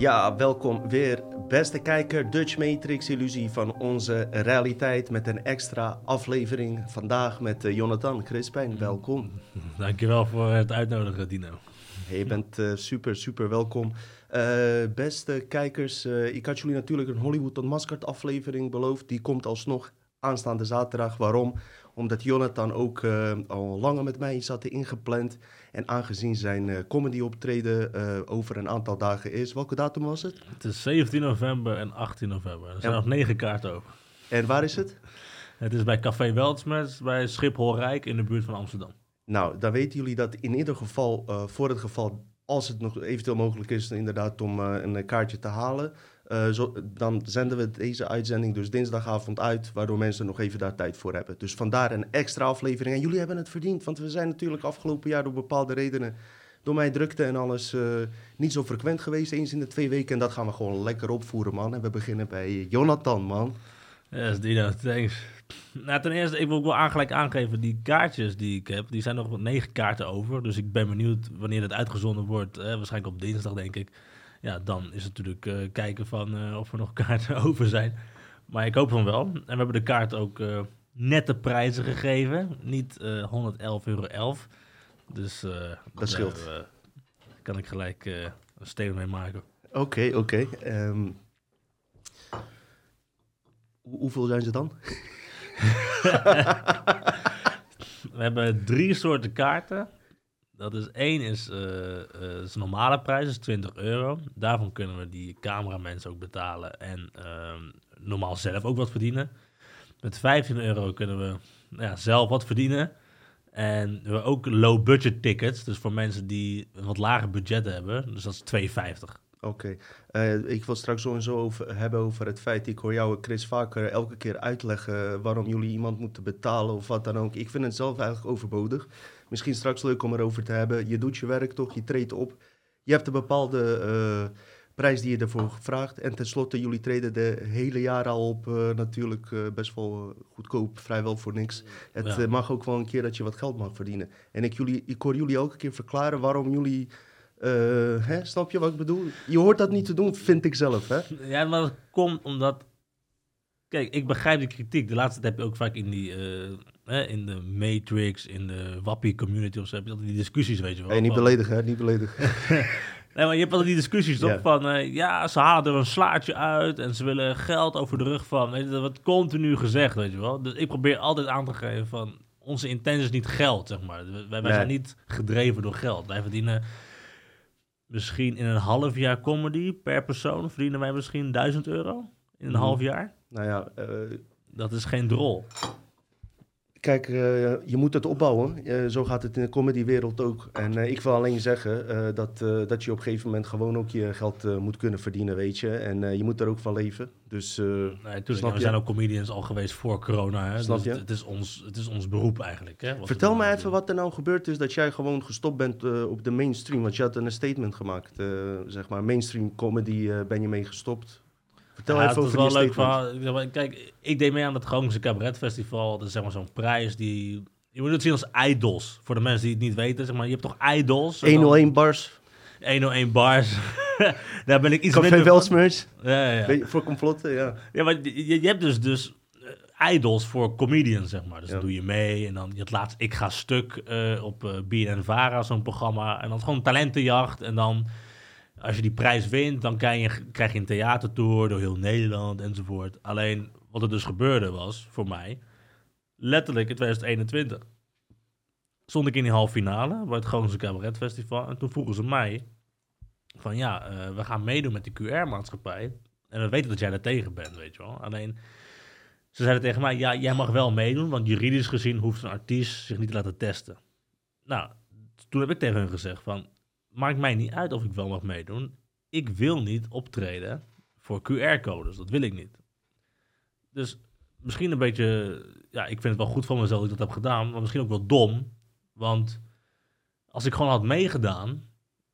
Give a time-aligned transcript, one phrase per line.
[0.00, 2.30] Ja, welkom weer, beste kijker.
[2.30, 6.82] Dutch Matrix Illusie van onze realiteit met een extra aflevering.
[6.86, 9.30] Vandaag met uh, Jonathan Crispijn, welkom.
[9.78, 11.58] Dankjewel voor het uitnodigen, Dino.
[12.06, 13.92] Hey, je bent uh, super, super welkom.
[14.34, 14.42] Uh,
[14.94, 19.08] beste kijkers, ik had jullie natuurlijk een Hollywood Unmasked aflevering beloofd.
[19.08, 21.16] Die komt alsnog aanstaande zaterdag.
[21.16, 21.54] Waarom?
[22.00, 25.38] Omdat Jonathan ook uh, al langer met mij zat ingepland.
[25.72, 29.52] En aangezien zijn uh, comedy optreden uh, over een aantal dagen is.
[29.52, 30.38] Welke datum was het?
[30.54, 32.68] Het is 17 november en 18 november.
[32.68, 33.90] Er zijn nog negen kaarten over.
[34.28, 34.96] En waar is het?
[35.58, 38.90] Het is bij Café Weltsmets bij Schiphol Rijk in de buurt van Amsterdam.
[39.24, 43.36] Nou, dan weten jullie dat in ieder geval, voor het geval, als het nog eventueel
[43.36, 45.92] mogelijk is, inderdaad om een kaartje te halen.
[46.32, 50.74] Uh, zo, dan zenden we deze uitzending dus dinsdagavond uit, waardoor mensen nog even daar
[50.74, 51.34] tijd voor hebben.
[51.38, 52.94] Dus vandaar een extra aflevering.
[52.94, 56.14] En jullie hebben het verdiend, want we zijn natuurlijk afgelopen jaar door bepaalde redenen,
[56.62, 57.82] door mijn drukte en alles, uh,
[58.36, 60.14] niet zo frequent geweest, eens in de twee weken.
[60.14, 61.74] En dat gaan we gewoon lekker opvoeren, man.
[61.74, 63.54] En we beginnen bij Jonathan, man.
[64.10, 65.22] Yes, Dino, thanks.
[65.72, 69.02] Nou, ten eerste, ik wil ook wel aangelijk aangeven, die kaartjes die ik heb, die
[69.02, 70.42] zijn nog negen kaarten over.
[70.42, 72.58] Dus ik ben benieuwd wanneer het uitgezonden wordt.
[72.58, 73.90] Eh, waarschijnlijk op dinsdag, denk ik
[74.40, 77.94] ja, dan is het natuurlijk uh, kijken van uh, of er nog kaarten over zijn.
[78.44, 79.20] Maar ik hoop van wel.
[79.20, 80.60] En we hebben de kaart ook uh,
[80.92, 82.56] nette prijzen gegeven.
[82.62, 83.04] Niet 111,11
[83.84, 84.02] euro.
[84.02, 84.48] 11.
[85.12, 85.40] Dus
[85.94, 86.50] dat scheelt.
[87.42, 89.42] kan ik gelijk een steen mee maken.
[89.68, 90.46] Oké, okay, oké.
[90.52, 90.86] Okay.
[90.88, 91.18] Um,
[93.80, 94.72] hoeveel zijn ze dan?
[98.12, 99.88] we hebben drie soorten kaarten.
[100.60, 104.18] Dat is één is, uh, uh, is normale prijs, is 20 euro.
[104.34, 107.24] Daarvan kunnen we die cameramensen ook betalen en uh,
[107.98, 109.30] normaal zelf ook wat verdienen.
[110.00, 111.36] Met 15 euro kunnen we
[111.68, 112.92] nou ja, zelf wat verdienen.
[113.50, 118.14] En we ook low budget tickets, dus voor mensen die een wat lager budget hebben.
[118.14, 119.20] Dus dat is 2,50.
[119.40, 119.76] Oké,
[120.12, 123.90] uh, ik wil straks sowieso over, hebben over het feit, ik hoor jou Chris vaker
[123.90, 127.34] elke keer uitleggen waarom jullie iemand moeten betalen of wat dan ook.
[127.34, 128.88] Ik vind het zelf eigenlijk overbodig.
[129.30, 130.88] Misschien straks leuk om erover te hebben.
[130.88, 132.36] Je doet je werk toch, je treedt op.
[132.82, 134.38] Je hebt een bepaalde uh,
[134.74, 135.98] prijs die je ervoor vraagt.
[135.98, 138.46] En tenslotte, jullie treden de hele jaren al op.
[138.46, 141.64] Uh, natuurlijk uh, best wel goedkoop, vrijwel voor niks.
[141.92, 142.26] Het ja.
[142.26, 144.10] mag ook wel een keer dat je wat geld mag verdienen.
[144.32, 146.88] En ik, jullie, ik hoor jullie elke keer verklaren waarom jullie...
[148.00, 149.04] hè, snap je wat ik bedoel?
[149.26, 150.88] Je hoort dat niet te doen, vind ik zelf.
[150.88, 151.00] Hè?
[151.22, 152.64] Ja, maar dat komt omdat
[153.70, 154.88] Kijk, ik begrijp de kritiek.
[154.88, 158.80] De laatste tijd heb je ook vaak in die uh, in de Matrix, in de
[158.82, 160.90] Wappie community of zo, heb je altijd die discussies, weet je wel.
[160.90, 161.62] Hey, niet beledigen, hè?
[161.62, 162.24] Niet beledigen.
[163.14, 164.42] nee, maar je hebt altijd die discussies toch yeah.
[164.42, 168.04] van, uh, ja, ze halen er een slaatje uit en ze willen geld over de
[168.04, 168.50] rug van.
[168.50, 170.42] Weet je, dat wordt continu gezegd, weet je wel.
[170.42, 174.04] Dus ik probeer altijd aan te geven van, onze intentie is niet geld, zeg maar.
[174.12, 174.52] Wij, wij nee.
[174.52, 176.06] zijn niet gedreven door geld.
[176.06, 176.62] Wij verdienen
[177.86, 182.52] misschien in een half jaar comedy per persoon, verdienen wij misschien 1000 euro in een
[182.52, 182.58] mm.
[182.58, 183.14] half jaar.
[183.28, 185.44] Nou ja, uh, dat is geen drol.
[186.80, 187.16] Kijk, uh,
[187.66, 188.58] je moet het opbouwen.
[188.64, 190.48] Uh, zo gaat het in de comedywereld ook.
[190.52, 193.88] En uh, ik wil alleen zeggen dat, dat je op een gegeven moment gewoon ook
[193.88, 195.76] je geld moet kunnen verdienen, weet je.
[195.76, 197.10] En je moet er ook van leven.
[197.28, 200.52] Dus, nee, tuurlijk, we zijn ook comedians al geweest voor corona.
[200.52, 200.62] Hè?
[200.62, 200.98] Snap dus je?
[201.00, 202.80] Het, is ons, het is ons beroep eigenlijk.
[202.80, 202.94] Hè?
[203.02, 206.30] Vertel me even wat er nou gebeurd is dat jij gewoon gestopt bent op de
[206.30, 206.82] mainstream.
[206.82, 208.22] Want je had een statement gemaakt,
[208.66, 209.04] zeg maar.
[209.04, 211.22] Mainstream comedy ben je mee gestopt.
[211.84, 213.48] Vertel ja, even over wel leuk verhaal.
[213.52, 215.98] Kijk, ik deed mee aan het Groningse Cabaret Festival.
[215.98, 217.42] Dat is zeg maar zo'n prijs die...
[217.70, 219.00] Je moet het zien als idols.
[219.02, 220.06] Voor de mensen die het niet weten.
[220.06, 221.20] Zeg maar, je hebt toch idols?
[221.20, 222.20] 101 bars.
[222.60, 223.56] 101 bars.
[224.46, 225.86] Daar ben ik iets Café Welsmers.
[226.02, 226.50] Ja, ja.
[226.50, 226.66] ja.
[226.66, 227.54] Voor complotten, ja.
[227.72, 229.14] Ja, maar je, je hebt dus, dus
[229.80, 231.40] uh, idols voor comedians, zeg maar.
[231.40, 231.54] Dus ja.
[231.54, 232.26] dan doe je mee.
[232.26, 236.22] En dan, je het laatst Ik Ga Stuk uh, op uh, BNN Vara, zo'n programma.
[236.22, 237.40] En dan gewoon talentenjacht.
[237.40, 237.86] En dan
[238.60, 242.40] Als je die prijs wint, dan krijg je, krijg je een theatertour door heel Nederland
[242.40, 243.02] enzovoort.
[243.02, 245.38] Alleen wat er dus gebeurde was, voor mij,
[246.16, 247.66] letterlijk in 2021
[248.86, 251.48] stond ik in die halve finale bij het Groningse Cabaret Festival.
[251.48, 252.46] En toen vroegen ze mij
[253.38, 255.92] van ja, eh, we gaan meedoen met de QR-maatschappij.
[256.28, 258.00] En we weten dat jij daar tegen bent, weet je wel.
[258.00, 258.38] Alleen,
[259.30, 262.84] ze zeiden tegen mij, ja, jij mag wel meedoen, want juridisch gezien hoeft een artiest
[262.84, 263.76] zich niet te laten testen.
[264.44, 264.70] Nou,
[265.28, 266.46] toen heb ik tegen hun gezegd van,
[266.90, 268.78] maakt mij niet uit of ik wel mag meedoen.
[269.08, 270.64] Ik wil niet optreden
[270.98, 272.58] voor QR-codes, dat wil ik niet.
[273.72, 273.98] Dus
[274.36, 277.16] misschien een beetje, ja, ik vind het wel goed van mezelf dat ik dat heb
[277.16, 278.52] gedaan, maar misschien ook wel dom.
[278.92, 279.40] Want
[280.26, 281.68] als ik gewoon had meegedaan,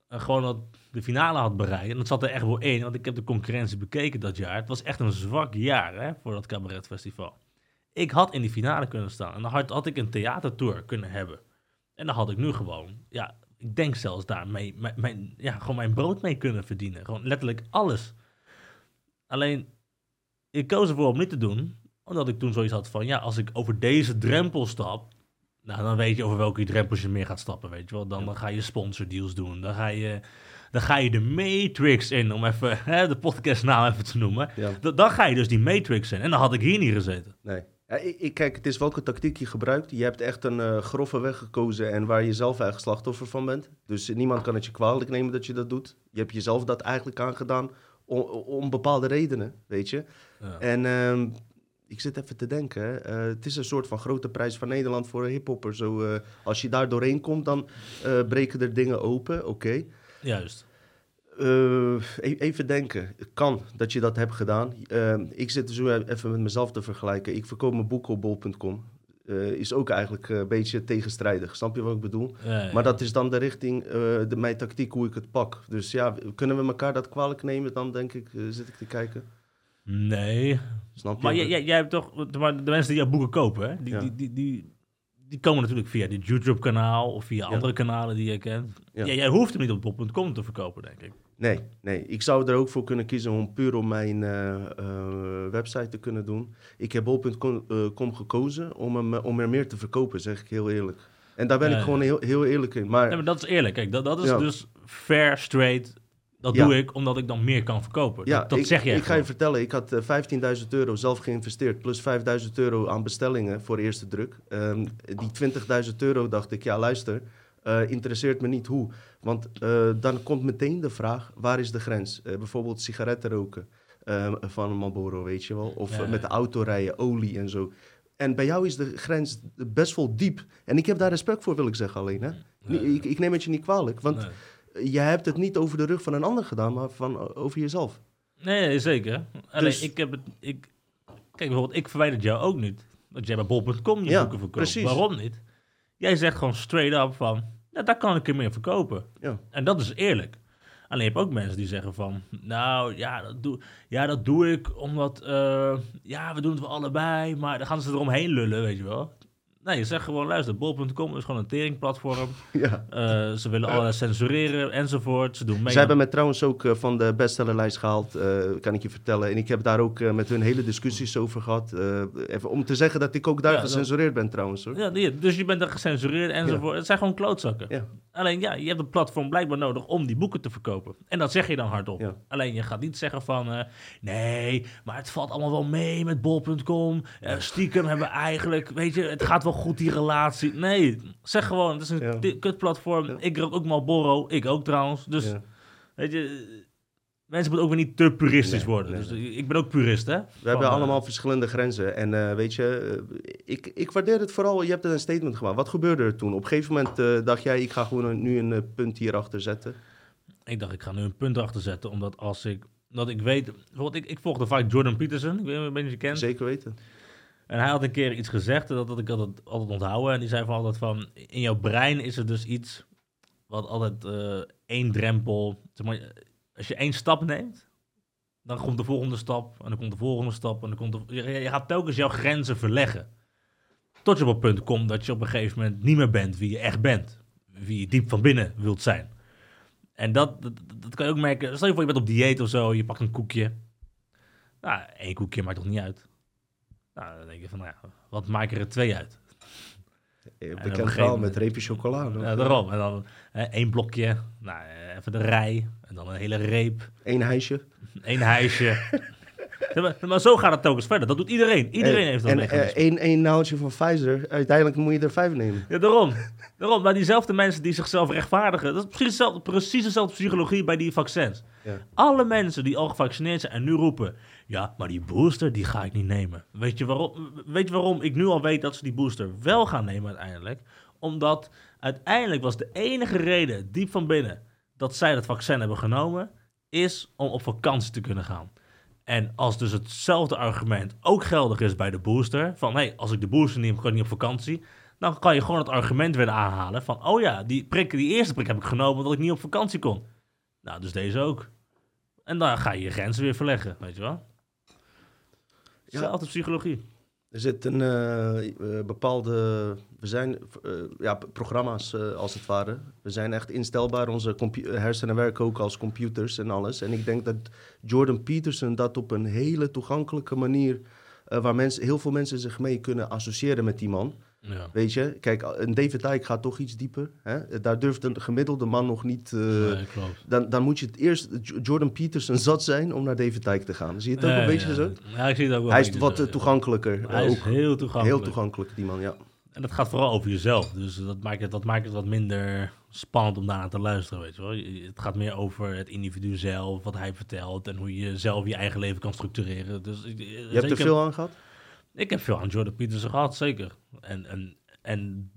[0.09, 0.59] en gewoon had
[0.91, 3.25] de finale had bereikt, en dat zat er echt wel in, want ik heb de
[3.25, 4.57] concurrentie bekeken dat jaar.
[4.57, 7.39] Het was echt een zwak jaar hè, voor dat cabaretfestival.
[7.93, 11.11] Ik had in die finale kunnen staan en dan had, had ik een theatertour kunnen
[11.11, 11.41] hebben.
[11.95, 13.37] En dan had ik nu gewoon, ja,
[13.67, 17.05] ik denk zelfs daarmee, mijn, mijn, ja, gewoon mijn brood mee kunnen verdienen.
[17.05, 18.15] Gewoon letterlijk alles.
[19.27, 19.69] Alleen,
[20.51, 23.39] ik koos ervoor om niet te doen, omdat ik toen zoiets had van, ja, als
[23.39, 25.15] ik over deze drempel stap,
[25.63, 28.07] nou, dan weet je over welke drempels je meer gaat stappen, weet je wel.
[28.07, 30.21] Dan, dan ga je sponsordeals doen, dan ga je,
[30.71, 34.51] dan ga je de Matrix in, om even hè, de podcastnaam even te noemen.
[34.57, 34.71] Ja.
[34.81, 36.21] Dan, dan ga je dus die Matrix in.
[36.21, 37.37] En dan had ik hier niet gezeten.
[37.43, 37.63] Nee.
[37.89, 39.91] Ja, ik, kijk, het is welke tactiek je gebruikt.
[39.91, 43.45] Je hebt echt een eh, grove weg gekozen en waar je zelf eigenlijk slachtoffer van
[43.45, 43.69] bent.
[43.87, 45.97] Dus niemand kan het je kwalijk nemen dat je dat doet.
[46.11, 47.71] Je hebt jezelf dat eigenlijk aangedaan
[48.05, 50.05] om, om bepaalde redenen, weet je.
[50.41, 50.59] Ja.
[50.59, 51.29] En ehm,
[51.87, 53.05] ik zit even te denken.
[53.05, 55.75] Eh, het is een soort van grote prijs van Nederland voor een hiphopper.
[55.75, 57.69] Zo, eh, als je daar doorheen komt, dan
[58.29, 59.85] breken er dingen open, oké.
[60.21, 60.67] Juist.
[61.39, 63.15] Eh, e- even denken.
[63.17, 64.73] Het kan dat je dat hebt gedaan.
[64.87, 67.37] Eh, ik zit zo even met mezelf te vergelijken.
[67.37, 68.85] Ik verkoop mijn boek op bol.com.
[69.27, 71.57] Eh, is ook eigenlijk eh, een beetje tegenstrijdig.
[71.57, 72.35] Snap je wat ik bedoel?
[72.45, 72.73] Ja, ja.
[72.73, 73.85] Maar dat is dan de richting,
[74.29, 75.65] de, mijn tactiek, hoe ik het pak.
[75.69, 77.73] Dus ja, kunnen we elkaar dat kwalijk nemen?
[77.73, 79.25] Dan denk ik, zit ik te kijken.
[79.83, 80.61] Nee.
[80.95, 81.23] Snap je?
[81.23, 83.93] Maar jij, jij, jij hebt toch, maar de mensen die jouw boeken kopen, hè, die,
[83.95, 84.01] Ja.
[84.01, 84.77] die, die, die,
[85.29, 88.81] die komen natuurlijk via dit YouTube-kanaal of via andere kanalen die je kent.
[88.93, 89.05] Ja.
[89.05, 89.13] Ja.
[89.13, 91.13] jij hoeft hem niet op bol.com te verkopen, denk ik.
[91.37, 92.03] Nee, nee.
[92.07, 95.99] Ik zou er ook voor kunnen kiezen om puur op mijn eh, eh, website te
[95.99, 96.55] kunnen doen.
[96.79, 100.71] Ik heb bol.com eh, gekozen om, hem, om er meer te verkopen, zeg ik heel
[100.71, 100.99] eerlijk.
[101.37, 102.89] En daar ben Ja, ik gewoon heel, heel eerlijk in.
[102.89, 103.75] Maar Nee, maar dat is eerlijk.
[103.75, 104.39] Kijk, dat, dat is Ja.
[104.39, 105.93] dus fair, straight.
[106.41, 106.65] Dat Ja.
[106.65, 108.27] doe ik omdat ik dan meer kan verkopen.
[108.27, 110.03] ja, dat dat ik, zeg jij ik ga je vertellen, ik had eh,
[110.63, 114.39] 15.000 euro zelf geïnvesteerd, plus 5.000 euro aan bestellingen voor eerste druk.
[114.49, 114.87] Ehm,
[115.17, 117.23] die 20.000 euro dacht ik, ja luister,
[117.67, 118.91] eh, interesseert me niet hoe.
[119.21, 122.23] Want eh, dan komt meteen de vraag, waar is de grens?
[122.23, 123.69] Eh, bijvoorbeeld sigaretten roken
[124.03, 125.73] eh, van een Marlboro, weet je wel.
[125.77, 127.73] Of Ja, met de auto rijden, olie en zo.
[128.17, 130.45] En bij jou is de grens best wel diep.
[130.65, 132.23] En ik heb daar respect voor, wil ik zeggen alleen.
[132.23, 132.31] Hè?
[132.67, 132.95] Nee.
[132.95, 134.17] Ik, ik neem het je niet kwalijk, want
[134.73, 134.93] Nee.
[134.93, 138.01] je hebt het niet over de rug van een ander gedaan, maar van, over jezelf.
[138.43, 139.25] Nee, nee, zeker.
[139.51, 140.21] Alleen Dus- ik heb het.
[140.39, 140.61] Ik,
[141.35, 142.85] kijk, bijvoorbeeld, ik verwijder jou ook niet.
[143.09, 144.51] Dat jij bij bol.com je Ja, boeken verkoopt.
[144.57, 144.83] precies.
[144.85, 145.41] Waarom niet?
[145.97, 147.45] Jij zegt gewoon straight up van.
[147.77, 149.05] Ja, daar kan ik er meer verkopen.
[149.21, 149.39] Ja.
[149.51, 150.37] En dat is eerlijk.
[150.89, 152.23] Alleen je hebt ook mensen die zeggen van.
[152.41, 155.21] Nou, ja, dat doe, ja, dat doe ik omdat.
[155.21, 157.37] eh, ja, we doen het wel allebei.
[157.37, 159.13] Maar dan gaan ze eromheen lullen, weet je wel.
[159.67, 162.29] Nee, je zegt gewoon, luister, bol.com is gewoon een teringplatform.
[162.53, 162.85] Ja.
[162.91, 165.37] Eh, ze willen alles censureren enzovoort.
[165.37, 165.73] Ze doen mee.
[165.73, 169.31] Ze hebben me trouwens ook eh, van de bestsellerlijst gehaald, eh, kan ik je vertellen.
[169.31, 171.73] En ik heb daar ook eh, met hun hele discussies over gehad.
[171.73, 174.65] Eh, even om te zeggen dat ik ook daar Ja, gecensureerd ben trouwens.
[174.65, 174.79] Hoor.
[174.79, 176.77] Ja, die- dus je bent er gecensureerd enzovoort.
[176.77, 177.67] Het zijn gewoon klootzakken.
[177.69, 177.85] Ja.
[178.13, 180.95] Alleen ja, je hebt een platform blijkbaar nodig om die boeken te verkopen.
[181.09, 182.01] En dat zeg je dan hardop.
[182.01, 182.15] Ja.
[182.29, 183.53] Alleen je gaat niet zeggen van...
[183.53, 183.65] eh,
[184.01, 187.03] nee, maar het valt allemaal wel mee met bol.com.
[187.21, 188.69] Eh, stiekem hebben we eigenlijk...
[188.75, 190.55] Weet je, het gaat wel goed die relatie.
[190.55, 192.35] Nee, zeg gewoon, het is een Ja.
[192.41, 193.07] kutplatform.
[193.07, 193.17] Ja.
[193.19, 194.25] Ik rook ook Marlboro.
[194.29, 195.05] Ik ook trouwens.
[195.05, 195.33] Dus
[195.95, 196.55] weet je...
[197.27, 198.93] Mensen moeten ook weer niet te puristisch Nee, worden.
[198.93, 199.31] nee, dus nee.
[199.31, 200.17] ik ben ook purist, hè?
[200.17, 201.97] We hebben Van, eh, allemaal verschillende grenzen.
[201.97, 204.63] En eh, weet je, eh, ik, ik waardeer het vooral.
[204.63, 205.57] Je hebt een statement gemaakt.
[205.57, 206.35] Wat gebeurde er toen?
[206.35, 209.75] Op een gegeven moment dacht jij, ik ga gewoon een- nu een punt hierachter zetten.
[210.45, 213.45] Ik dacht, ik ga nu een punt erachter zetten, omdat als ik, dat ik weet,
[213.45, 216.19] bijvoorbeeld ik, ik volgde vaak Jordan Peterson, ik weet niet of je kent.
[216.19, 216.77] Zeker weten.
[217.47, 220.15] En hij had een keer iets gezegd, dat had ik altijd, altijd onthouden.
[220.15, 222.87] En die zei van altijd van, in jouw brein is er dus iets
[223.47, 225.63] wat altijd eh, één drempel,
[226.55, 227.69] als je één stap neemt,
[228.43, 231.15] dan komt de volgende stap, en dan komt de volgende stap, en dan komt de,
[231.15, 233.09] je, je gaat telkens jouw grenzen verleggen.
[234.03, 236.39] Tot je op een punt komt dat je op een gegeven moment niet meer bent
[236.39, 237.25] wie je echt bent.
[237.53, 239.11] Wie je diep van binnen wilt zijn.
[239.95, 241.57] En dat, dat, dat kan je ook merken.
[241.57, 243.53] Stel je voor, je bent op dieet of zo, je pakt een koekje.
[244.61, 246.09] Nou, één koekje maakt toch niet uit?
[246.97, 249.19] Nou, dan denk je van, nou ja, wat maakt er twee uit?
[250.39, 252.11] Eh, Bekend gegeven verhaal met reepje chocola.
[252.21, 252.73] Ja, daarom.
[252.73, 253.07] En dan
[253.51, 257.61] één blokje, nou, eh, even de rij, en dan een hele reep, Eén hijsje.
[258.03, 258.77] één huisje.
[259.75, 261.09] Ja, maar, zo gaat het telkens verder.
[261.09, 261.69] Dat doet iedereen.
[261.75, 262.73] Iedereen En- heeft dat En mechanisme.
[262.73, 264.29] eh, één, één naaldje van Pfizer.
[264.29, 265.65] Uiteindelijk moet je er vijf nemen.
[265.69, 266.13] Ja, daarom.
[266.59, 266.83] daarom.
[266.83, 270.93] Maar diezelfde mensen die zichzelf rechtvaardigen, dat is precies, hetzelfde, precies dezelfde psychologie bij die
[270.93, 271.43] vaccins.
[271.63, 271.79] Ja.
[271.95, 274.15] Alle mensen die al gevaccineerd zijn en nu roepen,
[274.47, 276.45] ja, maar die booster, die ga ik niet nemen.
[276.53, 279.67] Weet je waarom, weet je waarom ik nu al weet dat ze die booster wel
[279.67, 280.61] gaan nemen uiteindelijk?
[280.99, 284.43] Omdat uiteindelijk was de enige reden, diep van binnen,
[284.77, 286.31] dat zij dat vaccin hebben genomen,
[286.69, 288.51] is om op vakantie te kunnen gaan.
[289.05, 293.21] En als dus hetzelfde argument ook geldig is bij de booster, van hé, als ik
[293.21, 294.63] de booster neem, kan ik niet op vakantie,
[294.99, 298.35] dan kan je gewoon het argument weer aanhalen van, oh ja, die, prik, die eerste
[298.35, 300.07] prik heb ik genomen omdat ik niet op vakantie kon.
[300.61, 301.51] Nou, dus deze ook.
[302.25, 304.27] En dan ga je je grenzen weer verleggen, weet je wel?
[305.87, 305.99] Ja.
[305.99, 306.81] Zelfde psychologie.
[307.31, 309.33] Er zit een eh, eh, bepaalde.
[310.01, 312.79] We zijn eh, ja, programma's als het ware.
[313.03, 314.09] We zijn echt instelbaar.
[314.09, 316.81] Onze hersenen werken ook als computers en alles.
[316.81, 317.37] En ik denk dat
[317.81, 320.81] Jordan Peterson dat op een hele toegankelijke manier.
[321.25, 324.15] waar mensen, heel veel mensen zich mee kunnen associëren met die man.
[324.51, 324.69] Ja.
[324.73, 327.11] Weet je, kijk, een David Icke gaat toch iets dieper.
[327.23, 327.61] Hè?
[327.61, 329.33] Daar durft een gemiddelde man nog niet.
[329.33, 329.87] eh, Nee,
[330.27, 331.29] dan, dan moet je het eerst
[331.63, 334.01] Jordan Peterson zat zijn om naar David Icke te gaan.
[334.01, 334.93] Zie je het ook Ja, een beetje zo?
[335.17, 335.71] Ja, ik zie het ook wel.
[335.73, 337.05] Hij is wat eh, toegankelijker.
[337.09, 337.45] Hij eh, is ook.
[337.45, 338.17] heel toegankelijk.
[338.17, 339.15] Heel toegankelijk, die man, ja.
[339.53, 340.73] En dat gaat vooral over jezelf.
[340.73, 344.37] Dus dat maakt het, dat maakt het wat minder spannend om daarna te luisteren, weet
[344.37, 344.51] je wel.
[344.87, 347.69] Het gaat meer over het individu zelf, wat hij vertelt...
[347.69, 349.83] en hoe je zelf je eigen leven kan structureren.
[349.83, 351.31] Dus, ik- Je hebt er veel aan gehad?
[351.97, 353.77] Ik heb veel aan Jordan Peterson gehad, zeker.
[354.01, 355.31] En, en, en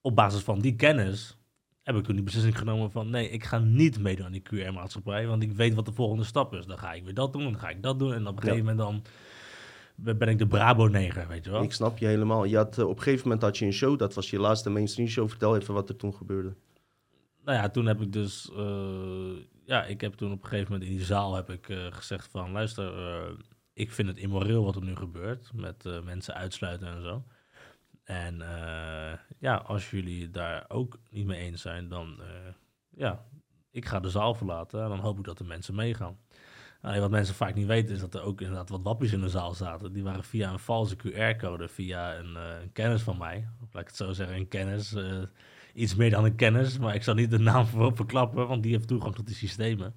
[0.00, 1.36] op basis van die kennis
[1.82, 3.10] heb ik toen die beslissing genomen van...
[3.10, 5.26] nee, ik ga niet meedoen aan die QR-maatschappij...
[5.26, 6.66] want ik weet wat de volgende stap is.
[6.66, 8.12] Dan ga ik weer dat doen, dan ga ik dat doen...
[8.12, 8.52] en op een Ja.
[8.52, 11.62] gegeven moment dan ben ik de Brabo-neger, weet je wel.
[11.62, 12.44] Ik snap je helemaal.
[12.44, 14.70] Je had, eh, op een gegeven moment had je een show, dat was je laatste
[14.70, 15.28] mainstream show.
[15.28, 16.54] Vertel even wat er toen gebeurde.
[17.44, 18.50] Nou ja, toen heb ik dus...
[18.56, 21.86] eh, ja, ik heb toen op een gegeven moment in die zaal heb ik, eh,
[21.90, 22.52] gezegd van...
[22.52, 22.92] luister,
[23.76, 25.50] ik vind het immoreel wat er nu gebeurt...
[25.54, 27.24] met eh, mensen uitsluiten en zo.
[28.04, 32.20] En eh, ja, als jullie daar ook niet mee eens zijn, dan...
[32.20, 32.52] eh,
[32.90, 33.24] ja,
[33.70, 36.18] ik ga de zaal verlaten en dan hoop ik dat de mensen meegaan.
[36.80, 39.54] Wat mensen vaak niet weten is dat er ook inderdaad wat wappies in de zaal
[39.54, 39.92] zaten.
[39.92, 43.48] Die waren via een valse QR-code, via een, een kennis van mij.
[43.62, 44.96] Of laat ik het zo zeggen, een kennis.
[45.74, 48.72] iets meer dan een kennis, maar ik zal niet de naam voorop verklappen, want die
[48.72, 49.94] heeft toegang tot die systemen.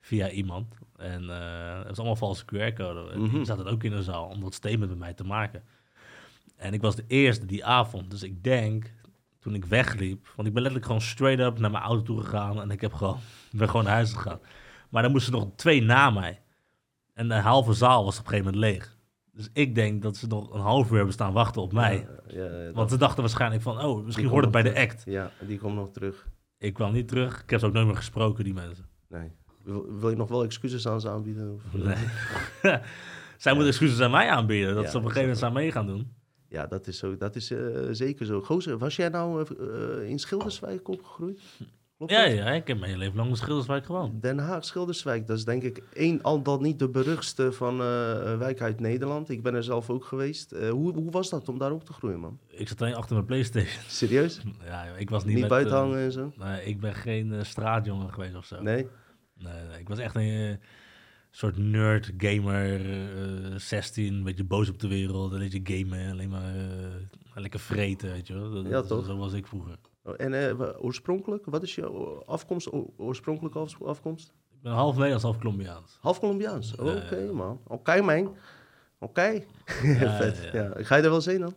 [0.00, 0.74] Via iemand.
[1.04, 3.10] En eh het is allemaal valse QR-code.
[3.12, 3.34] En Mhm.
[3.36, 5.62] die zaten ook in de zaal om dat statement met mij te maken.
[6.56, 8.10] En ik was de eerste die avond.
[8.10, 8.92] Dus ik denk,
[9.38, 10.26] toen ik wegliep...
[10.36, 12.60] Want ik ben letterlijk gewoon straight up naar mijn auto toe gegaan...
[12.60, 13.18] en ik heb gewoon,
[13.52, 14.38] ben gewoon naar huis gegaan.
[14.88, 16.40] Maar dan moesten nog twee na mij.
[17.14, 18.96] En de halve zaal was op een gegeven moment leeg.
[19.32, 22.06] Dus ik denk dat ze nog een half uur hebben staan wachten op mij.
[22.28, 23.80] Ja, ja, dat- Want ze dachten waarschijnlijk van...
[23.84, 25.02] oh, misschien hoort het bij de act.
[25.06, 26.28] Ja, die komt nog terug.
[26.58, 27.42] Ik kwam niet terug.
[27.42, 28.86] Ik heb ze ook nooit meer gesproken, die mensen.
[29.08, 29.30] Nee.
[29.64, 31.60] Wil, wil je nog wel excuses aan ze aanbieden?
[31.72, 31.96] Nee.
[33.38, 34.74] Zij moeten excuses aan mij aanbieden...
[34.74, 36.12] dat ze op een dat gegeven moment aan mee gaan doen.
[36.48, 37.58] Ja, dat is, zo, dat is eh,
[37.90, 38.42] zeker zo.
[38.42, 41.40] Gozer, was jij nou eh, eh, in Schilderswijk opgegroeid?
[41.96, 42.34] Klopt Ja, dat?
[42.34, 44.22] ja, ik heb mijn hele leven lang in Schilderswijk gewoond.
[44.22, 47.78] Den Haag, Schilderswijk, dat is denk ik één, al dan niet de beruchtste van
[48.38, 49.28] wijk uit Nederland.
[49.30, 50.54] Ik ben er zelf ook geweest.
[50.70, 52.38] Hoe, hoe was dat om daar op te groeien, man?
[52.48, 53.82] Ik zat alleen achter mijn Playstation.
[53.88, 54.40] Serieus?
[54.64, 56.32] Ja, ik was niet, Niet, met, buiten hangen en zo?
[56.38, 58.62] nee, ik ben geen straatjongen geweest of zo.
[58.62, 58.86] Nee,
[59.44, 59.80] Nee?
[59.80, 60.56] ik was echt een eh,
[61.30, 62.90] soort nerd, gamer,
[63.52, 67.60] eh 16, een beetje boos op de wereld, een beetje gamen, alleen maar eh, lekker
[67.60, 68.50] vreten, weet je wel.
[68.50, 69.04] Dat, Ja, toch?
[69.06, 69.76] Zo was ik vroeger.
[70.02, 71.86] Oh, En eh, oorspronkelijk, wat is je
[72.26, 74.32] afkomst, oorspronkelijke af- afkomst?
[74.54, 75.98] Ik ben half Nederlands, half Colombiaans.
[76.00, 76.76] Half Colombiaans.
[76.76, 77.60] Oh, Ja, Oké, man.
[77.66, 78.36] Oké, man.
[78.98, 79.42] Oké.
[80.20, 80.48] Vet.
[80.52, 80.62] ja.
[80.62, 81.54] Ja, Ga je er wel eens heen dan?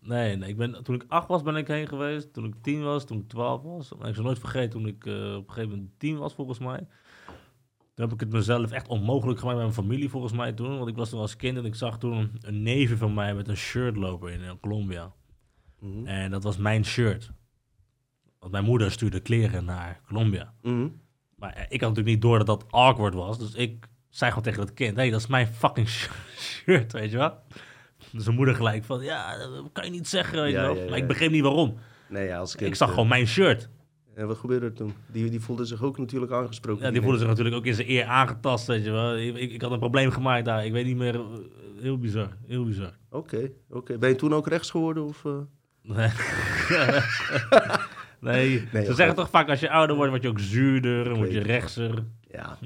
[0.00, 2.82] Nee, nee ik ben, toen ik acht was ben ik heen geweest, toen ik tien
[2.82, 3.92] was, toen ik twaalf was.
[4.04, 6.86] Ik zal nooit vergeten, toen ik eh, op een gegeven moment tien was volgens mij.
[7.96, 10.76] Toen heb ik het mezelf echt onmogelijk gemaakt met mijn familie volgens mij toen.
[10.76, 13.48] Want ik was toen als kind en ik zag toen een neefje van mij met
[13.48, 15.12] een shirt lopen in, eh, Colombia.
[15.80, 16.06] Mhm.
[16.06, 17.30] En dat was mijn shirt.
[18.38, 20.52] Want mijn moeder stuurde kleren naar Colombia.
[20.62, 20.88] Mhm.
[21.36, 23.38] Maar eh, ik had natuurlijk niet door dat dat awkward was.
[23.38, 26.08] Dus ik zei gewoon tegen dat kind: hé, hey, dat is mijn fucking sh-
[26.64, 27.38] shirt, weet je wel.
[28.12, 30.76] Dus mijn moeder gelijk van: ja, dat kan je niet zeggen, weet Ja, je wel.
[30.76, 30.88] ja, ja.
[30.88, 31.78] Maar ik begreep niet waarom.
[32.08, 32.70] Nee, als kind.
[32.70, 33.68] Ik zag eh, gewoon mijn shirt.
[34.16, 34.92] En wat gebeurde er toen?
[35.06, 36.84] Die, die voelde zich ook natuurlijk aangesproken.
[36.84, 39.16] Ja, die voelde zich natuurlijk ook in zijn eer aangetast, weet je wel.
[39.16, 40.64] Ik, ik, ik had een probleem gemaakt daar.
[40.66, 41.14] Ik weet niet meer.
[41.14, 41.20] eh,
[41.80, 42.92] Heel bizar, heel bizar.
[43.10, 43.98] Oké, oké.
[43.98, 45.04] Ben je toen ook rechts geworden?
[45.04, 45.32] Of, eh?
[45.82, 46.08] Nee.
[48.20, 48.68] nee.
[48.72, 51.32] Nee, Ze zeggen toch vaak als je ouder wordt, word je ook zuurder, en word
[51.32, 52.04] je rechtser.
[52.30, 52.58] Ja,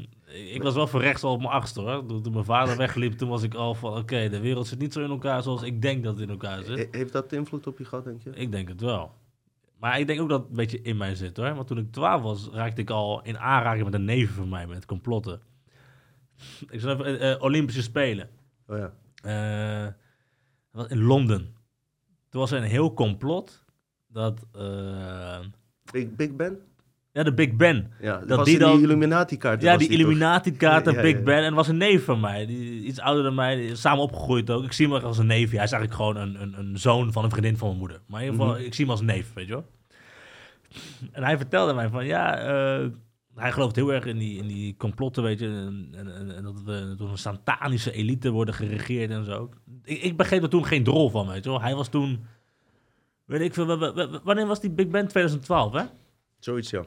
[0.52, 2.06] Ik was wel voor rechts al op mijn achtste hoor.
[2.22, 3.96] Toen mijn vader wegliep, toen was ik al van...
[3.96, 6.62] Oké, de wereld zit niet zo in elkaar zoals ik denk dat het in elkaar
[6.64, 6.78] zit.
[6.78, 8.30] He- heeft dat invloed op je gehad, denk je?
[8.30, 9.12] Ik denk het wel.
[9.80, 11.54] Maar ik denk ook dat het een beetje in mij zit hoor.
[11.54, 14.66] Want toen ik 12 was, raakte ik al in aanraking met een neven van mij,
[14.66, 15.40] met complotten.
[16.68, 18.28] Ik zat even eh, Olympische Spelen.
[18.66, 18.92] Oh ja.
[19.22, 21.54] Eh, in Londen.
[22.28, 23.64] Toen was er een heel complot
[24.06, 24.46] dat...
[24.52, 25.40] eh,
[25.92, 26.60] Big, Big Ben?
[27.12, 27.92] Ja, de Big Ben.
[28.00, 29.62] Ja, dat die in die dan- Illuminati-kaart.
[29.62, 31.22] Ja, die Illuminati-kaart, de Ja, ja, Big.
[31.22, 31.44] Ben.
[31.44, 34.64] En was een neef van mij, die, iets ouder dan mij, samen opgegroeid ook.
[34.64, 35.50] Ik zie hem als een neef.
[35.50, 38.00] Hij is eigenlijk gewoon een, een, een zoon van een vriendin van mijn moeder.
[38.06, 38.66] Maar in ieder geval, Mhm.
[38.66, 39.66] ik zie hem als een neef, weet je wel.
[41.12, 42.86] En hij vertelde mij van, ja, eh,
[43.34, 45.46] hij gelooft heel erg in die, in die complotten, weet je.
[45.46, 49.50] En, en, en- dat we door een satanische elite worden geregeerd en zo.
[49.84, 51.60] Ik, ik begreep er toen geen drol van, weet je wel.
[51.60, 52.20] Hij was toen,
[53.24, 53.66] weet ik veel,
[54.24, 55.08] wanneer was die Big Ben?
[55.08, 55.82] 2012, hè?
[56.38, 56.82] Zoiets, ja.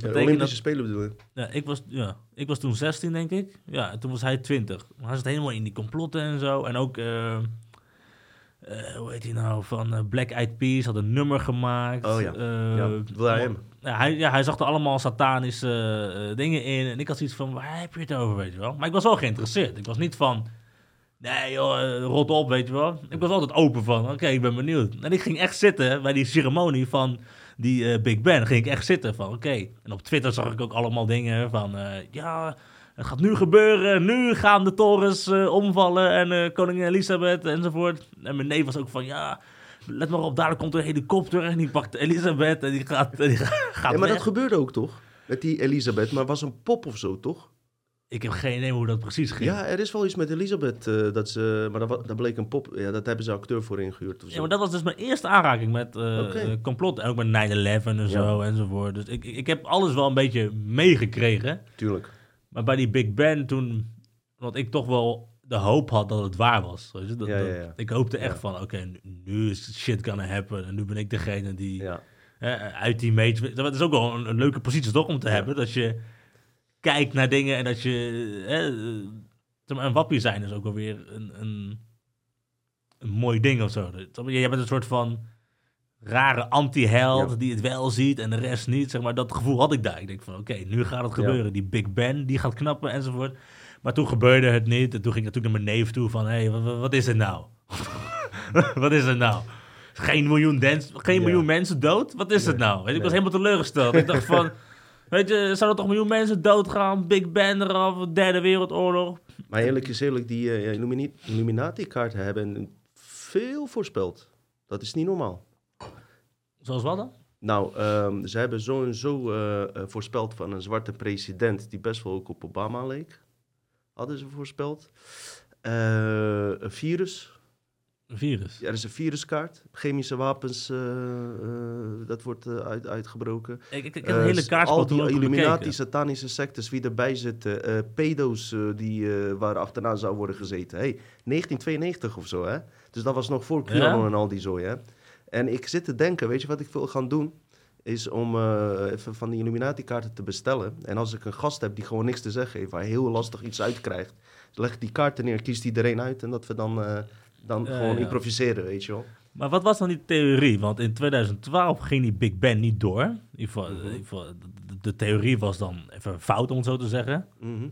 [0.00, 0.48] Dat ja Olympische dat...
[0.64, 1.12] Spelen bedoel je?
[1.34, 3.60] Ja, ik was, ja, ik was toen 16, denk ik.
[3.66, 4.86] Ja, en toen was hij 20.
[4.96, 6.64] Maar hij zat helemaal in die complotten en zo.
[6.64, 7.42] En ook, eh, eh,
[8.96, 12.06] hoe heet hij nou, van eh, Black Eyed Peas had een nummer gemaakt.
[12.06, 12.32] Oh ja.
[12.76, 13.58] Ja, Will.i.am.
[13.80, 16.86] ja, hij, ja, hij zag er allemaal satanische dingen in.
[16.86, 18.74] En ik had zoiets van, waar heb je het over, weet je wel?
[18.74, 19.78] Maar ik was wel geïnteresseerd.
[19.78, 20.46] Ik was niet van,
[21.18, 23.00] nee joh, rot op, weet je wel?
[23.08, 24.94] Ik was altijd open van, oké, ik ben benieuwd.
[25.00, 27.18] En ik ging echt zitten bij die ceremonie van
[27.56, 28.46] die eh, Big Ben.
[28.46, 29.66] Ging ik echt zitten van, oké.
[29.82, 32.56] En op Twitter zag ik ook allemaal dingen van, eh, ja...
[32.94, 38.08] Het gaat nu gebeuren, nu gaan de torens eh, omvallen en koningin Elisabeth enzovoort.
[38.22, 39.40] En mijn neef was ook van, ja,
[39.86, 43.28] let maar op, daar komt een helikopter en die pakt Elisabeth en die gaat, en
[43.28, 43.36] die
[43.72, 45.00] gaat Ja, maar dat gebeurde ook toch?
[45.26, 47.50] Met die Elisabeth, maar was een pop of zo, toch?
[48.08, 49.50] Ik heb geen idee hoe dat precies ging.
[49.50, 52.48] Ja, er is wel iets met Elisabeth, eh, dat ze, maar dat, dat bleek een
[52.48, 52.68] pop.
[52.74, 54.34] Ja, dat hebben ze acteur voor ingehuurd of zo.
[54.34, 56.98] Ja, maar dat was dus mijn eerste aanraking met eh, complot.
[56.98, 58.94] En ook met 9-11 en zo enzovoort.
[58.94, 61.60] Dus ik, ik heb alles wel een beetje meegekregen.
[61.76, 62.10] Tuurlijk.
[62.48, 63.94] Maar bij die Big Ben toen...
[64.38, 66.90] Want ik toch wel de hoop had dat het waar was.
[66.92, 67.16] Weet je?
[67.16, 67.72] Dat, Ja, ja.
[67.76, 70.66] Ik hoopte echt van, oké, nu, nu is shit gonna happen.
[70.66, 72.00] En nu ben ik degene die Ja.
[72.72, 73.52] uit die mate...
[73.52, 75.56] Dat is ook wel een, een leuke positie toch om te hebben.
[75.56, 76.00] Dat je
[76.92, 79.64] kijkt naar dingen en dat je...
[79.74, 81.80] maar, een wappie zijn is ook alweer een, een,
[82.98, 83.90] een mooi ding of zo.
[84.26, 85.18] Je bent een soort van
[86.00, 87.36] rare anti-held Ja.
[87.36, 88.90] die het wel ziet en de rest niet.
[88.90, 90.00] Zeg maar, dat gevoel had ik daar.
[90.00, 91.22] Ik denk van, oké, nu gaat het Ja.
[91.24, 91.52] gebeuren.
[91.52, 93.36] Die Big Ben, die gaat knappen enzovoort.
[93.82, 94.94] Maar toen gebeurde het niet.
[94.94, 97.06] En toen ging ik natuurlijk naar mijn neef toe van, hé, hey, wat, wat is
[97.06, 97.44] het nou?
[98.74, 99.42] wat is het nou?
[99.92, 101.20] Geen miljoen, dens, geen Ja.
[101.26, 102.14] miljoen mensen dood?
[102.14, 102.92] Wat is het nou?
[102.92, 103.94] Ik was helemaal teleurgesteld.
[103.94, 104.50] ik dacht van,
[105.08, 107.06] weet je, zouden toch miljoen mensen doodgaan?
[107.06, 109.18] Big Ben eraf, derde wereldoorlog.
[109.48, 114.28] Maar eerlijk is eerlijk, die eh, Illumini- Illuminati-kaart hebben veel voorspeld.
[114.66, 115.44] Dat is niet normaal.
[116.60, 117.12] Zoals wat dan?
[117.38, 121.78] Nou, ehm, ze hebben zo en zo eh, eh, voorspeld van een zwarte president die
[121.78, 123.24] best wel ook op Obama leek.
[123.92, 124.90] Hadden ze voorspeld.
[125.60, 127.35] Eh, een virus.
[128.06, 128.58] Een virus.
[128.58, 129.62] Ja, er is een viruskaart.
[129.72, 133.60] Chemische wapens, eh, eh, dat wordt eh, uit, uitgebroken.
[133.70, 135.72] Ik, ik, ik heb een hele kaartspel Al die Illuminati, bekeken.
[135.72, 137.84] satanische sectes, wie erbij zitten.
[137.94, 140.78] pedo's die, waar achterna zou worden gezeten.
[140.78, 140.90] Hey,
[141.24, 142.58] 1992 of zo, hè?
[142.90, 144.06] Dus dat was nog voor QAnon Ja?
[144.06, 144.74] en al die zooi, hè?
[145.28, 147.32] En ik zit te denken, weet je wat ik wil gaan doen?
[147.82, 148.36] Is om
[148.86, 150.76] even van die Illuminati-kaarten te bestellen.
[150.82, 153.42] En als ik een gast heb die gewoon niks te zeggen heeft, waar heel lastig
[153.42, 154.14] iets uitkrijgt,
[154.54, 157.04] leg die kaarten neer, kiest die er een uit en dat we dan,
[157.46, 159.04] dan gewoon improviseren, weet je wel.
[159.32, 160.58] Maar wat was dan die theorie?
[160.58, 163.02] Want in 2012 ging die Big Ben niet door.
[163.02, 163.78] In ieder geval, Mhm.
[163.78, 164.24] in ieder geval,
[164.66, 167.26] de, de theorie was dan even fout, om het zo te zeggen.
[167.40, 167.68] Mhm.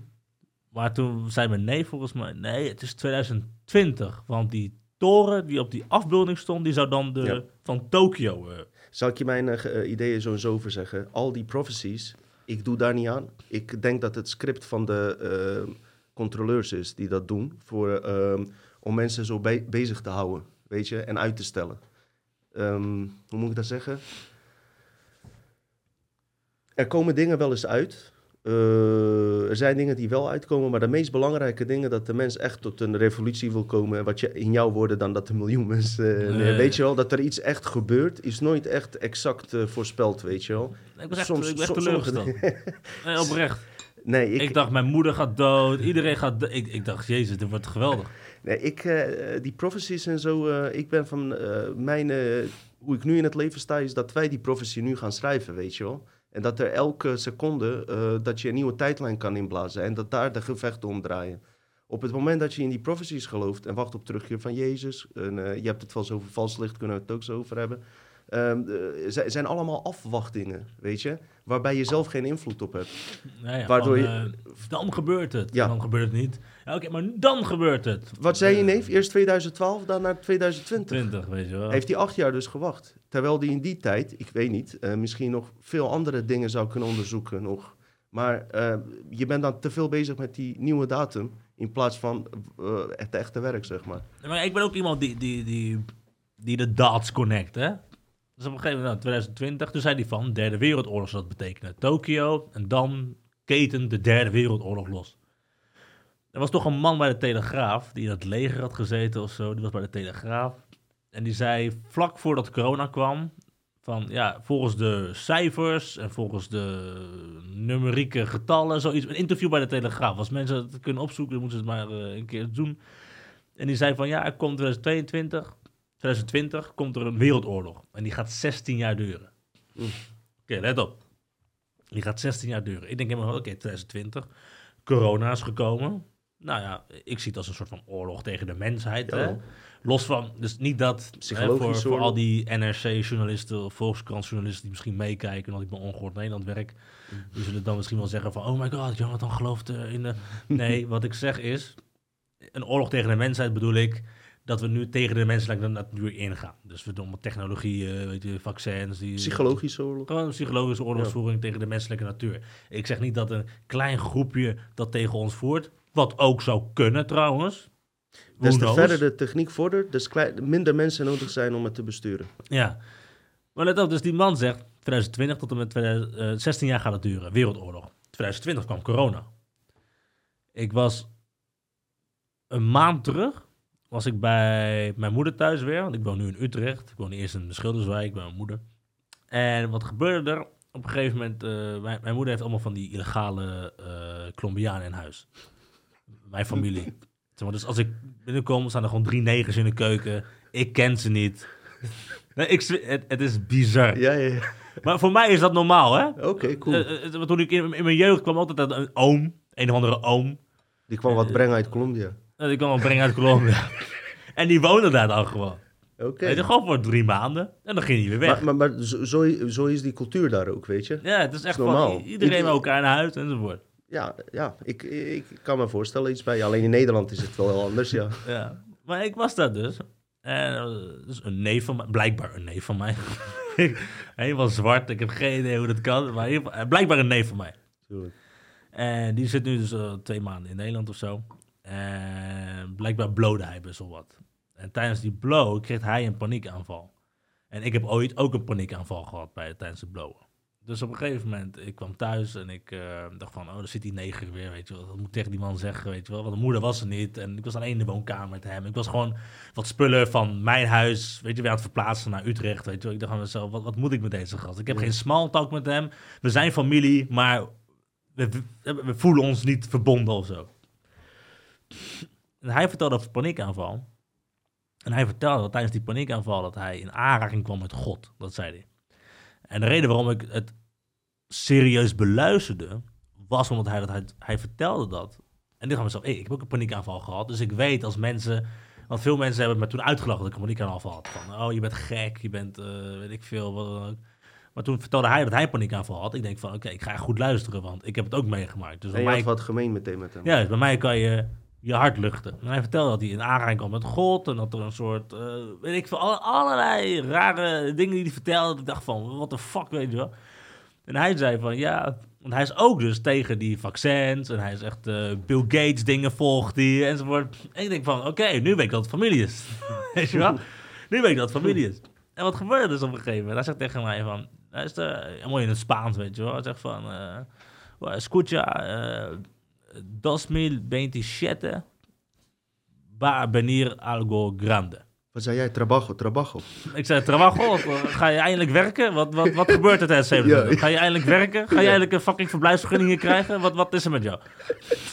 [0.70, 4.22] Maar toen zei mijn neef volgens mij, nee, het is 2020.
[4.26, 7.42] Want die toren die op die afbeelding stond, die zou dan de, Ja.
[7.62, 8.48] van Tokio...
[8.50, 8.58] eh,
[8.90, 11.08] Zal ik je mijn eh, eh, ideeën zo en zo over zeggen?
[11.12, 13.28] Al die prophecies, ik doe daar niet aan.
[13.48, 15.66] Ik denk dat het script van de
[16.12, 17.52] controleurs is die dat doen.
[17.64, 18.44] Voor, ehm,
[18.85, 21.79] om mensen zo be- bezig te houden, weet je, en uit te stellen.
[22.53, 23.99] Ehm, hoe moet ik dat zeggen?
[26.75, 28.12] Er komen dingen wel eens uit.
[28.42, 32.37] Eh, er zijn dingen die wel uitkomen, maar de meest belangrijke dingen dat de mens
[32.37, 35.66] echt tot een revolutie wil komen, wat je in jouw woorden dan dat een miljoen
[35.66, 36.57] mensen, eh, Nee.
[36.57, 40.44] weet je wel, dat er iets echt gebeurt, is nooit echt exact eh, voorspeld, weet
[40.44, 40.75] je wel.
[40.99, 42.27] ik was echt, Soms- ik echt teleurgesteld.
[43.05, 43.59] Nee, oprecht.
[44.03, 46.53] Nee, ik, Ik, dacht, mijn moeder gaat dood, iedereen gaat dood.
[46.53, 48.11] Ik, ik dacht, jezus, dit wordt geweldig.
[48.44, 52.11] Nee, ik eh, die prophecies en zo, eh, ik ben van eh, mijn,
[52.78, 55.54] hoe ik nu in het leven sta, is dat wij die prophecy nu gaan schrijven,
[55.54, 56.07] weet je wel.
[56.30, 57.85] En dat er elke seconde
[58.22, 61.42] dat je een nieuwe tijdlijn kan inblazen en dat daar de gevechten om draaien.
[61.87, 65.07] Op het moment dat je in die prophecies gelooft en wacht op terugkeer van Jezus,
[65.14, 67.83] en, je hebt het eens over vals licht, kunnen we het ook zo over hebben.
[68.35, 68.77] Ehm, eh,
[69.11, 71.18] zi- zijn allemaal afwachtingen, weet je?
[71.44, 72.88] Waarbij je zelf geen invloed op hebt.
[73.42, 75.55] Nou ja, Waardoor van, je- eh, dan gebeurt het.
[75.55, 75.62] Ja.
[75.62, 76.38] En dan gebeurt het niet.
[76.64, 78.11] Ja, Oké, maar dan gebeurt het.
[78.20, 78.88] Wat zei je, Eh, neef?
[78.88, 80.97] Eerst 2012, dan naar 2020.
[80.99, 81.70] 20, weet je wel.
[81.70, 82.97] Heeft hij acht jaar dus gewacht.
[83.09, 86.88] Terwijl hij in die tijd, ik weet niet, misschien nog veel andere dingen zou kunnen
[86.88, 87.77] onderzoeken nog.
[88.09, 88.47] Maar
[89.11, 92.27] je bent dan te veel bezig met die nieuwe datum in plaats van
[92.97, 94.01] het echte werk, zeg maar.
[94.27, 95.85] Maar ik ben ook iemand die, die, die,
[96.37, 97.70] die de dots connect, hè.
[98.35, 101.37] Dus op een gegeven moment, nou, 2020, toen zei hij van, derde wereldoorlog zou dat
[101.37, 101.75] betekenen.
[101.79, 105.16] Tokio, en dan keten de derde wereldoorlog los.
[106.31, 109.31] Er was toch een man bij de Telegraaf, die in het leger had gezeten of
[109.31, 110.55] zo, die was bij de Telegraaf.
[111.11, 113.31] En die zei, vlak voordat corona kwam,
[113.85, 116.94] van ja, volgens de cijfers en volgens de
[117.55, 119.07] numerieke getallen, zoiets.
[119.07, 120.16] Een interview bij de Telegraaf.
[120.16, 122.79] Als mensen het kunnen opzoeken, dan moeten ze het maar eh, een keer doen.
[123.57, 125.57] En die zei van ja, er komt 2022,
[126.04, 127.84] 2020 komt er een wereldoorlog.
[127.92, 129.30] En die gaat 16 jaar duren.
[129.72, 129.90] Mm.
[130.42, 131.04] Oké, let op.
[131.88, 132.90] Die gaat 16 jaar duren.
[132.90, 134.28] Ik denk helemaal, oké, 2020.
[134.84, 136.04] Corona is gekomen.
[136.38, 139.10] Nou ja, ik zie het als een soort van oorlog tegen de mensheid.
[139.10, 139.16] Ja.
[139.16, 139.36] Hè?
[139.82, 144.96] Los van, dus niet dat hè, voor, voor al die NRC-journalisten of Volkskrant-journalisten die misschien
[144.96, 146.74] meekijken, omdat ik bij Ongehoord Nederland werk,
[147.32, 150.14] die zullen dan misschien wel zeggen van, oh my god, Jonathan gelooft eh, in de...
[150.48, 151.74] Nee, wat ik zeg is,
[152.38, 154.02] een oorlog tegen de mensheid bedoel ik
[154.44, 156.54] dat we nu tegen de menselijke natuur ingaan.
[156.62, 158.98] Dus we doen met technologie, eh, weet je, vaccins.
[158.98, 160.07] Die, Psychologische oorlog.
[160.07, 162.40] Gewoon een psychologische oorlogsvoering tegen de menselijke natuur.
[162.68, 167.07] Ik zeg niet dat een klein groepje dat tegen ons voert, wat ook zou kunnen
[167.07, 167.68] trouwens.
[168.38, 168.74] Des te knows?
[168.74, 172.26] verder de techniek vordert, des klei- minder mensen nodig zijn om het te besturen.
[172.42, 172.78] Ja.
[173.52, 176.80] Maar let op, dus die man zegt 2020 tot en met 2000, eh, 16 jaar
[176.80, 177.94] gaat het duren, wereldoorlog.
[178.11, 179.26] 2020 kwam corona.
[180.52, 181.09] Ik was
[182.48, 183.46] een maand terug,
[183.94, 186.90] was ik bij mijn moeder thuis weer, want ik woon nu in Utrecht.
[186.90, 188.61] Ik woon eerst in de Schilderswijk bij mijn moeder.
[189.26, 190.46] En wat gebeurde er?
[190.72, 191.50] Op een gegeven moment, eh,
[191.83, 195.28] mijn, mijn moeder heeft allemaal van die illegale eh Colombianen in huis.
[196.30, 196.98] Mijn familie.
[197.50, 197.88] Dus als ik
[198.24, 200.24] binnenkom, staan er gewoon drie negers in de keuken.
[200.50, 201.48] Ik ken ze niet.
[202.35, 203.98] Nee, ik, het, het is bizar.
[203.98, 204.52] Ja, ja, ja.
[204.83, 206.28] Maar voor mij is dat normaal, hè?
[206.28, 206.85] Oké, cool.
[207.12, 210.38] Want toen ik in, in mijn jeugd kwam altijd een oom, een of andere oom.
[210.87, 212.16] Die kwam wat brengen uit Colombia.
[212.48, 213.68] En die kwam al brengen uit Colombia.
[214.35, 215.59] en die woonde daar dan gewoon.
[215.98, 216.24] Oké.
[216.26, 217.50] Weet je, gewoon voor drie maanden.
[217.64, 218.40] En dan ging hij weer weg.
[218.42, 220.98] Maar, maar, maar zo, zo- is die cultuur daar ook, weet je?
[221.02, 221.92] ja, het is echt is normaal.
[221.92, 223.61] van iedereen Ik- bij elkaar naar huis enzovoort.
[223.88, 226.44] Ja, ja ik, ik kan me voorstellen iets bij.
[226.44, 228.09] Alleen in Nederland is het wel heel anders, ja.
[228.26, 228.64] Ja.
[228.85, 229.76] Maar ik was daar dus.
[230.20, 230.64] En eh,
[231.07, 232.94] dus een neef van mij, blijkbaar een neef van mij.
[234.16, 236.12] Helemaal zwart, ik heb geen idee hoe dat kan.
[236.12, 237.54] Maar geval, eh, blijkbaar een neef van mij.
[237.88, 238.14] Tuurlijk.
[238.70, 241.22] En die zit nu dus eh, twee maanden in Nederland of zo.
[241.68, 244.18] En blijkbaar blode hij best wel wat.
[244.55, 246.92] En tijdens die blow kreeg hij een paniekaanval.
[247.48, 250.27] En ik heb ooit ook een paniekaanval gehad bij, tijdens het blowen.
[250.64, 253.68] Dus op een gegeven moment, ik kwam thuis en ik eh, dacht van, oh, daar
[253.68, 254.87] zit die neger weer, weet je wel.
[254.87, 256.22] Dat moet ik tegen die man zeggen, weet je wel.
[256.22, 258.64] Want de moeder was er niet en ik was alleen in de woonkamer met hem.
[258.66, 259.16] Ik was gewoon
[259.55, 262.83] wat spullen van mijn huis, weet je, weer aan het verplaatsen naar Utrecht, weet je
[262.83, 262.92] wel.
[262.92, 264.59] Ik dacht aan mezelf, wat, wat moet ik met deze gast?
[264.59, 264.83] Ik heb Ja.
[264.83, 265.88] geen small talk met hem.
[266.20, 267.44] We zijn familie, maar
[268.14, 268.29] we,
[268.62, 270.53] we, we voelen ons niet verbonden of zo.
[272.40, 273.92] En hij vertelde over paniekaanval.
[274.85, 278.12] En hij vertelde dat tijdens die paniekaanval dat hij in aanraking kwam met God.
[278.18, 278.66] Dat zei hij.
[279.42, 280.55] En de reden waarom ik het
[281.29, 282.81] serieus beluisterde,
[283.29, 285.18] was omdat hij, dat hij, hij vertelde dat.
[285.59, 287.29] En ik dacht mezelf, hey, ik heb ook een paniekaanval gehad.
[287.29, 288.46] Dus ik weet als mensen,
[288.88, 291.09] want veel mensen hebben me toen uitgelachen dat ik een paniekaanval had.
[291.09, 293.98] Van, oh, je bent gek, je bent, eh, weet ik veel, wat dan ook.
[294.55, 296.14] Maar toen vertelde hij dat hij paniekaanval had.
[296.14, 298.81] Ik denk van, oké, ik ga goed luisteren, want ik heb het ook meegemaakt.
[298.81, 300.24] Dus bij je mij had wat gemeen meteen met hem.
[300.24, 301.24] ja, bij mij kan je
[301.64, 302.37] je hart luchten.
[302.40, 305.12] En hij vertelde dat hij in aanraking kwam met God en dat er een soort,
[305.12, 305.20] eh,
[305.61, 308.61] weet ik veel, alle- allerlei rare dingen die hij vertelde.
[308.61, 310.12] Ik dacht van, what the fuck, weet je wel.
[310.85, 314.53] En hij zei van, ja, want hij is ook dus tegen die vaccins en hij
[314.53, 317.37] is echt eh, Bill Gates dingen volgt die enzovoort.
[317.53, 319.44] En ik denk van, oké, nu weet ik dat het familie is.
[319.94, 320.33] weet je wel?
[320.88, 321.81] Nu weet ik dat het familie is.
[322.14, 323.35] En wat gebeurde dus op een gegeven moment?
[323.35, 326.33] Hij zegt tegen mij van, hij is er, helemaal in het Spaans, weet je wel.
[326.33, 326.83] Hij zegt van,
[327.79, 328.00] "Well,
[329.74, 331.62] escucha, eh, 2027
[332.98, 334.84] va a venir algo grande.
[335.12, 335.48] Wat zei jij?
[335.48, 336.40] Trabajo, trabajo.
[336.74, 337.56] Ik zei, trabajo,
[337.87, 338.94] ga je eindelijk werken?
[338.94, 340.54] Wat, wat, wat gebeurt er tijdens 27?
[340.54, 340.58] Ja.
[340.58, 341.48] Ga je eindelijk werken?
[341.48, 343.40] Ga je eindelijk een fucking verblijfsvergunning krijgen?
[343.40, 344.20] Wat, wat is er met jou?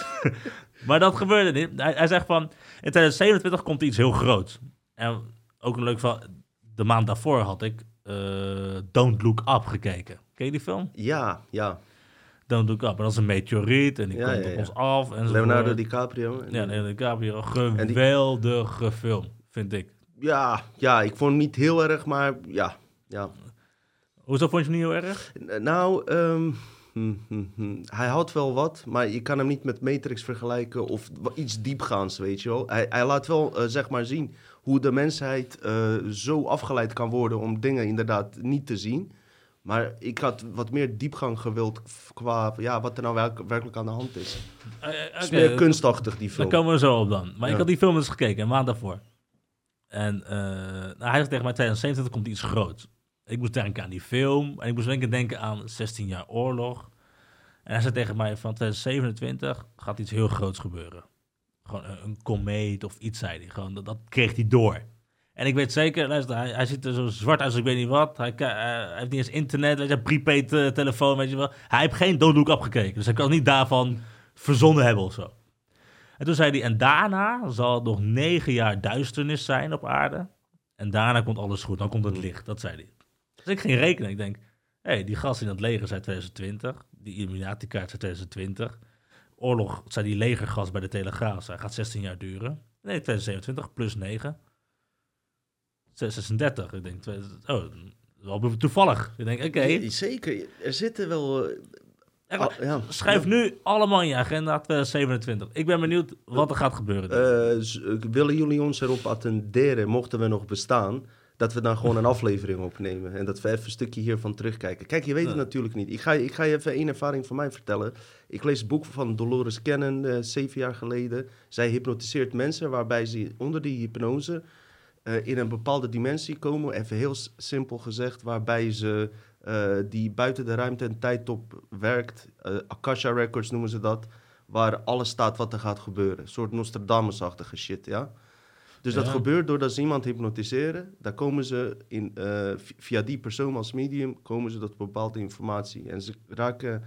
[0.88, 1.70] maar dat gebeurde niet.
[1.76, 2.42] Hij, hij zegt van,
[2.82, 4.60] in 2027 komt iets heel groots.
[4.96, 5.22] En
[5.60, 6.24] ook een leuk van,
[6.76, 8.16] de maand daarvoor had ik eh,
[8.92, 10.20] Don't Look Up gekeken.
[10.34, 10.90] Ken je die film?
[10.94, 11.80] Ja, ja.
[12.52, 12.90] Don't Look Up.
[12.90, 15.12] En dat is een meteoriet en die Ja, komt ja, op ons af.
[15.12, 16.44] En Leonardo DiCaprio.
[16.50, 17.42] Ja, Leonardo DiCaprio.
[17.76, 19.94] En die- Geweldige film, vind ik.
[20.20, 22.76] ja, ja, ik vond hem niet heel erg, maar ja.
[23.08, 23.30] ja.
[24.24, 25.32] Hoezo vond je hem niet heel erg?
[25.62, 26.52] Nou, ehm,
[26.94, 27.76] hm, hm, hm.
[27.86, 32.18] hij had wel wat, maar je kan hem niet met Matrix vergelijken of iets diepgaands,
[32.18, 32.68] weet je wel.
[32.68, 37.10] Hij, hij laat wel, eh, zeg maar, zien hoe de mensheid eh, zo afgeleid kan
[37.10, 39.12] worden om dingen inderdaad niet te zien.
[39.62, 41.82] Maar ik had wat meer diepgang gewild
[42.14, 44.38] qua ja, wat er nou werk- werkelijk aan de hand is.
[44.80, 46.50] Eh, eh, Het is meer kunstachtig, die Daar film.
[46.50, 47.34] komen we zo op dan.
[47.38, 47.52] Maar Ja.
[47.54, 49.00] ik had die film eens gekeken, een maand daarvoor.
[49.88, 52.88] En eh, nou, hij zegt tegen mij, 2027 komt iets groots.
[53.26, 54.60] Ik moest denken aan die film.
[54.62, 56.90] En ik moest denken, denken aan 16 jaar oorlog.
[57.64, 61.04] En hij zei tegen mij, van 2027 gaat iets heel groots gebeuren.
[61.64, 63.50] Gewoon een, een komeet of iets, zei hij.
[63.50, 64.82] Gewoon, dat, dat kreeg hij door.
[65.34, 67.78] En ik weet zeker, luister, hij, hij ziet er zo zwart uit als ik weet
[67.78, 68.18] niet wat.
[68.18, 71.52] Hij, eh, heeft niet eens internet, weet je, prepaid eh, telefoon, weet je wel.
[71.68, 72.72] Hij heeft geen Don't Look.
[72.72, 74.00] Dus hij kan niet daarvan
[74.34, 75.34] verzonnen hebben of zo.
[76.18, 80.28] En toen zei hij, en daarna zal het nog negen jaar duisternis zijn op aarde.
[80.76, 82.46] En daarna komt alles goed, dan komt het licht.
[82.46, 82.90] Dat zei hij.
[83.36, 84.10] Dus ik ging rekenen.
[84.10, 84.36] Ik denk,
[84.82, 86.86] hé, hey, die gast in het leger zei 2020.
[86.90, 88.80] Die Illuminati-kaart zei 2020.
[89.36, 92.62] Oorlog, zei die legergast bij de Telegraaf, zei, gaat 16 jaar duren.
[92.82, 94.38] Nee, 2027 plus 9.
[96.10, 96.74] 36.
[96.74, 97.64] Ik denk, 2000 oh,
[98.22, 99.14] wel toevallig.
[99.18, 99.90] Ik denk, oké.
[99.90, 101.48] Zeker, er zitten wel...
[101.50, 101.56] eh,
[102.28, 102.82] Echt, ah, ja.
[102.90, 105.48] Schrijf nu allemaal in je agenda 2027.
[105.54, 107.10] Ik ben benieuwd wat er gaat gebeuren.
[107.10, 111.06] Eh, eh, willen jullie ons erop attenderen, mochten we nog bestaan,
[111.38, 114.86] dat we dan gewoon een aflevering opnemen en dat we even een stukje hiervan terugkijken?
[114.86, 115.40] Kijk, je weet het Ja.
[115.42, 115.90] natuurlijk niet.
[115.90, 117.94] Ik ga, ik ga je even één ervaring van mij vertellen.
[118.28, 121.28] Ik lees het boek van Dolores Cannon zeven jaar geleden.
[121.48, 124.44] Zij hypnotiseert mensen waarbij ze onder die hypnose
[125.04, 130.46] eh, in een bepaalde dimensie komen, even heel simpel gezegd, waarbij ze eh, die buiten
[130.46, 132.28] de ruimte en tijd op werkt.
[132.42, 134.08] Eh, Akasha Records noemen ze dat.
[134.46, 136.20] Waar alles staat wat er gaat gebeuren.
[136.20, 138.12] Een soort Nostradamus-achtige shit, ja.
[138.82, 140.96] Dus dat gebeurt doordat ze iemand hypnotiseren.
[141.00, 142.18] Daar komen ze in,
[142.78, 145.90] via die persoon als medium, komen ze tot bepaalde informatie.
[145.90, 146.84] En ze raken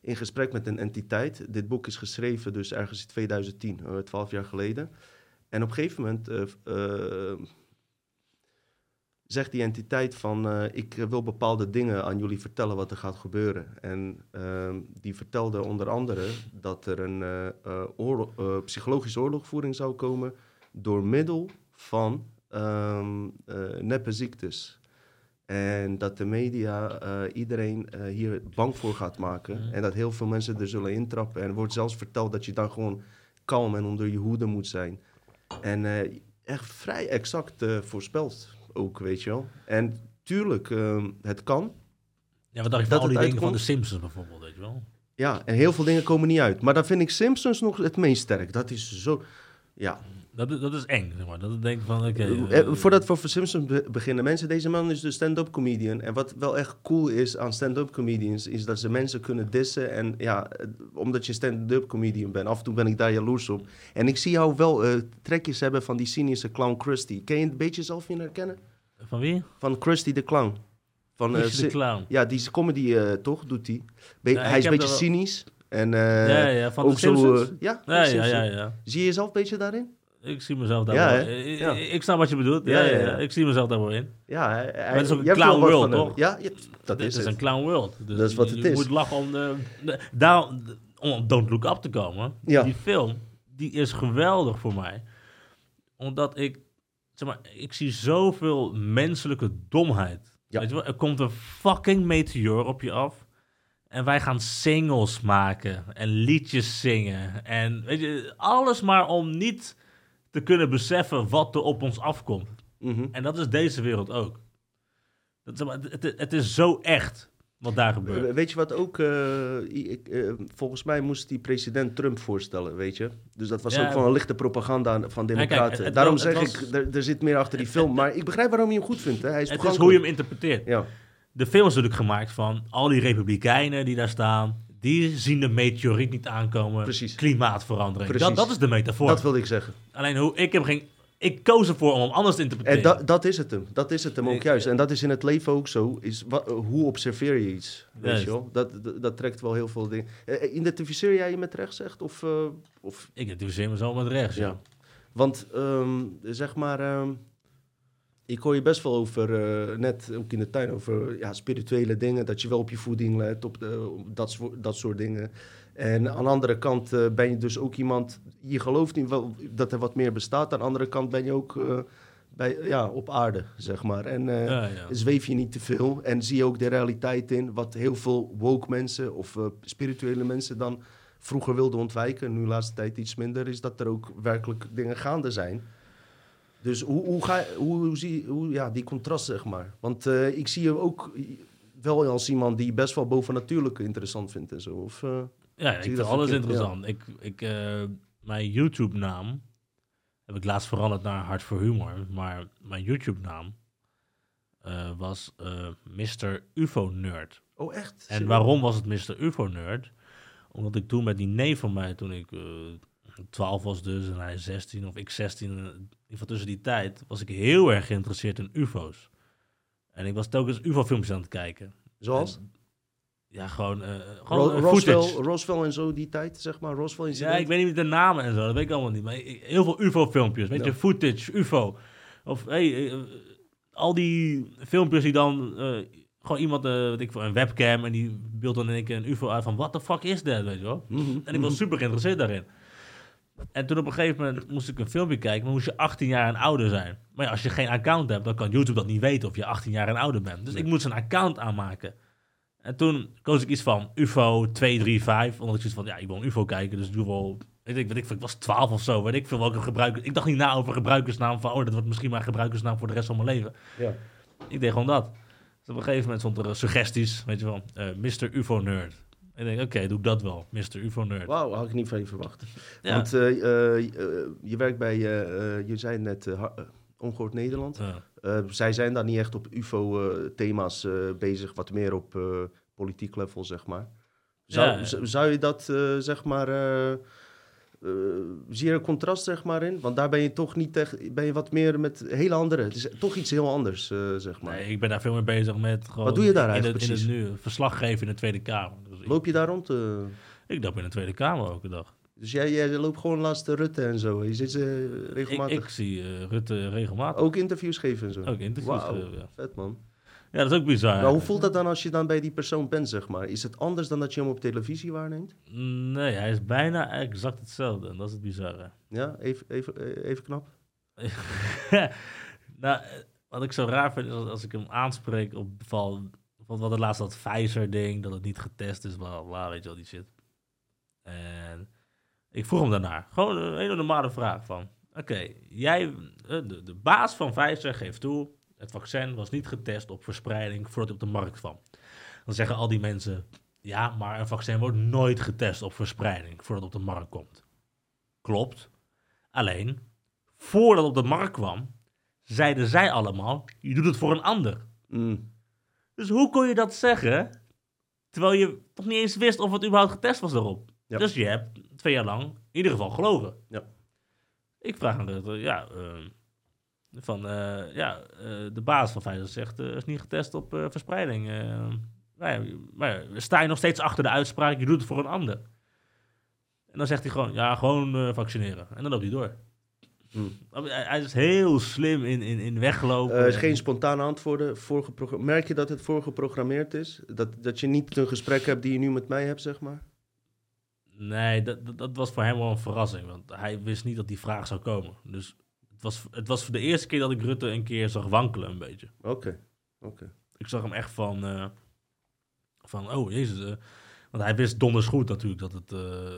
[0.00, 1.46] in gesprek met een entiteit.
[1.48, 4.90] Dit boek is geschreven dus ergens in 2010, eh, twaalf jaar geleden.
[5.50, 6.28] En op een gegeven moment
[6.64, 7.32] eh,
[9.22, 10.48] zegt die entiteit van...
[10.48, 13.66] eh, ik wil bepaalde dingen aan jullie vertellen wat er gaat gebeuren.
[13.80, 17.52] En ehm, die vertelde onder andere dat er een
[17.96, 20.34] oorlog, psychologische oorlogvoering zou komen...
[20.72, 24.80] door middel van ehm eh, neppe ziektes.
[25.46, 29.60] En dat de media iedereen hier bang voor gaat maken.
[29.60, 29.74] Mhm.
[29.74, 31.42] En dat heel veel mensen er zullen intrappen.
[31.42, 33.02] En er wordt zelfs verteld dat je dan gewoon
[33.44, 35.00] kalm en onder je hoede moet zijn.
[35.60, 39.46] En eh, echt vrij exact eh, voorspeld ook, weet je wel.
[39.66, 41.72] En tuurlijk, ehm, het kan.
[42.50, 43.58] ja, wat dacht je van al die dingen van de?
[43.58, 44.82] Simpsons bijvoorbeeld, weet je wel?
[45.14, 46.60] Ja, en heel veel dingen komen niet uit.
[46.60, 48.52] Maar dan vind ik Simpsons nog het meest sterk.
[48.52, 49.22] Dat is zo...
[49.74, 50.00] Ja,
[50.34, 51.38] Dat, is- dat is eng, zeg maar.
[51.38, 52.22] Dat ik denk van, oké...
[52.22, 56.00] Eh, eh, voordat we over Simpsons be- beginnen, mensen, deze man is de stand-up comedian.
[56.00, 59.90] En wat wel echt cool is aan stand-up comedians, is dat ze mensen kunnen dissen.
[59.92, 63.48] En ja, eh, omdat je stand-up comedian bent, af en toe ben ik daar jaloers
[63.48, 63.66] op.
[63.94, 67.24] En ik zie jou wel eh, trekjes hebben van die cynische clown Krusty.
[67.24, 68.56] Ken je een beetje zelf in herkennen?
[69.08, 69.42] Van wie?
[69.58, 70.54] Van Krusty de Clown.
[71.14, 72.04] Van, eh, Krusty de Clown.
[72.08, 73.82] Ja, die comedy eh, toch, doet hij.
[74.22, 75.44] Ja, hij is een beetje cynisch.
[75.68, 77.12] En eh, ja, ja, van de zo...
[77.34, 78.74] Eh, ja, ja, ja.
[78.84, 79.98] Zie je jezelf een beetje daarin?
[80.22, 81.32] Ik zie mezelf daar Ja, wel hè?
[81.36, 81.72] ik, Ja.
[81.72, 82.66] ik snap wat je bedoelt.
[82.66, 83.16] Ja, Ja.
[83.18, 84.10] Ik zie mezelf daar wel in.
[84.26, 85.90] Ja, hij, het is ook een je clown world, hem.
[85.90, 86.12] toch?
[86.16, 86.38] Ja,
[86.84, 87.26] dat Dit is is het.
[87.26, 87.96] een clown world.
[88.06, 88.76] Dus Dat is wat je, het je is.
[88.76, 89.54] moet lachen om de...
[89.84, 90.48] de daar,
[90.98, 92.34] om Don't Look Up te komen.
[92.42, 93.18] Die film,
[93.56, 95.02] die is geweldig voor mij.
[95.96, 96.58] Omdat ik...
[97.14, 100.38] Zeg maar, ik zie zoveel menselijke domheid.
[100.48, 100.84] Weet je wel?
[100.84, 103.26] Er komt een fucking meteor op je af.
[103.88, 107.44] En wij gaan singles maken en liedjes zingen.
[107.44, 109.76] En weet je, alles maar om niet
[110.30, 112.48] te kunnen beseffen wat er op ons afkomt.
[112.78, 113.04] Mhm.
[113.12, 114.40] En dat is deze wereld ook.
[115.44, 118.20] Dat, het, het is zo echt wat daar gebeurt.
[118.20, 118.98] We- Weet je wat ook...
[118.98, 123.10] eh, ik, eh, volgens mij moest die president Trump voorstellen, weet je?
[123.36, 123.86] Dus dat was Ja.
[123.86, 125.84] ook van een lichte propaganda van kijk, democraten.
[125.84, 127.94] het- Daarom het zeg was- ik, er, er zit meer achter die film.
[127.94, 129.28] Maar ik begrijp waarom je hem goed vindt, hè?
[129.30, 130.66] Hij is Het is hoe je hem interpreteert.
[130.66, 130.86] Ja,
[131.32, 134.64] De film is natuurlijk gemaakt van al die republikeinen die daar staan.
[134.80, 136.82] Die zien de meteoriet niet aankomen.
[136.82, 137.14] Precies.
[137.14, 138.10] Klimaatverandering.
[138.10, 138.28] Precies.
[138.28, 139.08] Dat, dat is de metafoor.
[139.08, 139.74] dat wilde ik zeggen.
[139.92, 140.82] Alleen hoe ik heb geen...
[141.18, 142.96] Ik koos ervoor om hem anders te En interpreteren.
[142.98, 143.66] da, dat is het hem.
[143.72, 144.66] Dat is het hem ook juist.
[144.66, 145.98] En dat is in het leven ook zo.
[146.00, 147.86] Is hoe observeer je iets?
[148.00, 148.48] Weet je wel?
[148.52, 150.06] Dat, dat, dat trekt wel heel veel dingen.
[150.24, 152.02] Eh, identificeer jij je met rechts echt?
[152.02, 152.44] Of, eh,
[152.80, 154.36] of Ik identificeer mezelf met rechts.
[154.36, 154.60] Ja.
[155.12, 157.08] Want ehm, zeg maar, ehm,
[158.30, 159.34] ik hoor je best wel over,
[159.70, 162.26] eh, net ook in de tuin, over ja, spirituele dingen.
[162.26, 165.30] Dat je wel op je voeding let, op, de, op dat, soort- dat soort dingen.
[165.72, 169.34] En aan de andere kant eh, ben je dus ook iemand, je gelooft niet wel
[169.50, 170.52] dat er wat meer bestaat.
[170.52, 171.78] Aan de andere kant ben je ook, eh,
[172.36, 174.04] bij, ja, op aarde, zeg maar.
[174.04, 174.68] En Ja, ja.
[174.90, 178.34] zweef je niet te veel en zie je ook de realiteit in, wat heel veel
[178.38, 180.82] woke mensen of spirituele mensen dan
[181.18, 184.96] vroeger wilden ontwijken, nu de laatste tijd iets minder, is dat er ook werkelijk dingen
[184.96, 185.62] gaande zijn.
[186.62, 189.74] Dus hoe, hoe ga hoe, hoe zie hoe, ja, die contrast, zeg maar.
[189.80, 191.10] Want eh, ik zie je ook
[191.80, 194.76] wel als iemand die best wel bovennatuurlijk interessant vindt en zo.
[194.76, 195.22] Of, eh,
[195.56, 196.50] Ja, ik vind alles verkeerd?
[196.50, 196.86] interessant.
[196.86, 197.82] Ik, ik, eh,
[198.20, 199.42] mijn YouTube-naam
[200.24, 202.06] heb ik laatst veranderd naar Hart voor Humor.
[202.10, 203.54] Maar mijn YouTube-naam
[204.96, 205.34] was
[205.82, 206.42] Mr.
[206.54, 207.42] UFO-nerd.
[207.54, 208.06] Oh, echt?
[208.08, 209.20] En waarom was het Mr.
[209.20, 209.92] UFO-nerd?
[210.52, 212.40] Omdat ik toen met die neef van mij, toen ik eh
[213.30, 217.04] 12 was dus en hij 16 of ik 16, in ieder geval tussen die tijd,
[217.08, 219.10] was ik heel erg geïnteresseerd in UFO's.
[219.90, 221.74] En ik was telkens UFO-filmpjes aan het kijken.
[221.98, 222.36] Zoals?
[222.36, 222.52] En-
[223.28, 223.94] ja, gewoon, eh
[224.24, 225.22] gewoon Ro eh, Roswell.
[225.24, 226.74] Roswell en zo, die tijd, zeg maar.
[226.74, 227.40] Roswell Ja, incident.
[227.40, 229.02] ik weet niet de namen en zo, dat weet ik allemaal niet.
[229.02, 230.64] Maar heel veel UFO-filmpjes, weet Ja.
[230.64, 231.78] je, footage, UFO.
[232.24, 232.92] Of hey,
[233.72, 235.54] al die filmpjes die dan
[236.22, 239.08] gewoon iemand, wat ik voor een webcam en die beeldt dan in één keer een
[239.10, 240.84] UFO uit van what the fuck is dat, weet je wel?
[240.88, 242.44] Mhm, En ik was super geïnteresseerd daarin.
[243.52, 246.08] En toen op een gegeven moment moest ik een filmpje kijken, maar moest je 18
[246.08, 246.98] jaar en ouder zijn.
[247.14, 249.44] Maar ja, als je geen account hebt, dan kan YouTube dat niet weten of je
[249.44, 250.46] 18 jaar en ouder bent.
[250.46, 251.94] Dus ik moest een account aanmaken.
[252.60, 256.16] En toen koos ik iets van UFO 235, omdat ik zoiets van, ja, ik wil
[256.16, 259.02] een UFO kijken, dus ik doe wel, weet ik, weet ik, was 12 of zo,
[259.02, 260.04] weet ik veel welke gebruiker.
[260.04, 262.94] Ik dacht niet na over gebruikersnaam van, oh, dat wordt misschien mijn gebruikersnaam voor de
[262.94, 263.54] rest van mijn leven.
[263.78, 263.92] Ja.
[264.48, 265.10] Ik deed gewoon dat.
[265.60, 268.32] Dus op een gegeven moment stond er eh, suggesties, weet je wel, eh Mr.
[268.32, 268.94] UFO Nerd.
[269.40, 270.76] Ik denk, oké, doe ik dat wel, Mr.
[270.76, 271.26] UFO Nerd.
[271.26, 272.42] Wauw, had ik niet van je verwacht.
[272.82, 272.94] Ja.
[272.94, 274.98] Want eh, eh, eh, je werkt bij,
[275.66, 276.50] je zei net, eh, eh,
[276.98, 277.76] Ongehoord Nederland.
[277.76, 278.02] Ja.
[278.20, 282.42] Eh, zij zijn daar niet echt op UFO-thema's eh, bezig, wat meer op eh,
[282.74, 283.88] politiek level, zeg maar.
[284.46, 284.84] Zou, Ja.
[285.06, 286.46] zou je dat, eh, zeg maar,
[287.80, 287.96] eh, eh,
[288.48, 289.80] zie je er contrast, zeg maar, in?
[289.80, 292.74] Want daar ben je toch niet echt, ben je wat meer met hele andere, het
[292.74, 294.54] is toch iets heel anders, eh, zeg maar.
[294.54, 296.04] Nee, ik ben daar veel mee bezig met gewoon...
[296.04, 298.40] Wat doe je daar in eigenlijk het, in het nu, verslag geven in de Tweede
[298.40, 298.78] Kamer.
[298.88, 299.70] Dus Loop je daar rond?
[299.70, 299.76] eh?
[300.46, 301.94] ik loop in de Tweede Kamer elke dag.
[302.14, 304.24] dus jij, jij loopt gewoon laatst de Rutte en zo.
[304.24, 308.20] Je zit ze regelmatig ik zie Rutte regelmatig ook interviews geven en zo.
[308.20, 309.28] ook interviews Wauw, geven, ja.
[309.36, 309.78] vet man.
[310.32, 311.02] Ja, dat is ook bizar.
[311.02, 313.24] Maar hoe voelt dat dan als je dan bij die persoon bent, zeg maar?
[313.24, 315.34] Is het anders dan dat je hem op televisie waarneemt?
[315.92, 317.88] Nee, hij is bijna exact hetzelfde.
[317.88, 318.70] En dat is het bizarre.
[318.88, 320.48] Ja, even, even, even knap.
[322.56, 322.82] nou,
[323.28, 326.12] wat ik zo raar vind, is als, ik hem aanspreek op van,
[326.46, 329.62] van wat het laatst dat Pfizer-ding, dat het niet getest is, bla bla, bla, weet
[329.62, 330.06] je wel, die shit.
[331.02, 331.68] En
[332.30, 333.06] ik vroeg hem daarnaar.
[333.10, 335.94] Gewoon een hele normale vraag van, oké, jij,
[336.28, 340.70] eh, de, de baas van Pfizer geeft toe, het vaccin was niet getest op verspreiding
[340.70, 341.60] voordat het op de markt kwam.
[342.24, 343.26] Dan zeggen al die mensen,
[343.60, 347.44] ja, maar een vaccin wordt nooit getest op verspreiding voordat het op de markt komt.
[348.20, 348.70] Klopt.
[349.30, 349.78] Alleen,
[350.36, 351.74] voordat het op de markt kwam,
[352.22, 354.66] zeiden zij allemaal, je doet het voor een ander.
[354.88, 355.32] Mm.
[355.94, 357.42] Dus hoe kon je dat zeggen,
[358.10, 360.70] terwijl je toch niet eens wist of het überhaupt getest was erop?
[360.86, 360.98] Ja.
[360.98, 363.44] Dus je hebt twee jaar lang in ieder geval gelogen.
[363.48, 363.62] Ja.
[364.58, 366.04] Ik vraag aan Rutte, ja, eh,
[366.94, 371.26] van, eh, ja, eh, de baas van Pfizer zegt, eh is niet getest op verspreiding.
[372.16, 375.06] maar, ja, maar sta je nog steeds achter de uitspraak, je doet het voor een
[375.06, 375.40] ander.
[376.72, 378.66] En dan zegt hij gewoon, ja, gewoon vaccineren.
[378.74, 379.36] En dan loopt hij door.
[380.10, 380.32] Hmm.
[380.50, 383.20] Hij, is heel slim in, in, in weglopen.
[383.20, 384.56] Eh, is geen spontane antwoorden.
[385.18, 387.00] Merk je dat het voorgeprogrammeerd is?
[387.06, 389.82] Dat, dat je niet een gesprek hebt die je nu met mij hebt, zeg maar?
[390.96, 393.06] Nee, dat, dat, dat was voor hem wel een verrassing.
[393.06, 394.94] Want hij wist niet dat die vraag zou komen.
[395.04, 395.36] Dus
[395.82, 398.58] was, het was voor de eerste keer dat ik Rutte een keer zag wankelen een
[398.58, 398.88] beetje.
[399.00, 399.40] Oké,
[399.80, 400.12] oké.
[400.36, 401.24] Ik zag hem echt van...
[401.24, 401.44] eh,
[402.58, 403.38] van, oh jezus.
[403.50, 403.56] eh,
[404.10, 406.16] want hij wist donders goed natuurlijk dat het eh,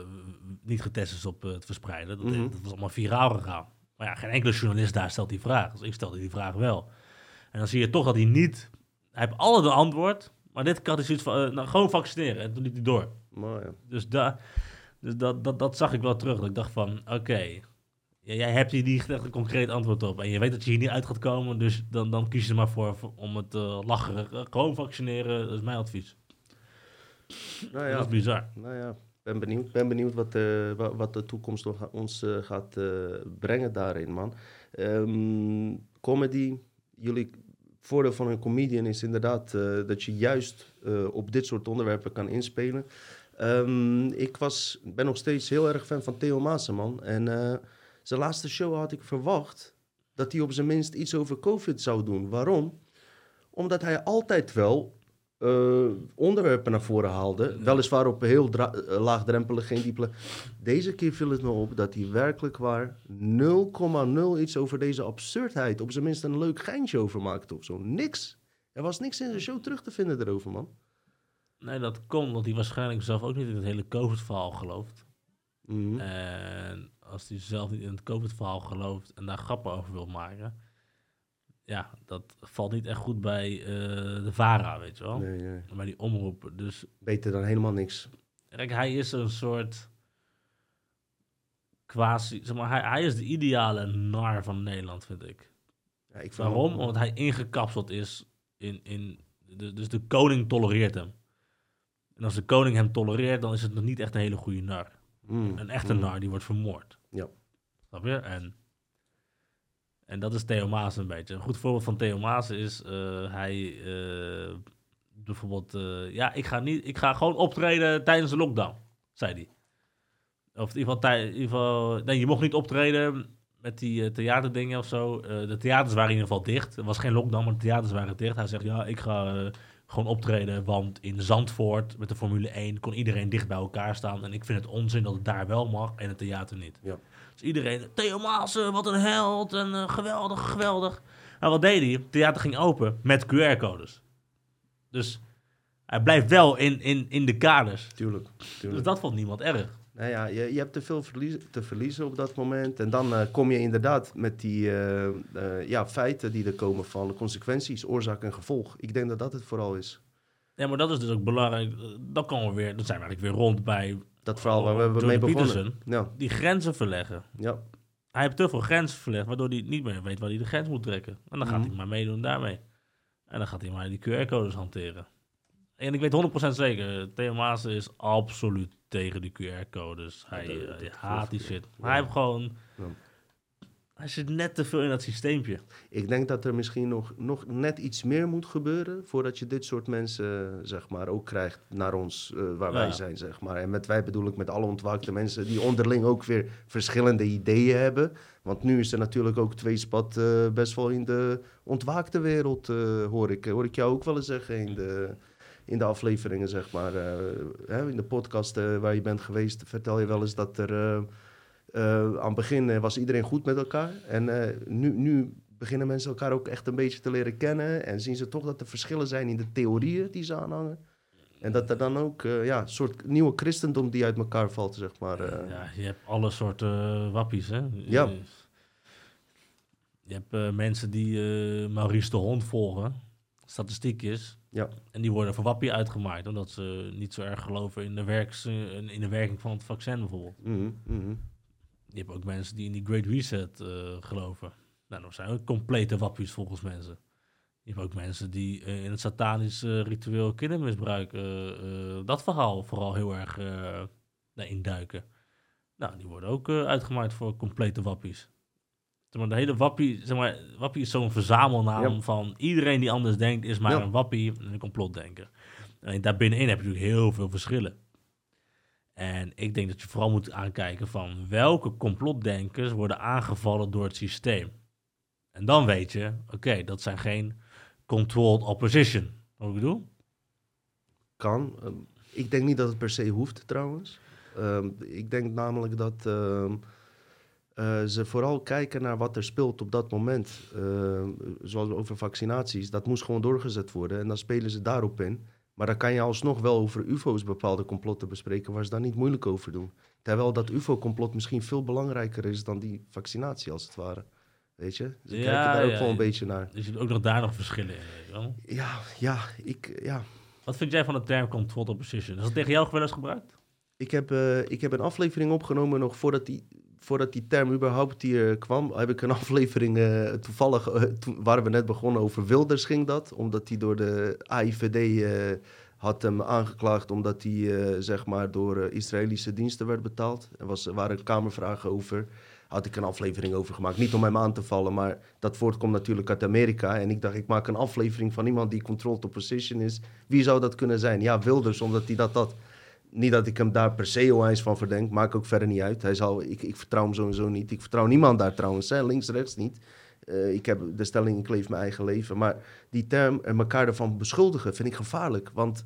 [0.61, 2.17] niet getest is op het verspreiden.
[2.17, 2.41] Dat, Mhm.
[2.49, 3.67] dat was allemaal viraal gegaan.
[3.95, 5.71] Maar ja, geen enkele journalist daar stelt die vraag.
[5.71, 6.89] Dus ik stelde die vraag wel.
[7.51, 8.69] En dan zie je toch dat hij niet...
[9.11, 10.31] Hij heeft alle de antwoord.
[10.53, 12.41] Maar dit had hij zoiets van, nou, gewoon vaccineren.
[12.41, 13.11] En toen liep hij door.
[13.29, 13.71] Maar ja.
[13.87, 14.39] Dus, da,
[14.99, 16.37] dus dat, dat, dat zag ik wel terug.
[16.39, 17.59] Dat ik dacht van, oké,
[18.23, 20.21] ja, jij hebt hier niet echt een concreet antwoord op.
[20.21, 21.57] En je weet dat je hier niet uit gaat komen.
[21.59, 24.31] Dus dan, dan kies je er maar voor, om het uh, lacherig.
[24.31, 26.17] eh, gewoon vaccineren, dat is mijn advies.
[27.71, 28.47] Nou Dat ja, is bizar.
[28.55, 28.97] nou ja.
[29.23, 32.85] Ben benieuwd, ben benieuwd wat, eh, wa- wat de toekomst nog ons eh, gaat eh,
[33.39, 34.33] brengen daarin, man.
[34.71, 36.57] Ehm, comedy,
[36.95, 37.29] jullie
[37.79, 42.11] voordeel van een comedian is inderdaad eh, dat je juist eh, op dit soort onderwerpen
[42.11, 42.85] kan inspelen.
[43.37, 47.03] Ehm, ik was, ben nog steeds heel erg fan van Theo Maassen, man.
[47.03, 47.57] En eh,
[48.03, 49.75] zijn laatste show had ik verwacht
[50.15, 52.29] dat hij op zijn minst iets over COVID zou doen.
[52.29, 52.79] Waarom?
[53.49, 54.97] Omdat hij altijd wel
[55.37, 57.57] eh, onderwerpen naar voren haalde.
[57.63, 60.09] Weliswaar op heel eh, laagdrempelig, geen diepe.
[60.59, 65.81] Deze keer viel het me op dat hij werkelijk waar 0,0 iets over deze absurdheid,
[65.81, 67.77] op zijn minst een leuk geintje over maakte of zo.
[67.77, 68.37] Niks.
[68.71, 70.69] Er was niks in de show terug te vinden erover, man.
[71.59, 75.05] Nee, dat komt omdat hij waarschijnlijk zelf ook niet in het hele COVID-verhaal gelooft.
[75.61, 75.99] Mhm.
[75.99, 80.57] En als hij zelf niet in het COVID-verhaal gelooft en daar grappen over wil maken,
[81.65, 83.65] ja, dat valt niet echt goed bij eh,
[84.23, 85.17] de VARA, weet je wel.
[85.17, 85.61] Nee, nee.
[85.75, 86.55] Bij die omroepen.
[86.55, 88.09] Dus Beter dan helemaal niks.
[88.49, 89.89] kijk, hij is een soort
[91.85, 95.51] quasi, zeg maar, hij, hij is de ideale nar van Nederland, vind ik.
[96.13, 96.69] Ja, ik vind Waarom?
[96.71, 98.25] hem- Omdat hij ingekapseld is
[98.57, 101.13] in, in de, dus de koning tolereert hem.
[102.15, 104.61] En als de koning hem tolereert, dan is het nog niet echt een hele goede
[104.61, 104.91] nar.
[105.25, 105.99] Mm, Een echte mm.
[105.99, 106.97] nar, die wordt vermoord.
[107.09, 107.27] Ja.
[107.87, 108.15] Snap je?
[108.15, 108.55] En,
[110.05, 111.33] en dat is Theo Maas een beetje.
[111.33, 114.55] Een goed voorbeeld van Theo Maas is, eh, hij eh,
[115.13, 118.75] bijvoorbeeld, eh, ja, ik ga, niet, ik ga gewoon optreden tijdens de lockdown,
[119.11, 119.47] zei hij.
[120.63, 124.79] Of in ieder geval, in ieder geval nee, je mocht niet optreden met die theaterdingen
[124.79, 125.21] of zo.
[125.21, 126.77] De theaters waren in ieder geval dicht.
[126.77, 128.35] Er was geen lockdown, maar de theaters waren dicht.
[128.35, 129.51] Hij zegt, ja, ik ga
[129.93, 134.23] gewoon optreden, want in Zandvoort met de Formule 1 kon iedereen dicht bij elkaar staan.
[134.23, 136.79] En ik vind het onzin dat het daar wel mag en het theater niet.
[136.83, 136.97] Ja.
[137.33, 141.01] Dus iedereen, Theo Maassen, wat een held en eh, geweldig, geweldig.
[141.39, 141.91] Nou, wat deed hij?
[141.91, 144.01] Het theater ging open met QR-codes.
[144.89, 145.19] Dus
[145.85, 147.87] hij blijft wel in, in, in de kaders.
[147.95, 148.27] Tuurlijk.
[148.37, 148.83] Dus tuurlijk.
[148.83, 149.79] dat vond niemand erg.
[149.95, 151.03] Nou ja, je, je hebt te veel
[151.51, 152.79] te verliezen op dat moment.
[152.79, 156.85] En dan eh, kom je inderdaad met die eh, eh, ja, feiten die er komen
[156.85, 158.75] van de consequenties, oorzaak en gevolg.
[158.77, 160.01] Ik denk dat dat het vooral is.
[160.55, 161.73] Ja, maar dat is dus ook belangrijk.
[161.99, 164.83] Dan komen we weer, dan zijn we eigenlijk weer rond bij Dat verhaal waar we
[164.83, 165.45] Jordan mee begonnen.
[165.45, 165.73] Peterson.
[165.85, 167.23] Ja, die grenzen verleggen.
[167.37, 167.59] ja,
[168.11, 170.67] Hij heeft te veel grenzen verlegd, waardoor hij niet meer weet waar hij de grens
[170.67, 171.17] moet trekken.
[171.29, 171.67] En dan gaat Mhm.
[171.67, 172.59] hij maar meedoen daarmee.
[173.27, 175.07] En dan gaat hij maar die QR-codes hanteren.
[175.75, 180.25] En ik weet 100% zeker, Theo Maas is absoluut tegen die QR-codes.
[180.27, 181.65] Hij, dat- eh, dat hij geloof haat die shit.
[181.77, 182.51] Maar hij heeft gewoon...
[183.93, 185.59] Hij zit net te veel in dat systeempje.
[185.89, 189.65] ik denk dat er misschien nog, nog net iets meer moet gebeuren voordat je dit
[189.65, 193.55] soort mensen, zeg maar, ook krijgt naar ons, eh, waar wij zijn, zeg maar.
[193.55, 197.77] En met wij bedoel ik met alle ontwaakte mensen die onderling ook weer verschillende ideeën
[197.77, 198.11] hebben.
[198.41, 203.05] Want nu is er natuurlijk ook tweespat eh best wel in de ontwaakte wereld, eh,
[203.05, 205.15] hoor, ik, hoor ik jou ook wel eens zeggen in de,
[205.73, 206.95] in de afleveringen, zeg maar.
[206.95, 207.35] eh,
[207.67, 210.73] hè, in de podcast eh, waar je bent geweest, vertel je wel eens dat er...
[211.71, 213.91] eh, aan het begin was iedereen goed met elkaar.
[214.07, 217.85] En nu, nu beginnen mensen elkaar ook echt een beetje te leren kennen.
[217.85, 220.79] En zien ze toch dat er verschillen zijn in de theorieën die ze aanhangen.
[221.39, 224.99] En dat er dan ook ja, een soort nieuwe christendom die uit elkaar valt, zeg
[224.99, 225.47] maar.
[225.49, 227.61] Ja, je hebt alle soorten wappies, hè?
[227.71, 228.09] Ja.
[230.03, 231.19] Je, hebt mensen die
[231.67, 232.95] Maurice de Hond volgen,
[233.45, 234.37] statistiekjes.
[234.53, 234.69] Ja.
[234.91, 238.45] En die worden voor wappie uitgemaakt, omdat ze niet zo erg geloven in de, werks,
[238.45, 240.43] eh, in de werking van het vaccin bijvoorbeeld.
[240.43, 241.15] Mhm, mhm.
[241.87, 243.67] Je hebt ook mensen die in die Great Reset eh,
[243.99, 244.51] geloven.
[244.87, 246.97] Nou, dat zijn ook complete wappies volgens mensen.
[247.61, 251.11] Je hebt ook mensen die eh, in het satanisch ritueel kindermisbruik,
[252.05, 253.37] dat verhaal vooral heel erg
[254.33, 255.03] naar induiken.
[255.75, 258.29] Nou, die worden ook uitgemaakt voor complete wappies.
[259.13, 263.45] Maar, de hele wappie, zeg maar, wappie is zo'n verzamelnaam van iedereen die anders denkt
[263.45, 265.29] is maar een wappie en een complotdenker.
[265.79, 267.77] En daarbinnenin heb je natuurlijk heel veel verschillen.
[268.93, 273.95] En ik denk dat je vooral moet aankijken van welke complotdenkers worden aangevallen door het
[273.95, 274.51] systeem.
[275.31, 277.41] En dan weet je, oké, dat zijn geen
[277.85, 279.09] controlled opposition.
[279.35, 279.87] Wat ik bedoel?
[281.17, 281.55] Kan.
[281.63, 281.73] Ehm,
[282.11, 283.99] ik denk niet dat het per se hoeft, trouwens.
[284.35, 286.55] Ehm, ik denk namelijk dat ehm,
[287.53, 290.29] eh, ze vooral kijken naar wat er speelt op dat moment.
[290.55, 291.09] Ehm,
[291.41, 292.69] zoals over vaccinaties.
[292.69, 293.99] Dat moest gewoon doorgezet worden.
[293.99, 295.25] En dan spelen ze daarop in.
[295.53, 298.53] Maar dan kan je alsnog wel over UFO's bepaalde complotten bespreken...
[298.53, 299.71] waar ze daar niet moeilijk over doen.
[300.01, 302.43] Terwijl dat UFO-complot misschien veel belangrijker is...
[302.43, 304.05] dan die vaccinatie, als het ware.
[304.55, 304.91] Weet je?
[305.05, 306.49] Ze Ja, kijken daar ook wel een beetje naar.
[306.53, 307.81] Je hebt ook nog daar nog verschillen in.
[307.97, 308.35] Weet je wel?
[308.45, 309.79] Ja, ja, ik...
[309.83, 310.03] Ja.
[310.43, 312.17] Wat vind jij van de term controlled opposition?
[312.17, 313.37] Is dat tegen jou wel eens gebruikt?
[313.77, 316.47] Ik heb, eh, ik heb een aflevering opgenomen nog voordat die,
[316.83, 318.71] voordat die term überhaupt hier kwam.
[318.75, 322.87] Heb ik een aflevering eh, toevallig, eh, toen waren we net begonnen over Wilders ging
[322.87, 323.13] dat.
[323.13, 325.11] Omdat hij door de AIVD eh,
[325.83, 330.29] had hem aangeklaagd omdat hij eh, zeg maar door eh, Israëlische diensten werd betaald.
[330.39, 332.05] Er was, waren kamervragen over.
[332.47, 333.77] Had ik een aflevering over gemaakt.
[333.77, 336.79] Niet om hem aan te vallen, maar dat voortkomt natuurlijk uit Amerika.
[336.79, 339.81] En ik dacht, ik maak een aflevering van iemand die controlled opposition is.
[340.07, 341.01] Wie zou dat kunnen zijn?
[341.01, 342.35] Ja, Wilders, omdat hij dat had.
[342.93, 345.81] Niet dat ik hem daar per se onwijs van verdenk, maakt ook verder niet uit.
[345.81, 347.51] Hij zal, ik, ik vertrouw hem sowieso niet.
[347.51, 348.85] Ik vertrouw niemand daar trouwens, hè?
[348.85, 349.57] links, rechts niet.
[349.99, 352.17] eh, ik heb de stelling, ik leef mijn eigen leven.
[352.17, 352.35] Maar
[352.69, 355.29] die term en elkaar ervan beschuldigen vind ik gevaarlijk.
[355.33, 355.65] Want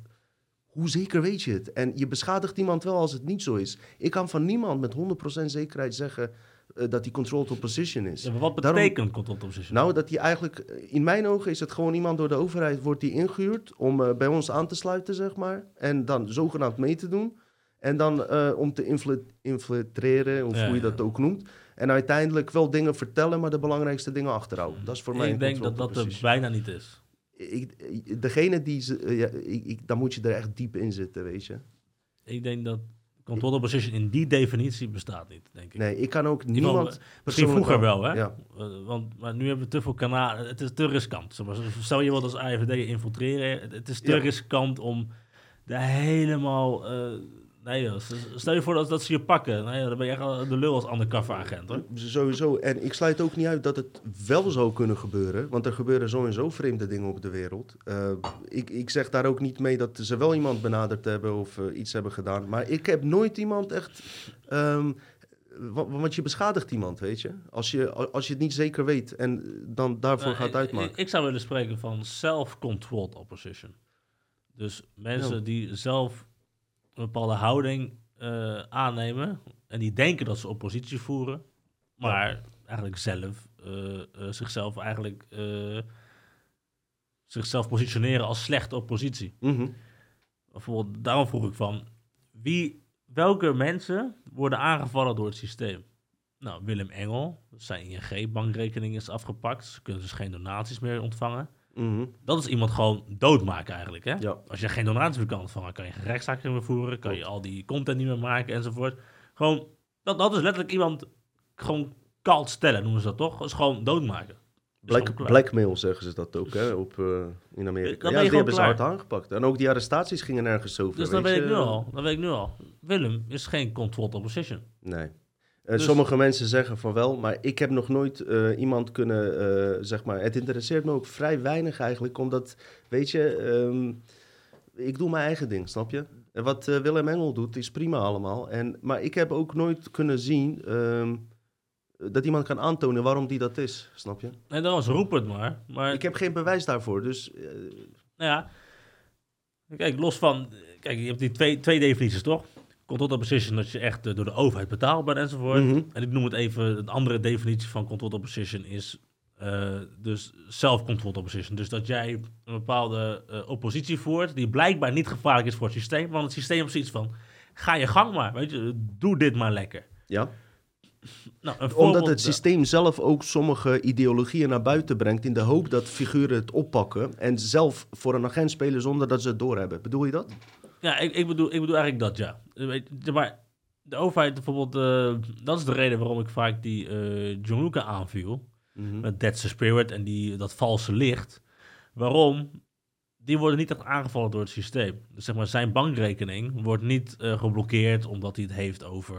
[0.66, 1.72] hoe zeker weet je het?
[1.72, 3.78] En je beschadigt iemand wel als het niet zo is.
[3.98, 4.94] Ik kan van niemand met
[5.42, 6.30] 100% zekerheid zeggen
[6.74, 8.22] eh, dat hij controlled opposition is.
[8.22, 9.74] Ja, maar wat Daarom- betekent control opposition?
[9.74, 12.82] Nou, dat hij eigenlijk, eh, in mijn ogen is het gewoon iemand door de overheid
[12.82, 15.66] wordt die ingehuurd om eh, bij ons aan te sluiten, zeg maar.
[15.74, 17.38] En dan zogenaamd mee te doen.
[17.78, 20.88] En dan om te infil- infiltreren, of Ja, hoe je ja.
[20.90, 21.48] dat ook noemt.
[21.74, 24.84] En uiteindelijk wel dingen vertellen, maar de belangrijkste dingen achterhouden.
[24.84, 27.02] Dat is voor mij ik denk dat dat er bijna niet is.
[27.36, 31.24] Ik, degene die ze, ja, ik, ik, dan moet je er echt diep in zitten,
[31.24, 31.58] weet je.
[32.24, 32.78] Ik denk dat
[33.28, 35.78] control opposition in die definitie bestaat niet, denk ik.
[35.78, 37.00] Nee, ik kan ook niemand...
[37.24, 38.12] Misschien vroeger wel- hè?
[38.12, 38.34] Ja.
[38.58, 40.46] Eh, want, maar nu hebben we te veel kanalen.
[40.46, 41.40] Het is te riskant.
[41.80, 43.60] Stel je wilt als AIVD infiltreren.
[43.60, 44.18] Het, het is te Ja.
[44.18, 45.08] riskant om
[45.66, 46.86] daar helemaal...
[46.90, 47.12] eh,
[47.68, 47.98] nee, joh.
[48.36, 49.64] Stel je voor dat, dat ze je pakken.
[49.64, 51.82] Nee, dan ben je echt de lul als undercover agent, hoor.
[51.94, 52.56] Sowieso.
[52.56, 55.48] En ik sluit ook niet uit dat het wel zou kunnen gebeuren.
[55.48, 57.74] Want er gebeuren sowieso vreemde dingen op de wereld.
[57.84, 58.10] Eh,
[58.48, 61.78] ik, ik zeg daar ook niet mee dat ze wel iemand benaderd hebben of eh,
[61.78, 62.48] iets hebben gedaan.
[62.48, 64.02] Maar ik heb nooit iemand echt.
[64.48, 67.30] wa- want je beschadigt iemand, weet je.
[67.50, 70.90] Als je, als je het niet zeker weet en dan daarvoor Nou, gaat uitmaken.
[70.90, 73.74] Ik, ik zou willen spreken van self-controlled opposition.
[74.54, 75.40] Dus mensen Ja.
[75.42, 76.26] die zelf
[76.98, 81.42] een bepaalde houding eh, aannemen en die denken dat ze oppositie voeren,
[81.94, 85.26] maar eigenlijk zelf eh, eh, zichzelf eigenlijk
[87.26, 89.34] zichzelf positioneren als slechte oppositie.
[89.40, 89.68] Mhm.
[90.52, 91.86] Bijvoorbeeld, daarom vroeg ik van
[92.30, 95.84] wie, welke mensen worden aangevallen door het systeem?
[96.38, 99.64] Nou, Willem Engel, zijn ING-bankrekening is afgepakt.
[99.64, 101.48] Ze kunnen dus geen donaties meer ontvangen.
[101.78, 102.04] Mhm.
[102.24, 104.04] Dat is iemand gewoon doodmaken eigenlijk.
[104.04, 104.14] Hè?
[104.14, 104.38] Ja.
[104.46, 106.98] Als je geen donaties meer kan ontvangen, kan je geen rechtszaak meer voeren.
[106.98, 108.98] Kan je al die content niet meer maken enzovoort.
[109.34, 109.66] Gewoon,
[110.02, 111.04] dat, dat is letterlijk iemand
[111.54, 113.38] gewoon koud stellen, noemen ze dat toch?
[113.38, 114.36] Dat is gewoon doodmaken.
[114.80, 118.02] Dat Black, blackmail zeggen ze dat ook hè, op, eh, in Amerika.
[118.02, 119.32] Dan ja, die hebben ze hard aangepakt.
[119.32, 120.96] En ook die arrestaties gingen nergens over.
[120.96, 121.86] Dus dan weet weet ik nu al.
[121.92, 122.56] Dan weet ik nu al.
[122.80, 124.60] Willem is geen controlled opposition.
[124.80, 125.08] Nee.
[125.68, 129.38] Eh, Dus- Sommige mensen zeggen van wel, maar ik heb nog nooit eh, iemand kunnen,
[129.40, 132.56] eh, zeg maar, het interesseert me ook vrij weinig eigenlijk, omdat,
[132.88, 133.92] weet je, ehm,
[134.86, 136.04] ik doe mijn eigen ding, snap je?
[136.32, 138.50] En wat Willem Engel doet, is prima allemaal.
[138.50, 141.16] En, maar ik heb ook nooit kunnen zien ehm,
[141.96, 144.30] dat iemand kan aantonen waarom die dat is, snap je?
[144.48, 145.58] Nee, dan was roep het maar.
[145.66, 147.30] Maar Ik heb geen bewijs daarvoor, dus
[148.16, 148.50] Nou ja,
[149.76, 150.48] kijk, los van,
[150.80, 152.44] kijk, je hebt die twee, twee definities toch?
[152.88, 155.64] Controlled opposition, dat je echt eh, door de overheid betaald bent enzovoort.
[155.64, 155.80] mhm.
[155.92, 158.98] En ik noem het even, een andere definitie van controlled opposition is
[159.34, 161.56] eh, dus self-controlled opposition.
[161.56, 165.76] Dus dat jij een bepaalde eh, oppositie voert die blijkbaar niet gevaarlijk is voor het
[165.76, 166.08] systeem.
[166.10, 167.10] Want het systeem heeft zoiets van,
[167.54, 169.86] ga je gang maar, weet je, doe dit maar lekker.
[170.06, 170.30] ja.
[171.40, 175.70] Nou, Omdat voorbeeld- het systeem zelf ook sommige ideologieën naar buiten brengt in de hoop
[175.70, 179.82] dat figuren het oppakken en zelf voor een agent spelen zonder dat ze het doorhebben.
[179.82, 180.32] Bedoel je dat?
[180.80, 182.42] Ja, ik, ik, bedoel, ik bedoel eigenlijk dat, ja.
[183.12, 183.38] Maar
[183.82, 187.82] de overheid bijvoorbeeld, eh, dat is de reden waarom ik vaak die eh John Luca
[187.82, 188.48] aanviel.
[188.72, 189.00] Mhm.
[189.00, 191.42] Met Dead's Spirit en die, dat valse licht.
[191.94, 192.50] Waarom?
[193.16, 195.04] Die worden niet echt aangevallen door het systeem.
[195.10, 199.16] Dus zeg maar, zijn bankrekening wordt niet eh, geblokkeerd omdat hij het heeft over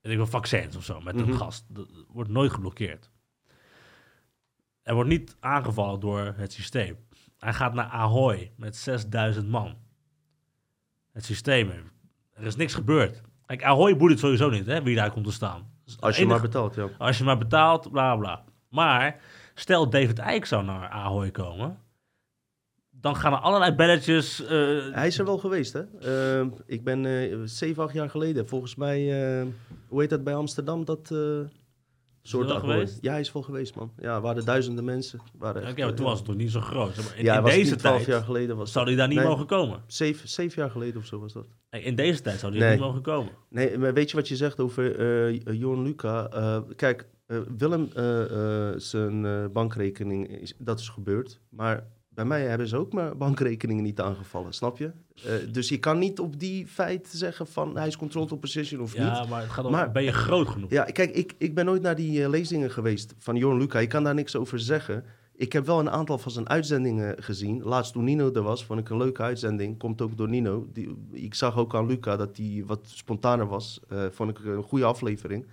[0.00, 1.28] weet ik wel, vaccins of zo met Mhm.
[1.30, 1.64] een gast.
[1.68, 3.10] Dat wordt nooit geblokkeerd.
[4.82, 6.96] Hij wordt niet aangevallen door het systeem.
[7.38, 9.76] Hij gaat naar Ahoy met 6000 man.
[11.12, 11.70] Het systeem.
[12.32, 13.20] Er is niks gebeurd.
[13.46, 15.70] Kijk, Ahoy boeit het sowieso niet, hè, wie daar komt te staan.
[15.84, 16.88] Dus Als je maar betaalt, ja.
[16.98, 18.44] als je maar betaalt, bla bla.
[18.68, 19.20] Maar
[19.54, 21.78] stel David Eyck zou naar Ahoy komen,
[22.90, 24.44] dan gaan er allerlei belletjes.
[24.44, 24.48] eh,
[24.92, 25.82] Hij is er wel geweest, hè?
[26.40, 29.00] Eh, ik ben eh, zeven, acht jaar geleden, volgens mij,
[29.40, 29.46] eh,
[29.88, 31.14] hoe heet dat bij Amsterdam, dat
[32.22, 32.98] soort geweest?
[33.00, 33.92] Ja, hij is wel geweest, man.
[33.98, 35.20] Ja, er waren duizenden mensen.
[35.38, 36.94] Waren echt, maar eh, toen was het nog niet zo groot.
[36.94, 38.56] zeg maar In, ja, deze tijd jaar geleden.
[38.56, 39.26] Was zou hij daar niet Nee.
[39.26, 39.82] mogen komen.
[39.86, 41.46] Zeven, zeven jaar geleden of zo was dat.
[41.70, 42.70] Nee, In deze tijd zou hij Nee.
[42.70, 43.32] niet mogen komen.
[43.48, 44.98] Nee, maar weet je wat je zegt over
[45.30, 46.28] eh Johan Luca?
[46.28, 51.40] Eh, kijk, eh, Willem, eh, eh, zijn eh, bankrekening, is, dat is gebeurd.
[51.48, 54.90] Maar bij mij hebben ze ook mijn bankrekeningen niet aangevallen, snap je?
[55.24, 58.92] Eh, dus je kan niet op die feit zeggen van hij is controlled opposition of
[58.92, 59.02] niet.
[59.06, 60.70] Ja, maar het gaat om, Maar- ben je groot genoeg?
[60.70, 63.78] Ja, kijk, ik, ik ben nooit naar die eh, lezingen geweest van Johan Luca.
[63.78, 65.04] Ik kan daar niks over zeggen.
[65.36, 67.62] Ik heb wel een aantal van zijn uitzendingen gezien.
[67.62, 69.78] Laatst toen Nino er was, vond ik een leuke uitzending.
[69.78, 70.66] Komt ook door Nino.
[70.72, 73.80] Die, ik zag ook aan Luca dat hij wat spontaner was.
[73.88, 75.46] Eh, vond ik een goede aflevering.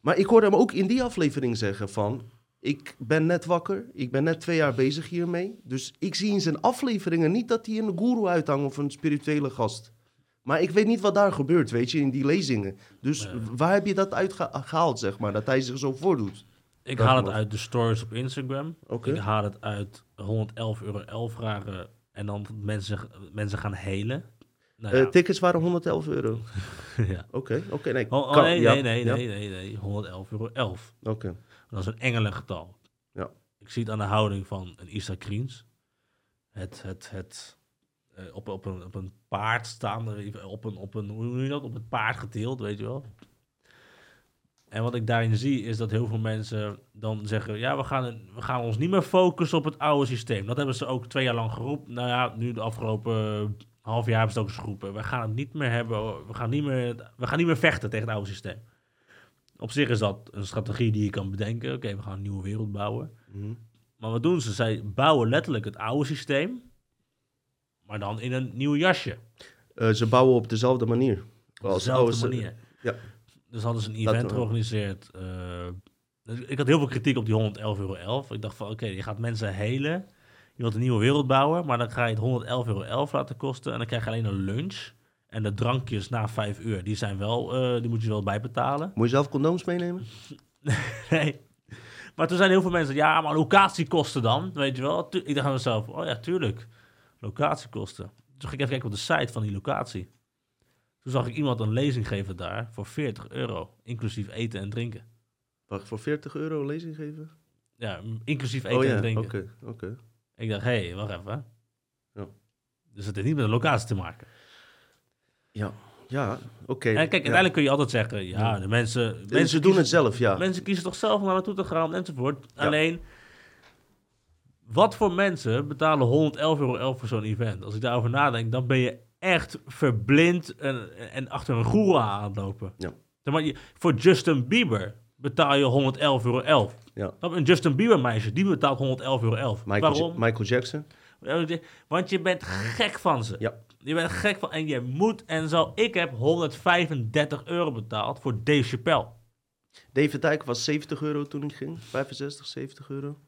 [0.00, 2.22] Maar ik hoorde hem ook in die aflevering zeggen van...
[2.60, 5.60] Ik ben net wakker, ik ben net twee jaar bezig hiermee.
[5.64, 9.50] Dus ik zie in zijn afleveringen niet dat hij een guru uithangt of een spirituele
[9.50, 9.92] gast.
[10.42, 12.78] Maar ik weet niet wat daar gebeurt, weet je, in die lezingen.
[13.00, 16.44] Dus waar heb je dat uitgehaald, zeg maar, dat hij zich zo voordoet?
[16.82, 18.76] Ik haal het uit de stories op Instagram.
[18.86, 19.10] Oké.
[19.10, 22.98] Ik haal het uit 111 euro 11 vragen en dan mensen,
[23.32, 24.24] mensen gaan helen.
[24.76, 26.38] Nou Eh, tickets waren 111 euro.
[27.08, 27.26] ja.
[27.30, 27.92] Oké, oké.
[27.92, 30.94] nee, Oh, oh, nee, ja, nee, nee, ja, nee, nee, nee, 111 euro 11.
[31.02, 31.36] Oké.
[31.68, 32.76] Dat is een engelengetal.
[33.12, 33.30] Ja.
[33.58, 35.66] Ik zie het aan de houding van een Isa Kriens.
[36.50, 37.58] Het, het, het
[38.14, 41.38] eh, op, op, een, op een paard staan, eh, op een, op een, hoe noem
[41.38, 41.62] je dat?
[41.62, 43.04] Op het paard geteeld, weet je wel.
[44.68, 48.20] En wat ik daarin zie is dat heel veel mensen dan zeggen: ja, we gaan,
[48.34, 50.46] we gaan ons niet meer focussen op het oude systeem.
[50.46, 51.92] Dat hebben ze ook twee jaar lang geroepen.
[51.92, 54.94] Nou ja, nu de afgelopen half jaar hebben ze het ook eens geroepen.
[54.94, 56.26] We gaan het niet meer hebben.
[56.26, 58.62] We gaan niet meer, we gaan niet meer vechten tegen het oude systeem.
[59.58, 61.74] Op zich is dat een strategie die je kan bedenken.
[61.74, 63.10] Oké, we gaan een nieuwe wereld bouwen.
[63.32, 63.52] Mhm.
[63.96, 64.52] Maar wat doen ze?
[64.52, 66.62] Zij bouwen letterlijk het oude systeem,
[67.82, 69.18] maar dan in een nieuw jasje.
[69.74, 71.24] Eh, ze bouwen op dezelfde manier.
[71.60, 72.54] Op Als dezelfde oude- manier.
[72.82, 72.94] ja.
[73.50, 75.10] Dus hadden ze een event georganiseerd.
[75.14, 75.68] eh,
[76.24, 78.24] dus ik had heel veel kritiek op die 111,11 euro.
[78.30, 80.04] Ik dacht van, oké, je gaat mensen helen.
[80.54, 83.72] Je wilt een nieuwe wereld bouwen, maar dan ga je het 111,11 euro laten kosten.
[83.72, 84.90] En dan krijg je alleen een lunch.
[85.28, 88.92] En de drankjes na vijf uur, die zijn wel, eh, die moet je wel bijbetalen.
[88.94, 90.04] Moet je zelf condooms meenemen?
[91.10, 91.40] Nee.
[92.14, 95.06] Maar toen zijn heel veel mensen, ja, maar locatiekosten dan, weet je wel.
[95.10, 96.66] Ik dacht aan mezelf, oh ja, tuurlijk,
[97.18, 98.04] locatiekosten.
[98.38, 100.10] Toen ging ik even kijken op de site van die locatie.
[100.98, 105.06] Toen zag ik iemand een lezing geven daar voor 40 euro, inclusief eten en drinken.
[105.66, 107.30] Wacht, voor 40 euro lezing geven?
[107.76, 109.56] Ja, inclusief eten oh ja, en oké, drinken.
[109.62, 109.96] oké.
[110.36, 111.46] Ik dacht, hé, hey, wacht even.
[112.14, 112.26] Ja.
[112.92, 114.26] Dus het heeft niet met de locatie te maken.
[115.58, 115.72] Ja,
[116.08, 116.88] ja oké.
[116.88, 119.02] En kijk, uiteindelijk kun je altijd zeggen, ja, de mensen...
[119.02, 120.36] Mensen mensen doen kiezen- het zelf, ja.
[120.36, 122.46] Mensen kiezen toch zelf om naar naartoe te gaan enzovoort.
[122.54, 123.00] Alleen,
[124.66, 127.64] wat voor mensen betalen 111,11 euro voor zo'n event?
[127.64, 132.24] Als ik daarover nadenk, dan ben je echt verblind en, en achter een goeroe aan
[132.24, 132.72] het lopen.
[132.76, 132.90] Ja.
[133.22, 136.70] Maar je, voor Justin Bieber betaal je 111,11 euro.
[136.94, 137.10] Ja.
[137.20, 139.58] Een Justin Bieber meisje, die betaalt 111,11 euro.
[139.64, 140.12] Michael, Waarom?
[140.12, 140.84] Ja- Michael Jackson.
[141.88, 143.36] Want je bent gek van ze.
[143.38, 143.54] Ja.
[143.78, 144.52] Je bent gek van...
[144.52, 145.72] En je moet en zo...
[145.74, 149.06] Ik heb 135 euro betaald voor Dave Chappelle.
[149.92, 151.80] David Dijk was 70 euro toen ik ging.
[151.80, 153.18] 65, 70 euro.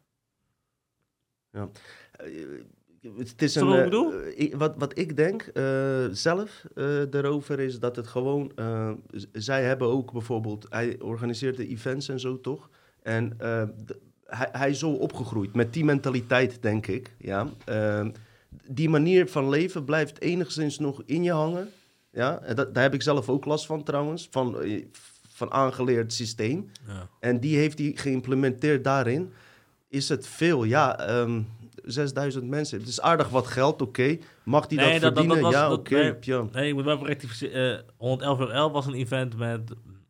[1.50, 1.68] Ja.
[2.12, 2.26] Eh,
[3.16, 6.64] het is een, wat eh, wat, wat ik denk eh, zelf
[7.10, 8.52] daarover is dat het gewoon...
[9.32, 10.66] zij hebben ook bijvoorbeeld...
[10.68, 12.70] Hij organiseert de events en zo, toch?
[13.02, 13.36] En
[14.24, 17.14] hij, hij is zo opgegroeid met die mentaliteit, denk ik.
[17.18, 17.48] Ja.
[18.68, 21.70] Die manier van leven blijft enigszins nog in je hangen.
[22.12, 24.28] Ja, en dat, daar heb ik zelf ook last van trouwens.
[24.30, 24.84] Van, eh,
[25.28, 26.70] van aangeleerd systeem.
[26.86, 27.08] Ja.
[27.20, 29.32] En die heeft hij geïmplementeerd daarin.
[29.88, 30.64] Is het veel?
[30.64, 31.40] Ja, ehm
[31.84, 32.78] 6000 mensen.
[32.78, 34.18] Het is aardig wat geld, oké.
[34.42, 35.34] Mag die Nee, dat verdienen?
[35.42, 35.94] dat was- ja, oké.
[35.94, 36.14] nee.
[36.20, 36.44] ja.
[36.52, 37.78] Nee, ik moet wel even rectificeren.
[37.78, 39.60] Eh 111 euro was een event met,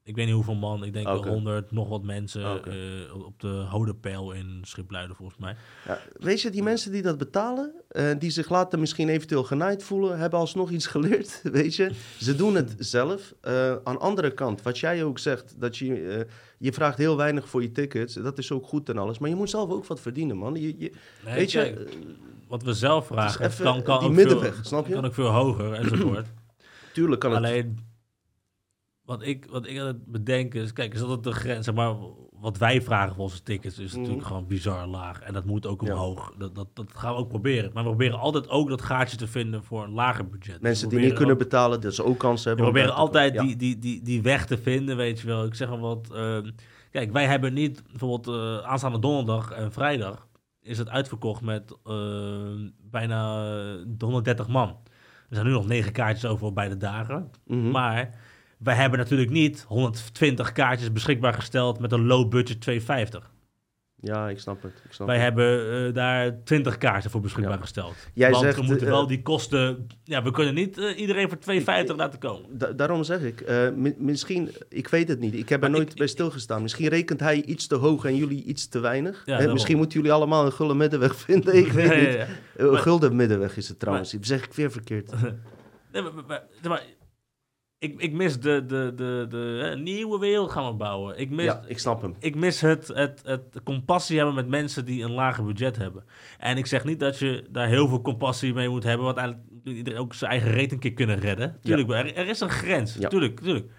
[0.03, 1.29] ik weet niet hoeveel man, ik denk Oké.
[1.29, 5.57] 100, nog wat mensen eh, op de Hodepeil in Schipluiden volgens mij.
[5.87, 9.83] Ja, weet je, die mensen die dat betalen, eh, die zich laten misschien eventueel genaaid
[9.83, 11.91] voelen, hebben alsnog iets geleerd, weet je.
[12.19, 13.35] Ze doen het zelf.
[13.41, 16.27] Eh, aan de andere kant, wat jij ook zegt, dat je,
[16.59, 19.37] je vraagt heel weinig voor je tickets, dat is ook goed en alles, maar je
[19.37, 20.55] moet zelf ook wat verdienen, man.
[20.55, 20.93] Je, je,
[21.25, 21.89] Nee, weet je, kijk,
[22.49, 24.93] wat we zelf vragen, kan, kan, die ook middenweg, veel, snap je?
[24.95, 26.27] kan ook veel hoger enzovoort.
[26.95, 27.67] tuurlijk kan het.
[29.11, 31.95] Wat ik, wat ik aan het bedenken is, kijk, is dat de grens, zeg maar,
[32.41, 34.27] wat wij vragen voor onze tickets is natuurlijk Mhm.
[34.27, 35.21] gewoon bizar laag.
[35.21, 35.93] En dat moet ook Ja.
[35.93, 36.35] omhoog.
[36.39, 37.71] Dat, dat, dat gaan we ook proberen.
[37.75, 40.61] Maar we proberen altijd ook dat gaatje te vinden voor een lager budget.
[40.63, 42.67] Mensen We die niet kunnen ook- betalen, dat ze ook kans we hebben.
[42.67, 43.43] om proberen altijd Ja.
[43.43, 45.45] die, die, die, die weg te vinden, weet je wel.
[45.45, 46.11] Ik zeg maar wat.
[46.15, 46.51] ehm,
[46.91, 50.27] kijk, wij hebben niet bijvoorbeeld eh, aanstaande donderdag en vrijdag
[50.63, 53.51] is het uitverkocht met ehm, bijna
[53.99, 54.69] eh, 130 man.
[55.29, 57.31] Er zijn nu nog negen kaartjes over op beide dagen.
[57.47, 57.71] Mhm.
[57.71, 58.15] Maar
[58.63, 63.31] wij hebben natuurlijk niet 120 kaartjes beschikbaar gesteld met een low budget 250.
[64.03, 64.73] Ja, ik snap het.
[64.85, 65.25] Ik snap Wij het.
[65.25, 67.61] hebben eh, daar 20 kaartjes voor beschikbaar Ja.
[67.61, 67.95] gesteld.
[68.15, 69.87] Jij Want zegt, we moeten eh, wel die kosten...
[70.05, 72.59] Ja, we kunnen niet eh, iedereen voor 250 laten komen.
[72.59, 73.45] Da- daarom zeg ik,
[73.77, 75.35] mi- misschien, ik weet het niet.
[75.35, 76.63] Ik heb er nooit ik- bij stilgestaan.
[76.63, 79.23] Misschien rekent hij iets te hoog en jullie iets te weinig.
[79.27, 81.55] Ja, misschien moeten jullie allemaal een gulden middenweg vinden.
[81.57, 82.27] Ik weet Ja,
[82.59, 82.71] niet.
[82.71, 84.11] Maar- gulden middenweg is het trouwens.
[84.13, 85.13] Dat zeg ik weer verkeerd.
[85.93, 86.83] Nee, maar- maar
[87.81, 91.19] ik, ik mis de, de, de, de nieuwe wereld gaan we bouwen.
[91.19, 92.15] Ik mis, Ja, ik snap hem.
[92.19, 96.05] ik mis het, het, het compassie hebben met mensen die een lager budget hebben.
[96.39, 99.49] En ik zeg niet dat je daar heel veel compassie mee moet hebben, want eigenlijk
[99.65, 101.59] iedereen ook zijn eigen reet een keer kunnen redden.
[101.63, 102.95] Tuurlijk, er, er is een grens.
[102.95, 103.09] Ja.
[103.09, 103.71] Tuurlijk, tuurlijk.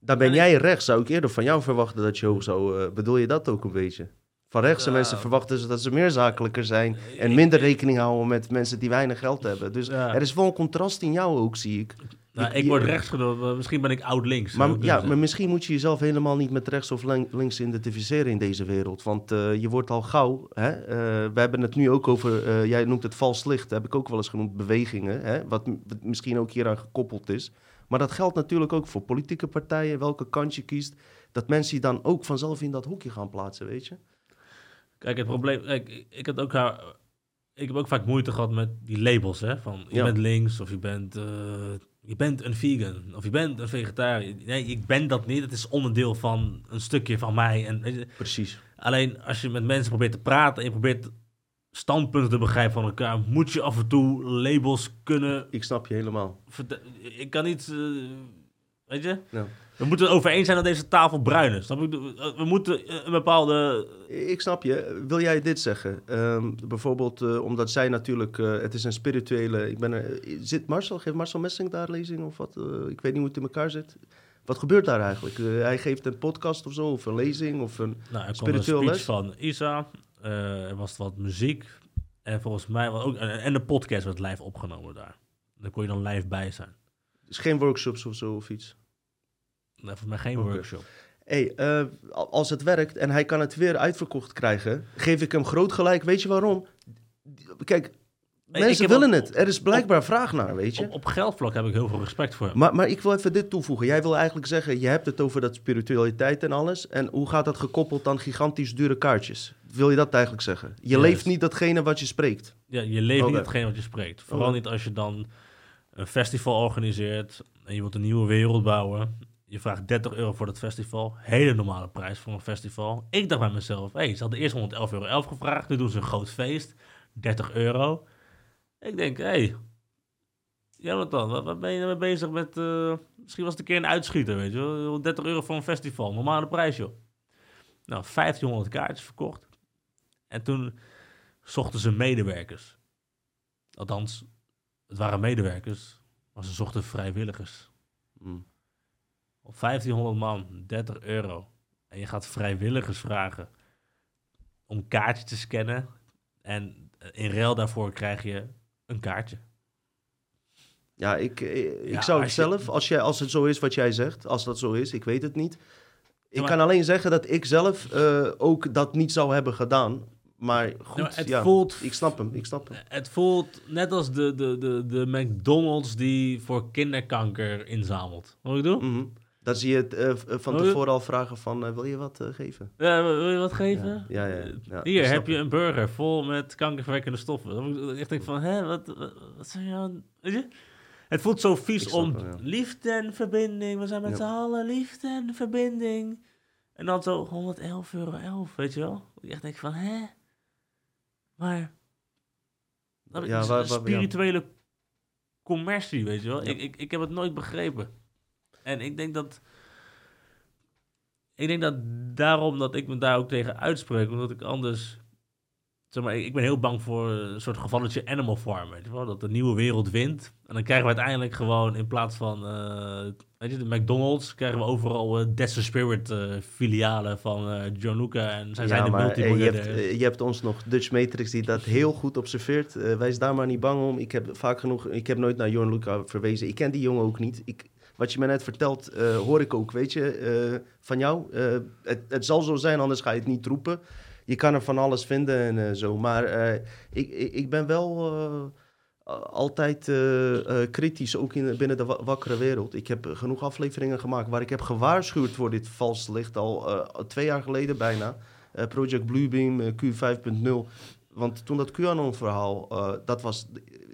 [0.00, 0.84] Daar ben En jij rechts.
[0.84, 2.80] Zou ik eerder van jou verwachten dat je hoog zou...
[2.82, 4.08] eh, bedoel je dat ook een beetje?
[4.48, 4.96] Van rechtse Ja.
[4.96, 6.96] mensen verwachten ze dat ze meer zakelijker zijn...
[7.18, 9.72] en Ik- minder rekening houden met mensen die weinig geld hebben.
[9.72, 11.94] Dus er is wel een contrast in jou ook, zie ik.
[12.32, 14.54] Nou, Ik- word rechts genoemd, misschien ben ik oud-links.
[14.54, 17.02] Maar, zou ik ja, maar misschien moet je jezelf helemaal niet met rechts of
[17.32, 19.02] links identificeren in deze wereld.
[19.02, 20.48] Want eh, je wordt al gauw.
[20.52, 20.70] Hè?
[20.70, 20.96] eh,
[21.34, 22.46] we hebben het nu ook over.
[22.48, 23.70] eh, jij noemt het vals licht.
[23.70, 24.56] heb ik ook wel eens genoemd.
[24.56, 25.20] Bewegingen.
[25.20, 25.48] Hè?
[25.48, 25.68] Wat,
[26.02, 27.52] misschien ook hieraan gekoppeld is.
[27.88, 29.98] Maar dat geldt natuurlijk ook voor politieke partijen.
[29.98, 30.94] Welke kant je kiest.
[31.32, 33.66] Dat mensen je dan ook vanzelf in dat hoekje gaan plaatsen.
[33.66, 33.96] Weet je?
[34.98, 35.62] Kijk, het probleem...
[35.62, 36.84] Kijk, ik, had ook, haar-
[37.54, 39.56] ik heb ook vaak moeite gehad met die labels, hè.
[39.60, 40.04] Van, je Ja.
[40.04, 41.16] bent links, of je bent,
[42.04, 44.34] je bent een vegan, of je bent een vegetariër.
[44.44, 45.42] Nee, ik ben dat niet.
[45.42, 47.66] Het is onderdeel van een stukje van mij.
[47.66, 48.58] En, Precies.
[48.76, 51.10] alleen als je met mensen probeert te praten en je probeert
[51.70, 55.46] standpunten te begrijpen van elkaar, moet je af en toe labels kunnen...
[55.50, 56.42] Ik snap je helemaal.
[56.98, 57.68] Ik kan niet...
[57.68, 57.76] eh,
[58.86, 59.18] weet je?
[59.30, 59.46] Ja.
[59.76, 61.64] We moeten het over eens zijn dat deze tafel bruin is.
[61.66, 61.88] Snap je?
[62.36, 63.88] We moeten eh, een bepaalde...
[64.08, 65.04] Ik snap je.
[65.08, 66.02] Wil jij dit zeggen?
[66.06, 68.38] Ehm, bijvoorbeeld eh, omdat zij natuurlijk...
[68.38, 69.70] eh, het is een spirituele...
[69.70, 70.98] Ik ben er, zit Marcel?
[70.98, 72.56] Geeft Marcel Messing daar lezing of wat?
[72.56, 73.96] Eh, ik weet niet hoe het in elkaar zit.
[74.44, 75.38] Wat gebeurt daar eigenlijk?
[75.38, 78.00] Eh, hij geeft een podcast of zo, of een lezing, of een...
[78.10, 79.04] Nou, er kwam Spiritueel een speech les?
[79.04, 79.88] van Isa.
[80.22, 81.64] eh, er was wat muziek.
[82.22, 83.16] En volgens mij was ook...
[83.16, 85.16] En, en de podcast werd live opgenomen daar.
[85.58, 86.74] Daar kon je dan live bij zijn.
[87.26, 88.76] Dus geen workshops of zo of iets.
[89.82, 90.84] Nou, volgens mij geen workshop.
[91.24, 95.44] hey, eh, als het werkt en hij kan het weer uitverkocht krijgen, geef ik hem
[95.44, 96.02] groot gelijk.
[96.02, 96.66] Weet je waarom?
[97.64, 97.92] Kijk, ik
[98.60, 99.36] mensen willen op- het.
[99.36, 100.82] Er is blijkbaar vraag naar, weet je?
[100.84, 102.50] Op, op geldvlak heb ik heel veel respect voor.
[102.54, 103.86] Maar, maar ik wil even dit toevoegen.
[103.86, 106.88] Jij wil eigenlijk zeggen, je hebt het over dat spiritualiteit en alles.
[106.88, 109.54] En hoe gaat dat gekoppeld aan gigantisch dure kaartjes?
[109.72, 110.74] Wil je dat eigenlijk zeggen?
[110.82, 112.54] Je leeft niet datgene wat je spreekt.
[112.66, 114.22] Ja, je leeft niet hetgeen wat je spreekt.
[114.22, 115.26] Vooral niet als je dan
[115.90, 119.18] een festival organiseert en je wilt een nieuwe wereld bouwen.
[119.52, 121.16] Je vraagt 30 euro voor dat festival.
[121.16, 123.06] Hele normale prijs voor een festival.
[123.10, 124.60] Ik dacht bij mezelf, hey, ze hadden eerst 111,11
[124.92, 125.68] euro gevraagd.
[125.68, 126.74] Nu doen ze een groot feest.
[127.12, 128.06] 30 euro.
[128.78, 129.56] Ik denk, hé, hey,
[130.70, 132.56] Jonathan, wat, wat ben je mee bezig met...
[132.56, 135.00] eh, misschien was het een keer een uitschieter, weet je wel.
[135.00, 136.12] 30 euro voor een festival.
[136.12, 136.92] Normale prijs, joh.
[137.84, 139.48] Nou, 1500 kaartjes verkocht.
[140.28, 140.78] En toen
[141.42, 142.78] zochten ze medewerkers.
[143.74, 144.24] Althans,
[144.86, 146.00] het waren medewerkers,
[146.32, 147.70] maar ze zochten vrijwilligers.
[148.18, 148.51] Hmm.
[149.42, 151.46] Op 1500 man, 30 euro.
[151.88, 153.48] En je gaat vrijwilligers vragen
[154.66, 155.88] om kaartjes te scannen.
[156.42, 158.44] En in ruil daarvoor krijg je
[158.86, 159.38] een kaartje.
[160.94, 163.74] Ja, ik, eh, ik Ja, zou het zelf, als, jij, als het zo is wat
[163.74, 165.58] jij zegt, als dat zo is, ik weet het niet.
[166.28, 170.04] Ik maar- kan alleen zeggen dat ik zelf eh, ook dat niet zou hebben gedaan.
[170.36, 172.78] Maar goed, het ja, voelt ik snap hem, ik snap hem.
[172.88, 178.36] Het voelt net als de, de, de, de McDonald's die voor kinderkanker inzamelt.
[178.40, 178.82] Wat ik doe?
[178.82, 179.04] Mhm.
[179.42, 181.96] Dan zie je het eh, v- van Oh, tevoren al vragen van, eh, wil je
[181.96, 182.72] wat eh, geven?
[182.76, 184.04] Ja, wil je wat geven?
[184.08, 187.54] Ja, ja, Hier heb je een burger vol met kankerverwekkende stoffen.
[187.54, 190.02] Dan ik echt denk van, hè, wat, wat, wat zijn jou...
[190.20, 190.48] Weet je?
[191.08, 193.80] Het voelt zo vies om liefde en verbinding.
[193.80, 196.26] We zijn met z'n allen liefde en verbinding.
[196.72, 199.04] En dan zo 111 euro 11, weet je wel?
[199.20, 200.06] Ik echt denk van, hè?
[201.34, 201.72] Maar...
[203.04, 204.44] Dat Ja, is waar- spirituele
[205.42, 206.46] commercie, weet je wel?
[206.46, 208.00] Ik, ik, ik heb het nooit begrepen.
[208.62, 209.40] En ik denk dat...
[211.34, 211.74] Ik denk dat
[212.16, 215.00] daarom dat ik me daar ook tegen uitspreek, omdat ik anders...
[215.88, 219.06] Zeg maar, ik ben heel bang voor een soort gevalletje Animal Farm, wel?
[219.06, 220.32] Dat de nieuwe wereld wint.
[220.46, 222.46] En dan krijgen we uiteindelijk gewoon in plaats van...
[222.46, 223.04] eh,
[223.38, 228.30] weet je, de McDonald's, krijgen we overal eh Death Spirit eh, filialen van John Luca.
[228.30, 229.76] En zij zijn de eh, je, multimiljardair.
[229.76, 232.76] hebt, je hebt ons nog Dutch Matrix die dat heel goed observeert.
[232.76, 233.98] Eh wees daar maar niet bang om.
[233.98, 236.48] Ik heb vaak genoeg, ik heb nooit naar Jorn Luca verwezen.
[236.48, 237.42] Ik ken die jongen ook niet.
[237.44, 237.70] Ik,
[238.02, 241.32] wat je me net vertelt, eh, hoor ik ook, weet je, eh, van jou.
[241.32, 243.80] Eh, het, het zal zo zijn, anders ga je het niet roepen.
[244.24, 245.96] Je kan er van alles vinden en zo.
[245.96, 246.24] Maar
[246.92, 248.12] ik, ik, ben wel
[249.32, 249.90] altijd
[250.70, 252.74] kritisch, ook in, binnen de wa- wakkere wereld.
[252.74, 257.24] Ik heb genoeg afleveringen gemaakt waar ik heb gewaarschuwd voor dit vals licht al twee
[257.24, 258.16] jaar geleden bijna.
[258.68, 260.68] Project Bluebeam, eh, Q5.0.
[261.08, 262.68] Want toen dat QAnon-verhaal,
[263.04, 263.46] dat was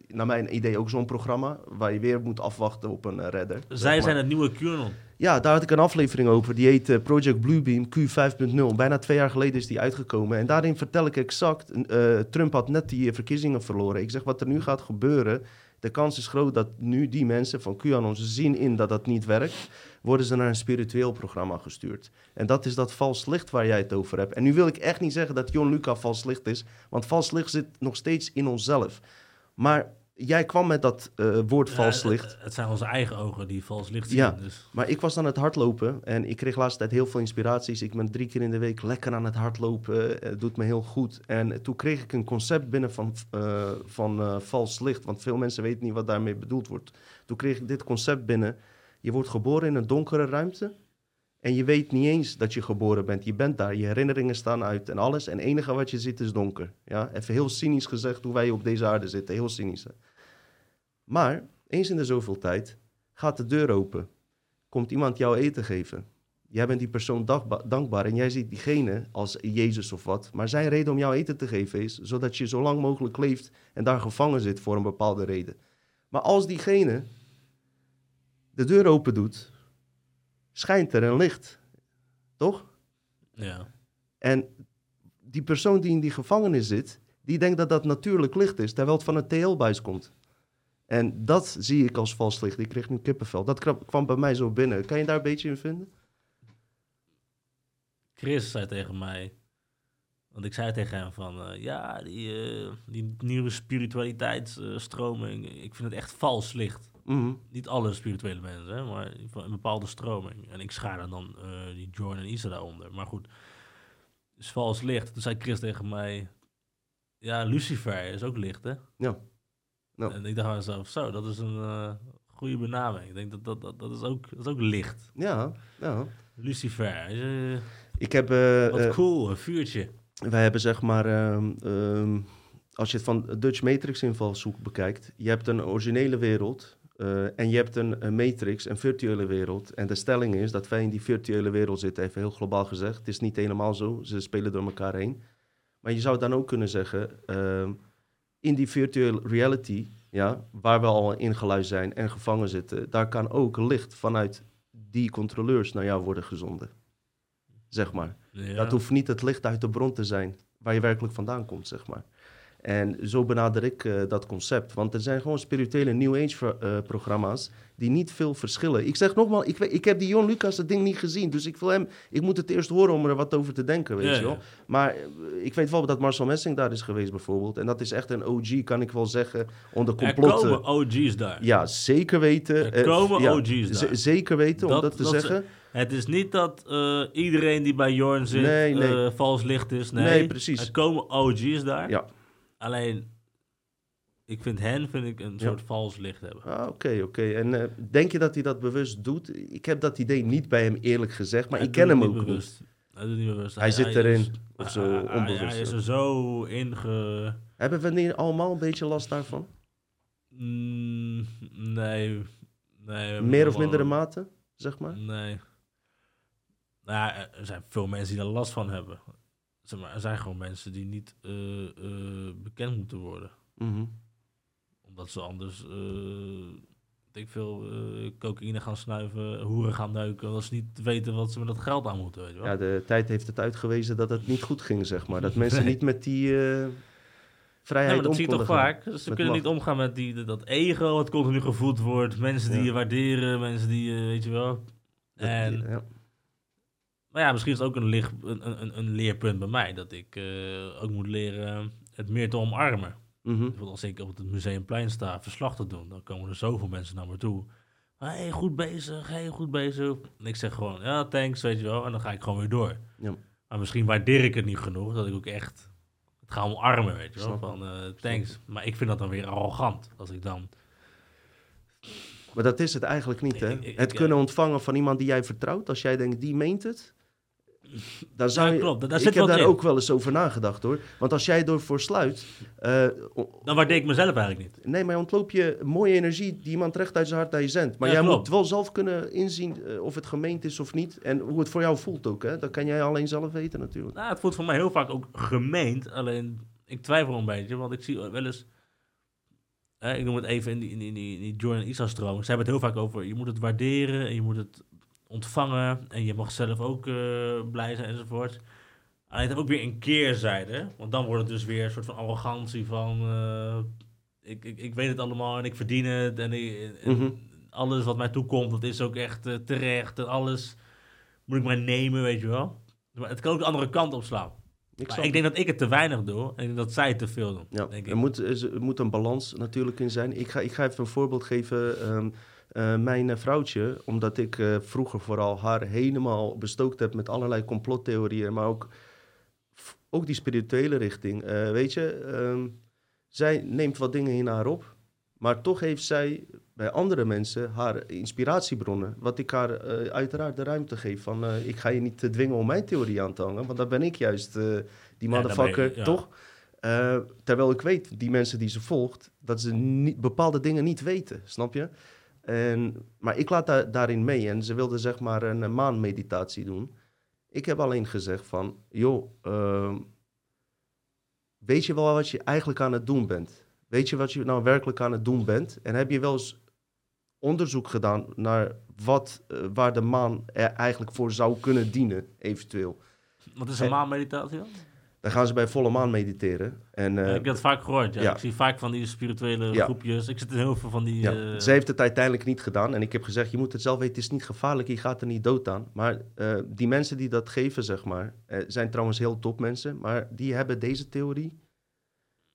[0.08, 1.58] naar mijn idee ook zo'n programma...
[1.66, 3.58] waar je weer moet afwachten op een eh, redder.
[3.68, 4.92] Zij zijn het nieuwe QAnon.
[5.16, 6.54] Ja, daar had ik een aflevering over.
[6.54, 8.76] Die heet eh, Project Bluebeam Q5.0.
[8.76, 10.38] Bijna twee jaar geleden is die uitgekomen.
[10.38, 11.70] En daarin vertel ik exact...
[11.70, 14.02] eh, Trump had net die verkiezingen verloren.
[14.02, 15.42] Ik zeg, wat er nu gaat gebeuren...
[15.80, 18.16] De kans is groot dat nu die mensen van QAnon...
[18.16, 19.68] zien in dat dat niet werkt...
[20.02, 22.10] worden ze naar een spiritueel programma gestuurd.
[22.34, 24.34] En dat is dat vals licht waar jij het over hebt.
[24.34, 26.64] En nu wil ik echt niet zeggen dat Jon Luca vals licht is...
[26.90, 29.00] want vals licht zit nog steeds in onszelf.
[29.58, 32.24] Maar jij kwam met dat eh, woord vals Ja, licht.
[32.24, 34.18] Het, het zijn onze eigen ogen die vals licht zien.
[34.18, 34.30] Ja.
[34.30, 37.20] Dus, Maar ik was aan het hardlopen en ik kreeg de laatste tijd heel veel
[37.20, 37.82] inspiraties.
[37.82, 40.16] Ik ben drie keer in de week lekker aan het hardlopen.
[40.20, 41.20] Het doet me heel goed.
[41.26, 45.04] En toen kreeg ik een concept binnen van, eh, van eh, vals licht.
[45.04, 46.90] Want veel mensen weten niet wat daarmee bedoeld wordt.
[47.24, 48.56] Toen kreeg ik dit concept binnen.
[49.00, 50.72] Je wordt geboren in een donkere ruimte.
[51.40, 53.24] En je weet niet eens dat je geboren bent.
[53.24, 55.26] Je bent daar, je herinneringen staan uit en alles.
[55.26, 56.72] En het enige wat je ziet is donker.
[56.84, 57.10] Ja?
[57.12, 59.34] Even heel cynisch gezegd hoe wij op deze aarde zitten.
[59.34, 59.84] Heel cynisch.
[59.84, 59.90] hè.
[61.04, 62.78] Maar eens in de zoveel tijd
[63.12, 64.08] gaat de deur open
[64.68, 66.06] komt iemand jou eten geven.
[66.48, 67.24] Jij bent die persoon
[67.66, 70.30] dankbaar en jij ziet diegene als Jezus of wat.
[70.32, 73.50] Maar zijn reden om jou eten te geven is zodat je zo lang mogelijk leeft
[73.72, 75.56] en daar gevangen zit voor een bepaalde reden.
[76.08, 77.02] Maar als diegene
[78.50, 79.52] de deur open doet,
[80.58, 81.58] schijnt er een licht.
[82.36, 82.66] Toch?
[83.34, 83.72] ja.
[84.18, 84.66] En
[85.20, 88.96] die persoon die in die gevangenis zit, die denkt dat dat natuurlijk licht is, terwijl
[88.96, 90.12] het van een TL-buis komt.
[90.86, 92.58] En dat zie ik als vals licht.
[92.58, 93.44] Ik kreeg nu kippenvel.
[93.44, 94.84] Dat kwam- kwam bij mij zo binnen.
[94.84, 95.92] Kan je daar een beetje in vinden?
[98.14, 99.34] Chris zei tegen mij,
[100.28, 105.90] want ik zei tegen hem van, eh, ja, die, eh, die nieuwe spiritualiteitsstroming, ik vind
[105.90, 106.87] het echt vals licht.
[107.08, 107.32] Mhm.
[107.50, 110.50] Niet alle spirituele mensen, hè, maar een bepaalde stroming.
[110.50, 112.94] En ik schaar er dan eh, die Jordan en Isa daaronder.
[112.94, 113.28] Maar goed,
[114.36, 115.12] is vals licht.
[115.12, 116.28] Toen zei Chris tegen mij,
[117.18, 118.72] ja, Lucifer is ook licht, hè?
[118.96, 119.18] Ja.
[119.96, 121.90] En ik dacht aan mezelf, zo, dat is een eh,
[122.26, 123.08] goede benaming.
[123.08, 125.10] Ik denk dat dat, dat, dat, is, ook, dat is ook licht.
[125.14, 126.06] Ja, ja.
[126.34, 127.60] Lucifer, eh,
[127.98, 128.28] Ik heb...
[128.72, 129.90] wat cool, een vuurtje.
[130.14, 131.06] wij hebben zeg maar...
[131.06, 132.20] ehm, ehm,
[132.72, 135.12] als je het van Dutch Matrix invalshoek bekijkt...
[135.16, 136.77] Je hebt een originele wereld...
[136.98, 139.74] eh, en je hebt een, een matrix, een virtuele wereld.
[139.74, 142.98] En de stelling is dat wij in die virtuele wereld zitten, even heel globaal gezegd.
[142.98, 145.22] Het is niet helemaal zo, ze spelen door elkaar heen.
[145.80, 147.72] Maar je zou dan ook kunnen zeggen, ehm,
[148.40, 153.30] in die virtual reality, ja, waar we al ingeluisterd zijn en gevangen zitten, daar kan
[153.30, 156.70] ook licht vanuit die controleurs naar jou worden gezonden.
[157.68, 158.16] Zeg maar.
[158.30, 158.54] Ja.
[158.54, 161.68] Dat hoeft niet het licht uit de bron te zijn waar je werkelijk vandaan komt,
[161.68, 162.04] zeg maar.
[162.60, 164.74] En zo benader ik eh, dat concept.
[164.74, 168.86] Want er zijn gewoon spirituele New Age ver- eh, programma's die niet veel verschillen.
[168.86, 171.30] Ik zeg nogmaals, ik, ik heb die Jon Lucas dat ding niet gezien.
[171.30, 173.96] Dus ik wil hem, ik moet het eerst horen om er wat over te denken,
[173.96, 174.30] weet Ja, je wel.
[174.30, 174.38] ja.
[174.66, 174.96] Maar eh,
[175.44, 177.58] ik weet wel dat Marcel Messing daar is geweest bijvoorbeeld.
[177.58, 180.50] En dat is echt een OG, kan ik wel zeggen, onder Er complotten.
[180.62, 181.38] komen OG's daar.
[181.44, 182.72] Ja, zeker weten.
[182.72, 183.96] Er komen ja, OG's daar.
[183.96, 185.44] Zeker weten, om Dat- te dat ze- zeggen.
[185.70, 186.62] Het is niet dat
[187.12, 189.10] iedereen die bij Jorn zit Nee, nee.
[189.10, 189.90] vals licht is.
[189.90, 190.60] Nee, Nee, precies.
[190.66, 191.90] Er komen OG's daar.
[191.90, 192.04] Ja.
[192.58, 193.10] Alleen,
[194.24, 195.38] ik vind hen vind ik een Ja.
[195.38, 196.42] soort vals licht hebben.
[196.42, 197.32] Ah, Oké, oké.
[197.32, 199.36] En eh, denk je dat hij dat bewust doet?
[199.52, 202.14] Ik heb dat idee niet bij hem eerlijk gezegd, maar Hij ik ken hem ook
[202.14, 202.24] niet.
[202.24, 202.62] bewust.
[202.92, 203.56] Hij doet het niet bewust.
[203.56, 207.34] Hij zit erin, is- of zo, hij- onbewust, Hij is er zo inge...
[207.56, 209.46] Hebben we niet allemaal een beetje last daarvan?
[210.28, 212.22] Mm, nee.
[212.86, 214.96] nee Meer of mindere mate, zeg maar?
[214.98, 215.38] Nee.
[216.82, 218.98] Nou ja, er zijn veel mensen die daar last van hebben.
[219.68, 223.30] Zeg maar, er zijn gewoon mensen die niet eh, eh, bekend moeten worden.
[223.54, 223.84] Mhm.
[224.88, 225.62] Omdat ze anders,
[227.12, 227.64] weet ik veel,
[228.18, 230.28] cocaïne gaan snuiven, hoeren gaan neuken.
[230.28, 232.46] Omdat ze niet weten wat ze met dat geld aan moeten, weet je wel.
[232.50, 235.20] Ja, de tijd heeft het uitgewezen dat het niet goed ging, zeg maar.
[235.20, 235.72] Dat mensen Nee.
[235.72, 236.28] niet met die
[237.62, 238.56] vrijheid maar dat zie je toch gaan.
[238.56, 238.82] vaak.
[238.82, 242.18] Ze Met kunnen niet omgaan met die, dat ego wat continu gevoed wordt.
[242.18, 242.64] Mensen die Ja.
[242.64, 244.54] je waarderen, mensen die je, weet je wel.
[245.14, 245.84] Dat- En, ja.
[247.10, 249.72] Maar ja, misschien is het ook een, licht, een, een, een leerpunt bij mij.
[249.72, 252.96] Dat ik eh, ook moet leren het meer te omarmen.
[253.38, 256.96] Bijvoorbeeld als ik op het Museumplein sta verslag te doen, dan komen er zoveel mensen
[256.96, 257.44] naar me toe.
[257.98, 259.96] hey, goed bezig, hey, goed bezig.
[260.18, 261.84] En ik zeg gewoon, ja, thanks, weet je wel.
[261.84, 262.76] En dan ga ik gewoon weer door.
[262.98, 263.14] Ja.
[263.48, 265.70] Maar misschien waardeer ik het niet genoeg, dat ik ook echt
[266.20, 267.38] het ga omarmen, weet je wel.
[267.38, 268.38] Van, eh, thanks.
[268.46, 269.90] Maar ik vind dat dan weer arrogant.
[269.96, 270.48] Als ik dan...
[272.34, 273.50] Maar dat is het eigenlijk niet, hè?
[273.52, 275.68] Ik- ik- het ik- kunnen ontvangen van iemand die jij vertrouwt.
[275.68, 276.94] Als jij denkt, die meent het.
[278.16, 278.80] Zou Ja, je, klopt.
[278.80, 279.44] Daar ik zit heb daar in.
[279.44, 280.78] ook wel eens over nagedacht, hoor.
[280.98, 282.26] Want als jij ervoor sluit...
[282.58, 282.86] eh,
[283.44, 284.66] Dan waardeer ik mezelf eigenlijk niet.
[284.66, 287.78] Nee, maar ontloop je mooie energie die iemand recht uit zijn hart naar je zendt.
[287.78, 288.18] Maar Ja, jij klopt.
[288.18, 290.98] moet wel zelf kunnen inzien eh, of het gemeend is of niet.
[290.98, 292.38] En hoe het voor jou voelt ook, hè?
[292.38, 293.96] Dat kan jij alleen zelf weten natuurlijk.
[293.96, 295.90] Nou, het voelt voor mij heel vaak ook gemeend.
[295.90, 298.46] Alleen, ik twijfel een beetje, want ik zie wel eens...
[299.96, 302.22] ik noem het even in die, in die, in die, die Jordan Isa-stroom.
[302.22, 304.62] Ze hebben het heel vaak over, je moet het waarderen en je moet het
[305.08, 305.84] ontvangen.
[305.88, 306.94] En je mag zelf ook eh,
[307.52, 308.40] blij zijn enzovoort.
[309.08, 310.68] Alleen het heeft ook weer een keerzijde.
[310.76, 313.00] Want dan wordt het dus weer een soort van arrogantie van...
[313.00, 313.58] eh,
[314.22, 316.18] ik, ik, ik weet het allemaal en ik verdien het.
[316.18, 317.10] En, ik- en Mhm.
[317.50, 319.98] alles wat mij toekomt, dat is ook echt eh, terecht.
[319.98, 320.56] En alles
[321.24, 322.60] moet ik maar nemen, weet je wel.
[322.92, 324.32] Maar het kan ook de andere kant opslaan.
[324.74, 327.32] Ik, ik denk dat ik het te weinig doe en dat zij het te veel
[327.34, 327.46] doen.
[327.50, 327.94] Ja, denk er ik.
[327.98, 330.18] moet, er er moet een balans natuurlijk in zijn.
[330.20, 331.80] Ik ga, ik ga even een voorbeeld geven.
[331.80, 332.10] Ehm,
[332.58, 337.44] eh, mijn eh, vrouwtje, omdat ik eh, vroeger vooral haar helemaal bestookt heb met allerlei
[337.44, 338.68] complottheorieën, maar ook,
[339.90, 341.24] ook die spirituele richting.
[341.52, 342.48] Weet je, ehm,
[343.08, 344.76] zij neemt wat dingen in haar op,
[345.18, 348.94] maar toch heeft zij bij andere mensen haar inspiratiebronnen.
[348.98, 352.64] Wat ik haar uiteraard de ruimte geef van, ik ga je niet dwingen om mijn
[352.64, 354.62] theorie aan te hangen, want dan ben ik juist die
[354.98, 355.84] Ja, motherfucker, ben je- ja.
[355.84, 356.08] toch?
[357.24, 361.20] Terwijl ik weet, die mensen die ze volgt, dat ze niet, bepaalde dingen niet weten,
[361.24, 361.68] snap je?
[362.28, 366.44] En, maar ik laat daar, daarin mee en ze wilde zeg maar een, eh, maanmeditatie
[366.44, 366.74] doen.
[367.28, 369.78] Ik heb alleen gezegd van, joh, ehm,
[371.38, 373.44] weet je wel wat je eigenlijk aan het doen bent?
[373.68, 375.58] Weet je wat je nou werkelijk aan het doen bent?
[375.62, 376.40] En heb je wel eens
[377.18, 378.52] onderzoek gedaan naar
[378.84, 382.78] wat, eh, waar de maan er eigenlijk voor zou kunnen dienen, eventueel?
[383.34, 384.48] Wat is een En- maanmeditatie dan?
[385.00, 386.62] Dan gaan ze bij volle maan mediteren.
[386.70, 388.02] En, eh, ik heb dat vaak gehoord, ja.
[388.02, 388.12] ja.
[388.12, 389.64] Ik zie vaak van die spirituele Ja.
[389.64, 390.08] groepjes.
[390.08, 391.00] Ik zit in heel veel van die...
[391.00, 392.74] Ja, eh, ze heeft het uiteindelijk niet gedaan.
[392.74, 395.00] En ik heb gezegd, je moet het zelf weten, het is niet gevaarlijk, je gaat
[395.00, 395.66] er niet dood aan.
[395.72, 398.14] Maar eh, die mensen die dat geven, zeg maar,
[398.46, 399.78] zijn trouwens heel top mensen.
[399.78, 401.38] Maar die hebben deze theorie,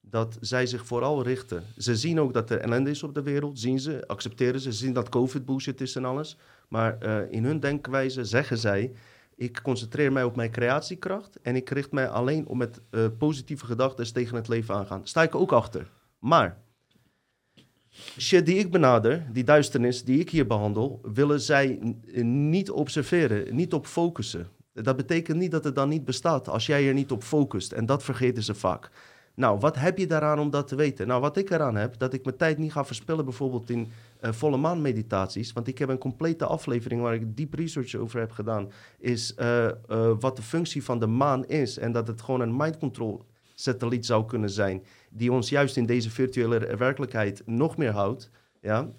[0.02, 1.64] dat zij zich vooral richten.
[1.78, 4.72] Ze zien ook dat er ellende is op de wereld, zien ze, accepteren ze.
[4.72, 6.38] Ze zien dat covid bullshit is en alles.
[6.68, 8.92] Maar in hun denkwijze zeggen zij,
[9.36, 11.40] ik concentreer mij op mijn creatiekracht.
[11.42, 15.08] En ik richt mij alleen op met eh, positieve gedachten tegen het leven aangaan.
[15.08, 15.90] Sta ik ook achter.
[16.20, 16.58] Maar
[18.20, 21.80] shit die ik benader, die duisternis die ik hier behandel, willen zij
[22.16, 24.48] n- niet observeren, niet op focussen.
[24.74, 27.72] Dat betekent niet dat het dan niet bestaat als jij er niet op focust.
[27.72, 28.90] En dat vergeten ze vaak.
[29.36, 31.08] Nou, wat heb je daaraan om dat te weten?
[31.08, 34.32] Nou, wat ik eraan heb, dat ik mijn tijd niet ga verspillen bijvoorbeeld in eh,
[34.32, 35.54] volle maan meditaties.
[35.54, 38.72] Want ik heb een complete aflevering waar ik diep research over heb gedaan.
[39.00, 39.74] Is eh, eh,
[40.20, 41.78] wat de functie van de maan is.
[41.78, 45.86] En dat het gewoon een mind control satelliet zou kunnen zijn die ons juist in
[45.86, 48.30] deze virtuele werkelijkheid nog meer houdt.
[48.62, 48.90] Ja?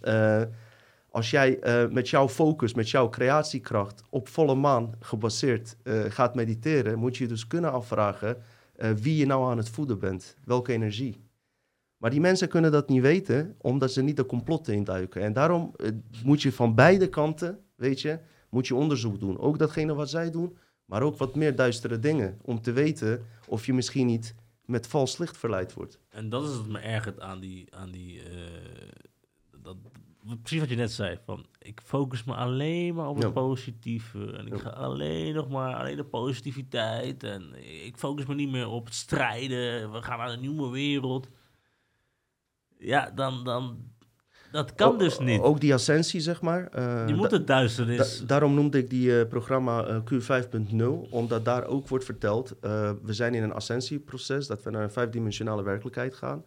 [1.10, 1.58] Als jij
[1.90, 5.76] met jouw focus, met jouw creatiekracht op volle maan gebaseerd
[6.08, 8.36] gaat mediteren, moet je dus kunnen afvragen
[8.76, 11.22] eh, wie je nou aan het voeden bent, welke energie.
[11.96, 15.22] Maar die mensen kunnen dat niet weten, omdat ze niet de complotten induiken.
[15.22, 15.90] En daarom eh,
[16.24, 18.18] moet je van beide kanten, weet je,
[18.50, 19.38] moet je onderzoek doen.
[19.38, 22.38] Ook datgene wat zij doen, maar ook wat meer duistere dingen.
[22.42, 25.98] Om te weten of je misschien niet met vals licht verleid wordt.
[26.08, 27.74] En dat is het me ergert aan die...
[27.74, 28.30] Aan die eh,
[29.62, 29.76] dat,
[30.42, 31.18] precies wat je net zei.
[31.24, 33.30] Van, ik focus me alleen maar op het Ja.
[33.30, 34.32] positieve.
[34.32, 34.58] En ik Ja.
[34.58, 35.74] ga alleen nog maar...
[35.74, 37.22] Alleen de positiviteit.
[37.22, 37.54] En
[37.84, 39.92] ik focus me niet meer op het strijden.
[39.92, 41.28] We gaan naar een nieuwe wereld.
[42.78, 43.44] Ja, dan...
[43.44, 43.92] dan
[44.52, 45.40] dat kan O- dus niet.
[45.40, 46.66] Ook die ascensie, zeg maar.
[46.66, 48.18] eh, je moet het duisternis...
[48.18, 53.12] da- daarom noemde ik die eh, programma eh, Q5.0, omdat daar ook wordt verteld, we
[53.12, 56.44] zijn in een ascensieproces, dat we naar een vijfdimensionale werkelijkheid gaan.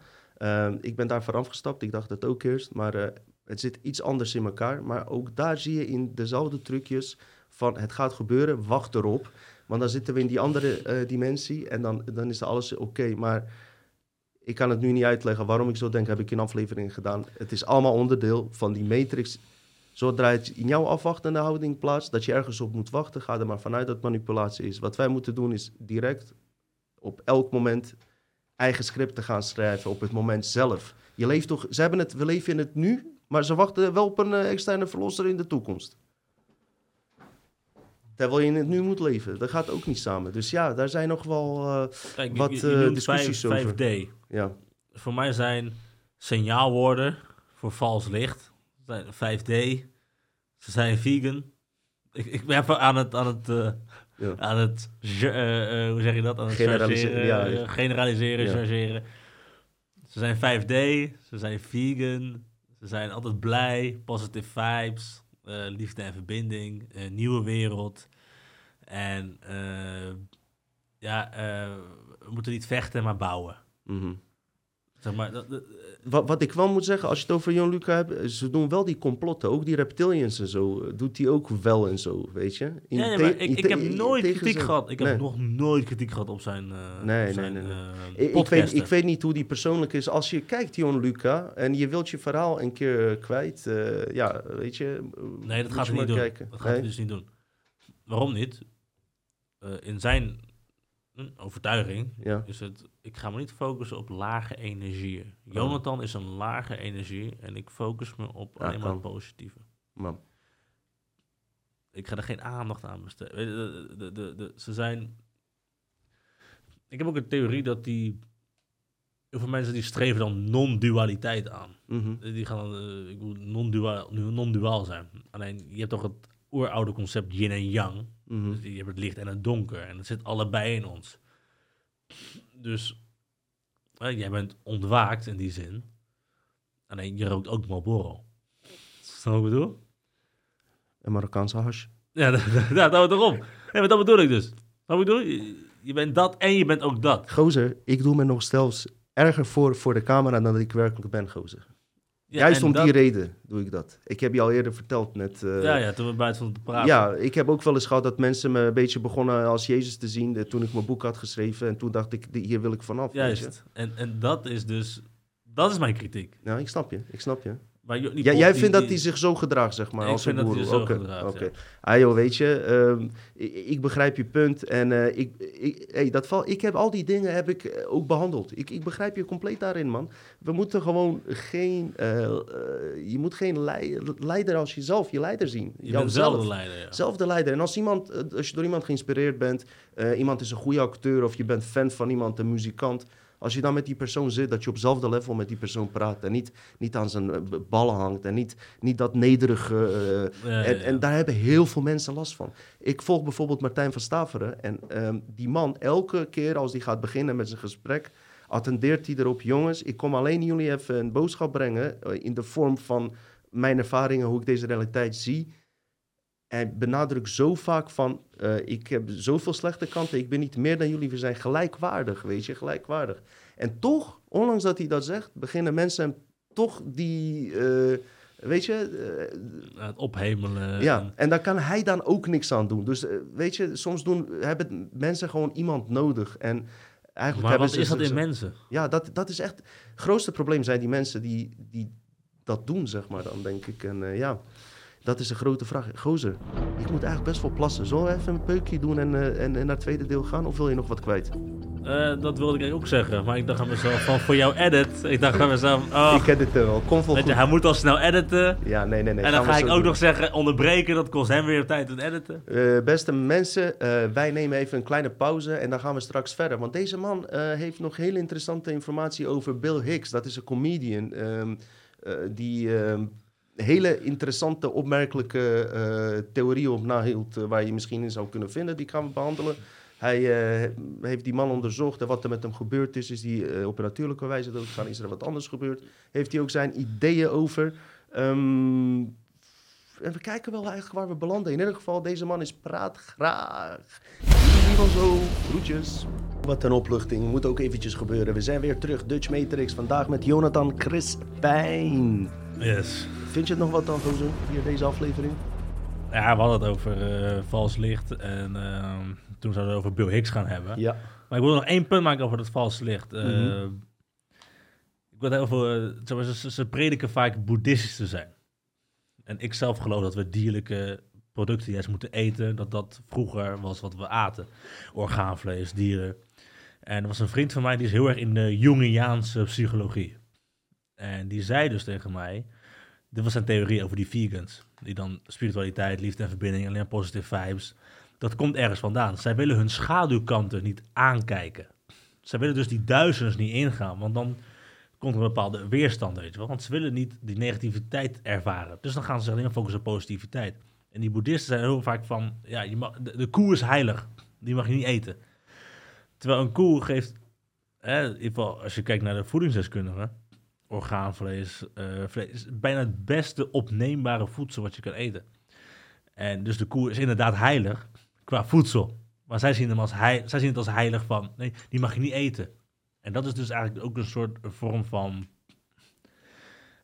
[0.81, 3.13] Ik ben daar vanaf gestapt, ik dacht dat ook eerst, maar
[3.47, 4.83] het zit iets anders in elkaar.
[4.83, 7.17] Maar ook daar zie je in dezelfde trucjes
[7.49, 9.31] van het gaat gebeuren, wacht erop.
[9.65, 13.15] Want dan zitten we in die andere eh, dimensie en dan, dan is alles oké.
[13.15, 13.53] Maar
[14.43, 17.25] ik kan het nu niet uitleggen waarom ik zo denk, heb ik in afleveringen gedaan.
[17.37, 19.39] Het is allemaal onderdeel van die matrix.
[19.91, 23.45] Zodra het in jouw afwachtende houding plaatst, dat je ergens op moet wachten, ga er
[23.45, 24.79] maar vanuit dat manipulatie is.
[24.79, 26.33] Wat wij moeten doen is direct
[26.99, 27.95] op elk moment
[28.55, 30.95] eigen script te gaan schrijven op het moment zelf.
[31.15, 34.05] Je leeft toch, ze hebben het, we leven in het nu, maar ze wachten wel
[34.05, 35.97] op een eh, externe verlosser in de toekomst.
[38.15, 39.39] Terwijl je in het nu moet leven.
[39.39, 40.31] Dat gaat ook niet samen.
[40.31, 43.39] Dus ja, daar zijn nog wel, eh, Kijk, je- wat, je, je eh, noemt discussies
[43.39, 43.75] vijf- over.
[44.05, 44.07] 5D.
[44.29, 44.51] ja.
[44.93, 45.73] Voor mij zijn
[46.17, 47.17] signaalwoorden
[47.55, 48.51] voor vals licht.
[48.85, 49.45] Zijn 5D.
[50.57, 51.43] Ze zijn vegan.
[52.13, 53.47] Ik, ik ben even aan het, aan het,
[54.17, 54.33] Ja.
[54.37, 54.89] aan het
[55.91, 56.39] hoe zeg je dat?
[56.39, 57.67] Aan het Generaliseren, chargeren, ja.
[57.67, 59.03] generaliseren, chargeren.
[60.07, 60.67] Ze zijn 5D,
[61.27, 62.43] ze zijn vegan,
[62.79, 68.09] ze zijn altijd blij, positive vibes, eh, liefde en verbinding, eh, nieuwe wereld.
[68.79, 70.13] En eh,
[70.99, 71.29] ja,
[72.19, 73.57] we moeten niet vechten, maar bouwen.
[73.83, 74.13] Mhm.
[74.99, 75.63] Zeg maar, dat-
[76.03, 78.49] Wat, wat ik wel moet zeggen, als je het over Jon Luca hebt, eh, ze
[78.49, 81.99] doen wel die complotten, ook die reptilians en zo, eh, doet hij ook wel en
[81.99, 82.65] zo, weet je?
[82.87, 84.89] In nee, te- maar ik, ik heb nooit kritiek gehad.
[84.89, 85.17] Ik heb Nee.
[85.17, 88.27] nog nooit kritiek gehad op zijn, eh Nee, op nee, zijn nee, nee.
[88.29, 90.09] Ik, ik, weet, ik weet niet hoe die persoonlijk is.
[90.09, 93.63] Als je kijkt, Jon Luca, en je wilt je verhaal een keer kwijt,
[94.13, 95.09] ja, weet je.
[95.41, 96.15] Nee, dat gaat hij niet doen.
[96.15, 96.47] kijken.
[96.49, 96.77] Dat gaat Nee?
[96.79, 97.27] hij dus niet doen.
[98.05, 98.59] Waarom niet?
[99.79, 100.39] In zijn
[101.35, 102.85] overtuiging Ja, is het...
[103.01, 105.33] Ik ga me niet focussen op lage energieën.
[105.43, 109.59] Jonathan is een lage energie en ik focus me op Ja, alleen maar het positieve.
[111.91, 113.35] Ik ga er geen aandacht aan besteden.
[113.97, 115.17] De, de, de, ze zijn...
[116.87, 118.19] ik heb ook een theorie dat die...
[119.29, 121.75] Heel veel mensen die streven dan non-dualiteit aan.
[121.85, 122.19] Mhm.
[122.19, 125.09] Die gaan dan, bedoel, non-duaal non-duaal zijn.
[125.29, 128.07] Alleen, je hebt toch het oeroude concept yin en yang.
[128.27, 129.81] Dus je hebt het licht en het donker.
[129.81, 131.19] En dat zit allebei in ons.
[132.51, 133.01] Dus
[133.97, 135.83] eh, jij bent ontwaakt in die zin.
[136.87, 138.23] Alleen, je rookt ook Marlboro.
[139.01, 139.79] Snap je wat ik bedoel?
[141.01, 141.85] Een Marokkaanse hash.
[142.11, 142.41] Ja, dat,
[142.73, 143.33] dat, dat, daarom.
[143.33, 144.51] Nee, maar dat bedoel ik dus.
[144.85, 145.19] Wat bedoel?
[145.19, 147.31] Je, je bent dat en je bent ook dat.
[147.31, 151.11] Gozer, ik doe me nog zelfs erger voor voor de camera dan dat ik werkelijk
[151.11, 151.76] ben, gozer.
[152.29, 153.99] Ja, Juist om dat- die reden doe ik dat.
[154.05, 155.43] Ik heb je al eerder verteld net.
[155.43, 156.87] eh, Ja, ja, toen we buiten van te praten.
[156.87, 159.97] Ja, ik heb ook wel eens gehad dat mensen me een beetje begonnen als Jezus
[159.97, 160.35] te zien.
[160.37, 161.67] eh, toen ik mijn boek had geschreven.
[161.67, 163.13] En toen dacht ik, hier wil ik vanaf.
[163.13, 163.63] Juist.
[163.73, 165.01] En, en dat is dus...
[165.53, 166.37] Dat is mijn kritiek.
[166.43, 166.99] Ja, ik snap je.
[167.11, 167.55] Ik snap je.
[167.87, 170.37] Die Ja, jij die- vindt dat hij zich zo gedraagt, zeg maar, Ik als vind
[170.37, 170.63] een boer.
[170.63, 171.43] zo Oké, gedraagt, oké.
[171.43, 171.49] ja.
[171.81, 174.63] Ah joh, weet je, ehm, ik, ik begrijp je punt.
[174.63, 177.93] En eh, ik, ik, hey, dat val, ik heb al die dingen heb ik eh,
[177.93, 178.57] ook behandeld.
[178.57, 180.09] Ik, ik begrijp je compleet daarin, man.
[180.39, 181.93] We moeten gewoon geen...
[181.95, 182.29] eh,
[183.05, 185.73] je moet geen lei- leider als jezelf, je leider zien.
[185.81, 186.91] Je bent zelf de leider, ja.
[186.93, 187.53] Zelf de leider.
[187.53, 189.65] En als, iemand, als je door iemand geïnspireerd bent,
[190.17, 193.05] iemand is een goede acteur of je bent fan van iemand, een muzikant.
[193.39, 195.91] Als je dan met die persoon zit, dat je op hetzelfde level met die persoon
[195.91, 196.23] praat.
[196.23, 198.25] En niet, niet aan zijn eh, ballen hangt.
[198.25, 199.75] En niet, niet dat nederige.
[200.43, 202.53] eh, Ja, ja, en, en daar hebben heel veel mensen last van.
[202.79, 204.61] Ik volg bijvoorbeeld Martijn van Staveren.
[204.63, 208.11] En ehm, die man, elke keer als hij gaat beginnen met zijn gesprek,
[208.47, 212.01] attendeert hij erop: jongens, ik kom alleen jullie even een boodschap brengen.
[212.01, 213.13] eh, in de vorm van
[213.49, 215.53] mijn ervaringen, hoe ik deze realiteit zie.
[216.47, 220.77] En benadrukt zo vaak van: eh, ik heb zoveel slechte kanten, ik ben niet meer
[220.77, 223.21] dan jullie, we zijn gelijkwaardig, weet je, gelijkwaardig.
[223.55, 226.15] En toch, ondanks dat hij dat zegt, beginnen mensen hem
[226.53, 227.53] toch die.
[227.59, 227.97] eh,
[228.37, 228.73] Weet je,
[229.77, 230.81] eh, het ophemelen.
[230.81, 232.83] ja, en- daar kan hij dan ook niks aan doen.
[232.83, 236.37] Dus weet je, soms doen, hebben mensen gewoon iemand nodig.
[236.37, 236.67] En
[237.13, 238.53] eigenlijk maar hebben wat ze is dat in ze- mensen?
[238.69, 239.55] Ja, dat, dat is echt...
[239.57, 241.91] Het grootste probleem zijn die mensen die, die
[242.43, 243.83] dat doen, zeg maar dan, denk ik.
[243.83, 244.39] En ja,
[245.07, 245.87] dat is een grote vraag.
[245.95, 246.35] Gozer,
[246.77, 247.85] ik moet eigenlijk best wel plassen.
[247.85, 250.45] Zullen we even een peukje doen en, eh, en, en naar het tweede deel gaan?
[250.45, 251.29] Of wil je nog wat kwijt?
[251.83, 253.23] Eh, dat wilde ik eigenlijk ook zeggen.
[253.23, 255.03] Maar ik dacht aan mezelf van voor jouw edit.
[255.03, 256.81] Ik dacht aan mezelf, oh, ik ken dit eh, wel.
[256.85, 258.57] Kom vol je, hij moet al snel editen.
[258.65, 259.25] Ja, nee, nee, nee.
[259.25, 259.83] en dan ga ik ook doen.
[259.83, 260.95] nog zeggen onderbreken.
[260.95, 262.41] Dat kost hem weer tijd om te editen.
[262.45, 263.73] Eh, beste mensen,
[264.13, 266.57] wij nemen even een kleine pauze en dan gaan we straks verder.
[266.57, 270.09] Want deze man heeft nog heel interessante informatie over Bill Hicks.
[270.09, 271.55] Dat is een comedian ehm,
[272.07, 273.05] eh, die ehm,
[273.57, 277.37] hele interessante, opmerkelijke eh, theorieën op nahield...
[277.37, 278.77] eh, waar je misschien in zou kunnen vinden.
[278.77, 279.55] Die gaan we behandelen.
[279.97, 280.69] Hij eh,
[281.01, 283.11] heeft die man onderzocht en wat er met hem gebeurd is.
[283.11, 284.87] Is die op een natuurlijke wijze doodgegaan?
[284.87, 285.83] Is er wat anders gebeurd?
[286.11, 287.73] Heeft hij ook zijn ideeën over...
[288.11, 289.03] Ehm,
[290.01, 291.53] en we kijken wel eigenlijk waar we belanden.
[291.53, 294.01] In ieder geval, deze man is praat graag.
[294.21, 295.17] Jullie van zo,
[295.49, 296.05] groetjes.
[296.41, 298.33] Wat een opluchting, moet ook eventjes gebeuren.
[298.33, 299.73] We zijn weer terug, Dutch Matrix.
[299.73, 302.29] Vandaag met Jonathan Crispijn.
[302.59, 303.07] Yes.
[303.31, 305.33] Vind je het nog wat dan, gozer, hier deze aflevering?
[306.11, 308.15] Ja, we hadden het over eh, vals licht.
[308.15, 309.05] En ehm,
[309.39, 310.79] toen zouden we het over Bill Hicks gaan hebben.
[310.79, 310.95] Ja.
[311.29, 313.13] Maar ik wil nog één punt maken over het vals licht.
[313.13, 313.69] Eh, Mhm.
[315.11, 318.27] Ik wil heel veel, eh, ze, ze prediken vaak boeddhistisch te zijn.
[319.23, 321.03] En ik zelf geloof dat we dierlijke
[321.33, 322.55] producten juist moeten eten.
[322.55, 324.47] Dat dat vroeger was wat we aten.
[324.93, 326.15] Orgaanvlees, dieren.
[326.79, 330.17] En er was een vriend van mij die is heel erg in de Jungiaanse psychologie.
[330.97, 332.45] En die zei dus tegen mij,
[333.09, 334.65] dit was zijn theorie over die vegans.
[334.81, 337.75] Die dan spiritualiteit, liefde en verbinding, alleen positive vibes.
[338.17, 339.17] Dat komt ergens vandaan.
[339.17, 341.67] Zij willen hun schaduwkanten niet aankijken.
[342.21, 344.37] Zij willen dus die duisternis niet ingaan, want dan
[344.97, 346.35] komt er een bepaalde weerstand, weet.
[346.35, 348.77] Want ze willen niet die negativiteit ervaren.
[348.81, 350.57] Dus dan gaan ze alleen focussen op positiviteit.
[350.91, 354.09] En die boeddhisten zijn heel vaak van, ja, je mag, de, de koe is heilig.
[354.39, 355.15] Die mag je niet eten.
[356.17, 357.13] Terwijl een koe geeft,
[357.77, 360.11] hè, in ieder geval als je kijkt naar de voedingsdeskundigen,
[360.67, 365.25] orgaanvlees, eh, vlees, is bijna het beste opneembare voedsel wat je kan eten.
[366.13, 367.89] En dus de koe is inderdaad heilig
[368.23, 368.99] qua voedsel.
[369.23, 371.99] Maar zij zien, hem als zij zien het als heilig van, nee, die mag je
[371.99, 372.49] niet eten.
[373.01, 375.27] En dat is dus eigenlijk ook een soort vorm van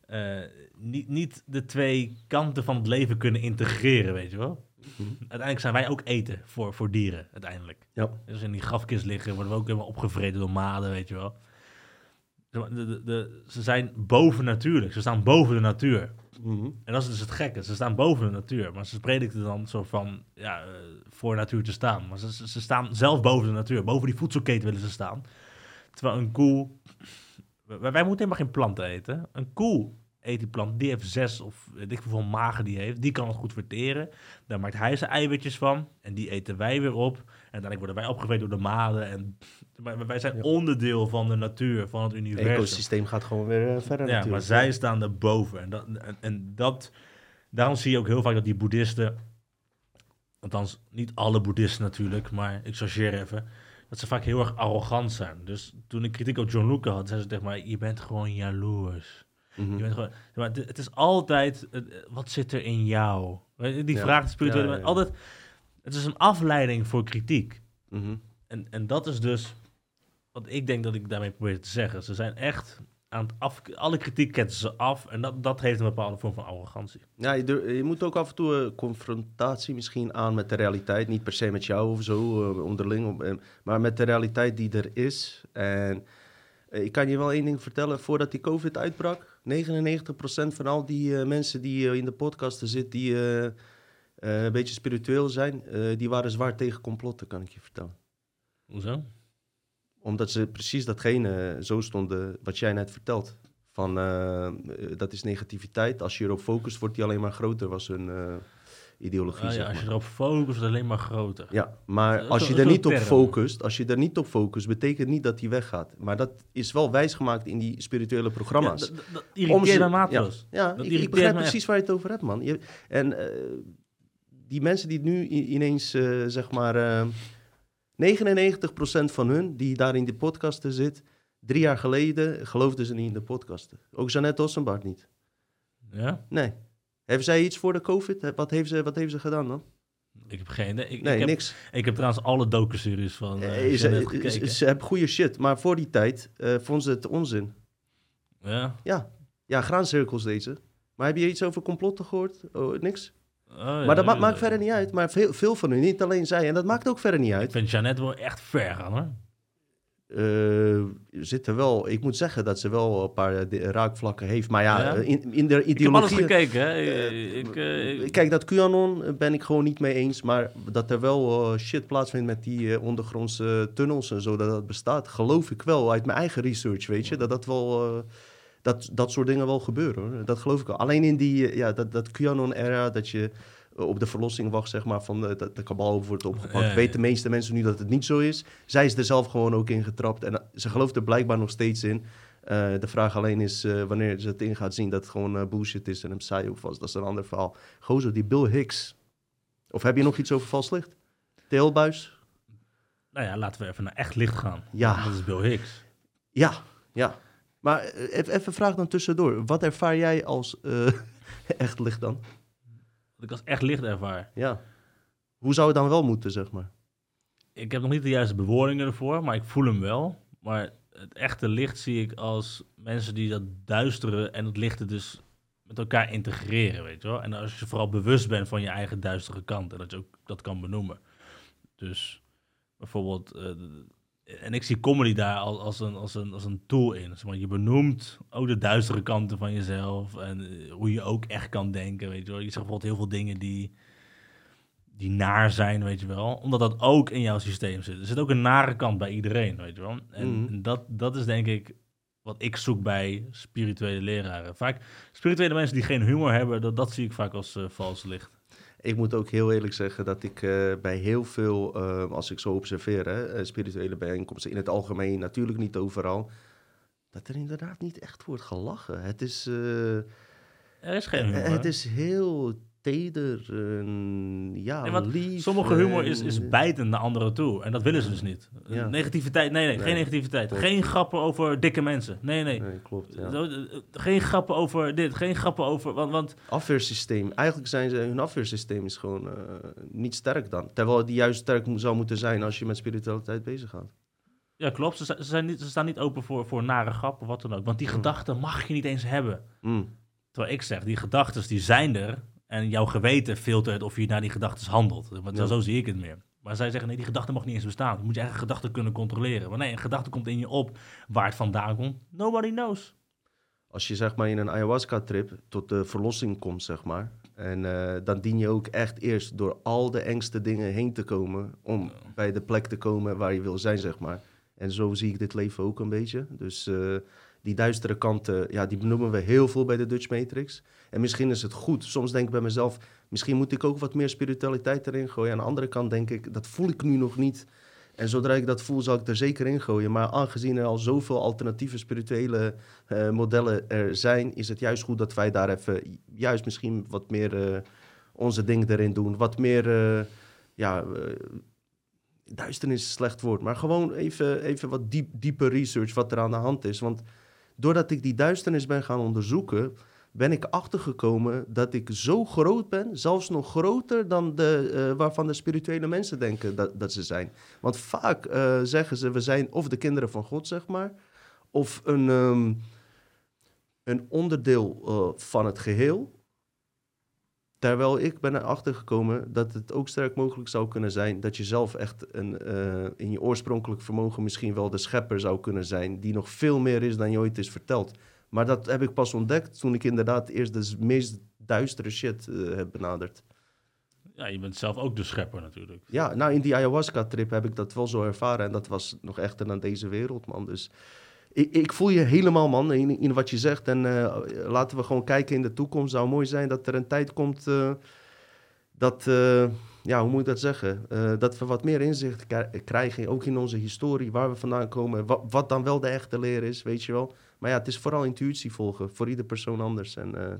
[0.06, 0.40] eh,
[0.76, 4.72] niet, niet de twee kanten van het leven kunnen integreren, weet je wel.
[5.18, 7.86] Uiteindelijk zijn wij ook eten voor, voor dieren, uiteindelijk.
[7.92, 8.10] Ja.
[8.26, 11.36] Dus in die grafkist liggen worden we ook helemaal opgevreten door maden, weet je wel.
[12.54, 16.12] Zeg maar, De, de, de- ze zijn boven natuurlijk, ze staan boven de natuur.
[16.42, 16.64] Mhm.
[16.84, 17.62] En dat is dus het gekke.
[17.64, 18.72] Ze staan boven de natuur.
[18.72, 20.66] Maar ze predikten dan zo van ja, eh,
[21.08, 22.08] voor natuur te staan.
[22.08, 23.84] Maar ze, ze, ze staan zelf boven de natuur.
[23.84, 25.22] Boven die voedselketen willen ze staan.
[25.90, 26.68] Terwijl een koe.
[27.64, 29.28] Wij, wij moeten helemaal geen planten eten.
[29.32, 33.02] Een koe eet die plant, die heeft zes of weet ik hoeveel magen die heeft,
[33.02, 34.08] die kan het goed verteren.
[34.46, 37.22] Daar maakt hij zijn eiwitjes van en die eten wij weer op.
[37.54, 39.10] En uiteindelijk worden wij opgeveten door de maden.
[39.10, 39.38] En,
[39.82, 40.42] maar wij zijn Ja.
[40.42, 42.50] onderdeel van de natuur, van het Het universum.
[42.52, 45.60] ecosysteem gaat gewoon weer eh, verder Ja, maar zij staan erboven.
[45.60, 46.90] En, dat, en, en dat,
[47.50, 49.16] daarom zie je ook heel vaak dat die boeddhisten,
[50.40, 53.46] althans niet alle boeddhisten natuurlijk, maar ik chargeer even,
[53.88, 55.36] dat ze vaak heel erg arrogant zijn.
[55.44, 58.34] Dus toen ik kritiek op John Luca had, zei ze tegen mij, je bent gewoon
[58.34, 59.24] jaloers.
[59.56, 59.72] Mhm.
[59.76, 61.68] Je bent gewoon, maar het, het is altijd,
[62.08, 63.38] wat zit er in jou?
[63.56, 64.00] Die Ja.
[64.00, 64.82] vraag, de spirituele, ja.
[64.82, 65.10] altijd,
[65.84, 67.60] het is een afleiding voor kritiek.
[67.88, 68.16] Mhm.
[68.46, 69.54] En, en dat is dus
[70.32, 72.02] wat ik denk dat ik daarmee probeer te zeggen.
[72.02, 73.62] Ze zijn echt aan het af...
[73.74, 75.06] Alle kritiek ketten ze af.
[75.06, 77.00] En dat, dat heeft een bepaalde vorm van arrogantie.
[77.16, 81.08] Ja, je, je moet ook af en toe een confrontatie misschien aan met de realiteit.
[81.08, 83.22] Niet per se met jou of zo, eh, onderling.
[83.22, 83.34] eh,
[83.64, 85.44] maar met de realiteit die er is.
[85.52, 86.04] En
[86.68, 88.00] eh, ik kan je wel één ding vertellen.
[88.00, 92.68] Voordat die COVID uitbrak, 99% van al die eh, mensen die eh, in de podcasten
[92.68, 92.90] zitten...
[92.90, 93.52] die eh, eh,
[94.30, 97.96] een beetje spiritueel zijn, eh, die waren zwaar tegen complotten, kan ik je vertellen.
[98.66, 99.04] Hoezo?
[100.00, 103.36] Omdat ze precies datgene eh, zo stonden wat jij net vertelt.
[103.70, 104.52] Van, eh, eh,
[104.96, 106.02] dat is negativiteit.
[106.02, 108.34] Als je erop focust, wordt die alleen maar groter, was hun eh,
[108.98, 109.82] ideologie, Ah, zeg ja, als maar.
[109.84, 111.46] je erop focust, wordt het alleen maar groter.
[111.50, 114.66] Ja, maar als je zo- er niet op focust, als je er niet op focust,
[114.66, 115.94] betekent niet dat die weggaat.
[115.98, 118.80] Maar dat is wel wijsgemaakt in die spirituele Ja, programma's.
[118.80, 120.46] dat- dat- dat Om irriteert ze- maatloos.
[120.50, 121.42] Ja, Dat ik, ik irriteert begrijp echt.
[121.42, 122.40] precies waar je het over hebt, man.
[122.42, 123.42] Je, en eh,
[124.54, 127.06] die mensen die nu ineens, eh, zeg maar, eh
[127.96, 131.02] 99% van hun die daar in de podcasten zit,
[131.40, 133.80] drie jaar geleden geloofden ze niet in de podcasten.
[133.92, 135.08] Ook Jeannette Ossenbart niet.
[135.90, 136.26] Ja?
[136.28, 136.52] Nee.
[137.04, 138.32] Heeft zij iets voor de COVID?
[138.36, 139.64] Wat heeft ze, wat heeft ze gedaan dan?
[140.28, 140.88] Ik heb geen idee.
[140.88, 141.54] Ik, Nee, ik, heb, niks.
[141.72, 144.30] ik heb trouwens alle docu-series van uh, ze, gekeken.
[144.32, 147.54] ze, ze hebben goede shit, maar voor die tijd vonden ze het onzin.
[148.42, 148.76] ja?
[148.82, 149.10] Ja,
[149.46, 150.56] ja graancirkels deze.
[150.94, 152.40] Maar heb je iets over complotten gehoord?
[152.52, 153.12] Oh, niks?
[153.56, 154.92] Oh, ja, maar dat ma- maakt verder niet uit.
[154.92, 156.48] Maar veel, veel van hun, niet alleen zij.
[156.48, 157.52] En dat maakt ook verder niet Ik uit.
[157.52, 159.08] vind Jeannette wel echt ver gaan, hoor.
[160.06, 164.48] Eh, zitten wel, ik moet zeggen dat ze wel een paar eh, raakvlakken heeft.
[164.50, 164.94] Maar ja, Ja?
[164.94, 166.16] eh, in, in de Ik heb alles ideologie...
[166.16, 166.80] gekeken, hè.
[167.08, 167.54] Ik,
[168.02, 170.22] ik- Kijk, dat QAnon ben ik gewoon niet mee eens.
[170.22, 175.08] Maar dat er wel shit plaatsvindt met die ondergrondse tunnels en zo, dat dat bestaat,
[175.08, 177.16] geloof ik wel uit mijn eigen research, weet je.
[177.16, 178.04] Dat dat wel...
[178.66, 180.24] eh, dat, dat soort dingen wel gebeuren, hoor.
[180.24, 180.78] Dat geloof ik wel.
[180.78, 183.30] Alleen in die, eh, ja, dat, dat QAnon-era, dat je
[183.76, 186.68] eh, op de verlossing wacht, zeg maar, van de, dat de kabal wordt opgepakt.
[186.68, 186.74] Ja.
[186.74, 188.44] Weten de meeste mensen nu dat het niet zo is.
[188.66, 190.24] Zij is er zelf gewoon ook in getrapt.
[190.24, 192.04] En eh, ze gelooft er blijkbaar nog steeds in.
[192.44, 195.38] Eh, de vraag alleen is eh, wanneer ze het in gaat zien dat het gewoon
[195.38, 196.78] eh, bullshit is en een psyop was.
[196.78, 197.56] Dat is een ander verhaal.
[197.80, 198.96] Gozo, die Bill Hicks.
[199.70, 200.96] Of heb je nog iets over vals licht?
[201.48, 202.18] Teelbuis?
[203.10, 204.64] Nou ja, laten we even naar echt licht gaan.
[204.72, 205.04] Ja.
[205.04, 205.84] Dat is Bill Hicks.
[206.30, 206.52] Ja,
[206.92, 207.18] ja.
[207.64, 209.44] Maar eh, even even een vraag dan tussendoor.
[209.46, 210.86] Wat ervaar jij als eh,
[211.56, 212.20] echt licht dan?
[213.14, 214.30] Wat ik als echt licht ervaar.
[214.34, 214.60] Ja.
[215.38, 216.70] Hoe zou het dan wel moeten, zeg maar?
[217.52, 220.22] Ik heb nog niet de juiste bewoordingen ervoor, maar ik voel hem wel.
[220.40, 225.20] Maar het echte licht zie ik als mensen die dat duistere en het lichte dus
[225.62, 227.22] met elkaar integreren, weet je wel.
[227.22, 230.18] En als je vooral bewust bent van je eigen duistere kant en dat je ook
[230.24, 230.98] dat kan benoemen.
[231.74, 232.22] Dus
[232.76, 233.50] bijvoorbeeld, eh,
[234.24, 237.08] en ik zie comedy daar als, als, een, als, een, als een tool in.
[237.16, 241.24] Zeg maar, je benoemt ook de duistere kanten van jezelf en eh, hoe je ook
[241.24, 242.40] echt kan denken, weet je wel.
[242.40, 243.72] Je zegt bijvoorbeeld heel veel dingen die
[244.96, 246.34] die naar zijn, weet je wel.
[246.34, 247.98] Omdat dat ook in jouw systeem zit.
[247.98, 249.98] Er zit ook een nare kant bij iedereen, weet je wel.
[250.10, 250.62] En Mhm.
[250.62, 251.74] dat, dat is denk ik
[252.22, 254.56] wat ik zoek bij spirituele leraren.
[254.56, 258.04] Vaak spirituele mensen die geen humor hebben, dat, dat zie ik vaak als eh vals
[258.04, 258.33] licht.
[258.84, 262.38] Ik moet ook heel eerlijk zeggen dat ik eh, bij heel veel, eh, als ik
[262.38, 266.30] zo observeer, hè, eh, spirituele bijeenkomsten in het algemeen, natuurlijk niet overal,
[267.10, 269.02] dat er inderdaad niet echt wordt gelachen.
[269.02, 273.44] Het is, eh, Er is geen het is heel teder,
[273.78, 275.42] en, ja, Nee, want lief.
[275.42, 277.64] Sommige humor is, en- is bijtend naar anderen toe.
[277.64, 278.48] En dat willen ze dus niet.
[278.66, 278.88] Ja.
[278.88, 280.48] Negativiteit, nee, nee, Nee, geen negativiteit.
[280.48, 280.62] klopt.
[280.64, 282.18] Geen grappen over dikke mensen.
[282.22, 282.60] Nee, nee.
[282.60, 283.14] Nee, klopt.
[283.14, 283.28] Ja.
[283.32, 283.60] Eh, eh,
[283.92, 285.92] Geen grappen over dit, geen grappen over...
[285.92, 287.32] Want, want Afweersysteem.
[287.32, 289.34] Eigenlijk zijn ze, hun afweersysteem is gewoon eh,
[289.90, 290.70] niet sterk dan.
[290.74, 293.92] Terwijl die juist sterk zou moeten zijn als je met spiritualiteit bezig gaat.
[294.56, 294.96] Ja, klopt.
[294.96, 297.64] Ze, zijn- niet, ze staan niet open voor, voor nare grap of wat dan ook.
[297.64, 297.94] Want die Mm.
[297.94, 299.44] gedachten mag je niet eens hebben.
[299.60, 299.96] Mm.
[300.30, 302.22] Terwijl ik zeg, die gedachten die zijn er.
[302.46, 305.08] En jouw geweten filtert of je naar die gedachten handelt.
[305.08, 305.46] Want Ja.
[305.46, 306.18] Zo zie ik het meer.
[306.40, 307.98] Maar zij zeggen, nee, die gedachte mag niet eens bestaan.
[307.98, 309.48] Je moet je eigen gedachten kunnen controleren.
[309.48, 310.78] Maar nee, een gedachte komt in je op.
[311.08, 312.94] Waar het vandaan komt, nobody knows.
[313.70, 317.12] Als je zeg maar in een ayahuasca-trip tot de verlossing komt, zeg maar.
[317.34, 321.02] En eh, dan dien je ook echt eerst door al de engste dingen heen te
[321.02, 321.54] komen.
[321.62, 324.22] Om bij de plek te komen waar je wil zijn, zeg maar.
[324.54, 326.26] En zo zie ik dit leven ook een beetje.
[326.30, 326.96] Dus eh,
[327.42, 330.62] die duistere kanten, ja, die benoemen we heel veel bij de Dutch Matrix.
[330.94, 331.84] En misschien is het goed.
[331.84, 335.32] Soms denk ik bij mezelf, misschien moet ik ook wat meer spiritualiteit erin gooien.
[335.32, 337.46] Aan de andere kant denk ik, dat voel ik nu nog niet.
[337.94, 339.92] En zodra ik dat voel, zal ik er zeker in gooien.
[339.92, 342.54] Maar aangezien er al zoveel alternatieve spirituele
[342.88, 347.10] uh, modellen er zijn, is het juist goed dat wij daar even, juist misschien wat
[347.10, 347.58] meer uh,
[348.12, 349.16] onze ding erin doen.
[349.16, 350.04] Wat meer, uh,
[350.54, 350.84] ja,
[352.24, 356.18] duisternis is een slecht woord, maar gewoon even, even wat diep, diepe research wat er
[356.18, 356.80] aan de hand is.
[356.80, 357.02] Want
[357.56, 359.76] doordat ik die duisternis ben gaan onderzoeken,
[360.16, 365.26] ben ik achtergekomen dat ik zo groot ben, zelfs nog groter dan de, uh, waarvan
[365.26, 367.32] de spirituele mensen denken dat, dat ze zijn.
[367.60, 370.92] Want vaak uh, zeggen ze, we zijn of de kinderen van God, zeg maar,
[371.50, 372.60] of een, um,
[373.84, 376.12] een onderdeel uh, van het geheel.
[377.58, 381.44] Terwijl ik ben erachter gekomen dat het ook sterk mogelijk zou kunnen zijn dat je
[381.44, 382.38] zelf echt een,
[382.96, 386.82] in je oorspronkelijk vermogen misschien wel de schepper zou kunnen zijn, die nog veel meer
[386.82, 387.92] is dan je ooit is verteld.
[388.34, 392.54] Maar dat heb ik pas ontdekt toen ik inderdaad eerst de meest duistere shit uh,
[392.54, 393.22] heb benaderd.
[394.14, 395.84] Ja, je bent zelf ook de schepper natuurlijk.
[395.88, 398.46] Ja, nou in die ayahuasca-trip heb ik dat wel zo ervaren.
[398.46, 400.46] En dat was nog echter dan deze wereld, man.
[400.46, 400.70] Dus
[401.32, 403.68] ik, ik voel je helemaal, man, in, in wat je zegt.
[403.68, 405.92] En uh, laten we gewoon kijken in de toekomst.
[405.92, 407.72] Zou mooi zijn dat er een tijd komt uh,
[408.72, 409.06] dat...
[409.86, 410.86] ja, hoe moet ik dat zeggen?
[411.18, 412.26] dat we wat meer inzicht
[412.64, 416.18] krijgen, ook in onze historie, waar we vandaan komen, wat, wat dan wel de echte
[416.18, 417.14] leer is, weet je wel.
[417.38, 418.90] Maar ja, het is vooral intuïtie volgen.
[418.90, 419.96] Voor ieder persoon anders.
[419.96, 420.34] En uh,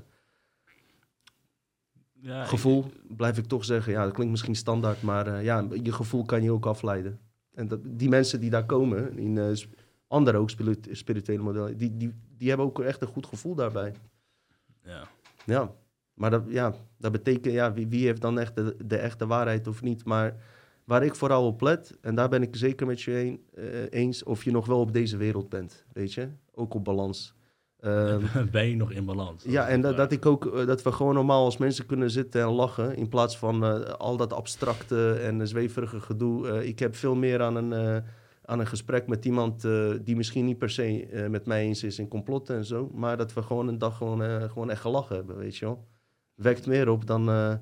[2.13, 3.91] ja, gevoel, ik, blijf ik toch zeggen.
[3.91, 5.01] Ja, dat klinkt misschien standaard.
[5.01, 7.19] Maar uh, ja, je gevoel kan je ook afleiden.
[7.53, 9.57] En dat, die mensen die daar komen, in
[10.07, 10.49] andere ook
[10.91, 13.93] spirituele modellen, die, die, die hebben ook echt een goed gevoel daarbij.
[14.83, 15.07] Ja.
[15.45, 15.71] Ja,
[16.15, 19.67] maar dat, ja, dat betekent, ja, wie, wie heeft dan echt de, de echte waarheid
[19.67, 20.05] of niet?
[20.05, 20.35] Maar
[20.85, 24.23] waar ik vooral op let, en daar ben ik zeker met je een, uh, eens,
[24.23, 26.29] of je nog wel op deze wereld bent, weet je?
[26.53, 27.33] Ook op balans.
[27.79, 28.21] Um,
[28.51, 29.43] ben je nog in balans?
[29.43, 32.41] Ja, en dat, dat ik ook, uh, dat we gewoon normaal als mensen kunnen zitten
[32.41, 36.65] en lachen, in plaats van uh, al dat abstracte en zweverige gedoe.
[36.65, 38.03] ik heb veel meer aan een,
[38.45, 39.67] aan een gesprek met iemand
[40.03, 43.33] die misschien niet per se met mij eens is in complotten en zo, maar dat
[43.33, 45.85] we gewoon een dag gewoon, gewoon echt gelachen hebben, weet je wel.
[46.35, 47.55] Wekt meer op dan uh,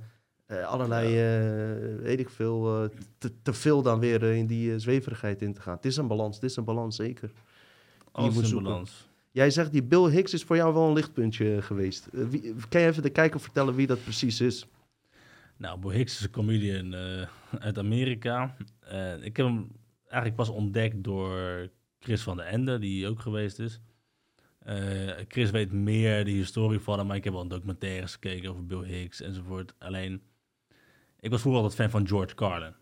[0.65, 5.61] allerlei, uh, weet ik veel, te, te, veel dan weer in die zweverigheid in te
[5.61, 5.75] gaan.
[5.75, 7.31] Het is een balans, het is een balans zeker.
[8.11, 9.07] Alles moet een balans.
[9.31, 12.07] Jij zegt, die Bill Hicks is voor jou wel een lichtpuntje geweest.
[12.11, 14.67] Wie, kan je even de kijker vertellen wie dat precies is?
[15.57, 16.95] Nou, Bill Hicks is een comedian
[17.59, 18.55] uit Amerika.
[19.21, 19.71] ik heb hem
[20.03, 21.69] eigenlijk pas ontdekt door
[21.99, 23.79] Chris van der Ende, die ook geweest is.
[25.27, 28.83] Chris weet meer de historie van hem, maar ik heb al documentaires gekeken over Bill
[28.83, 29.73] Hicks enzovoort.
[29.79, 30.21] Alleen
[31.19, 32.73] ik was vroeger altijd fan van George Carlin.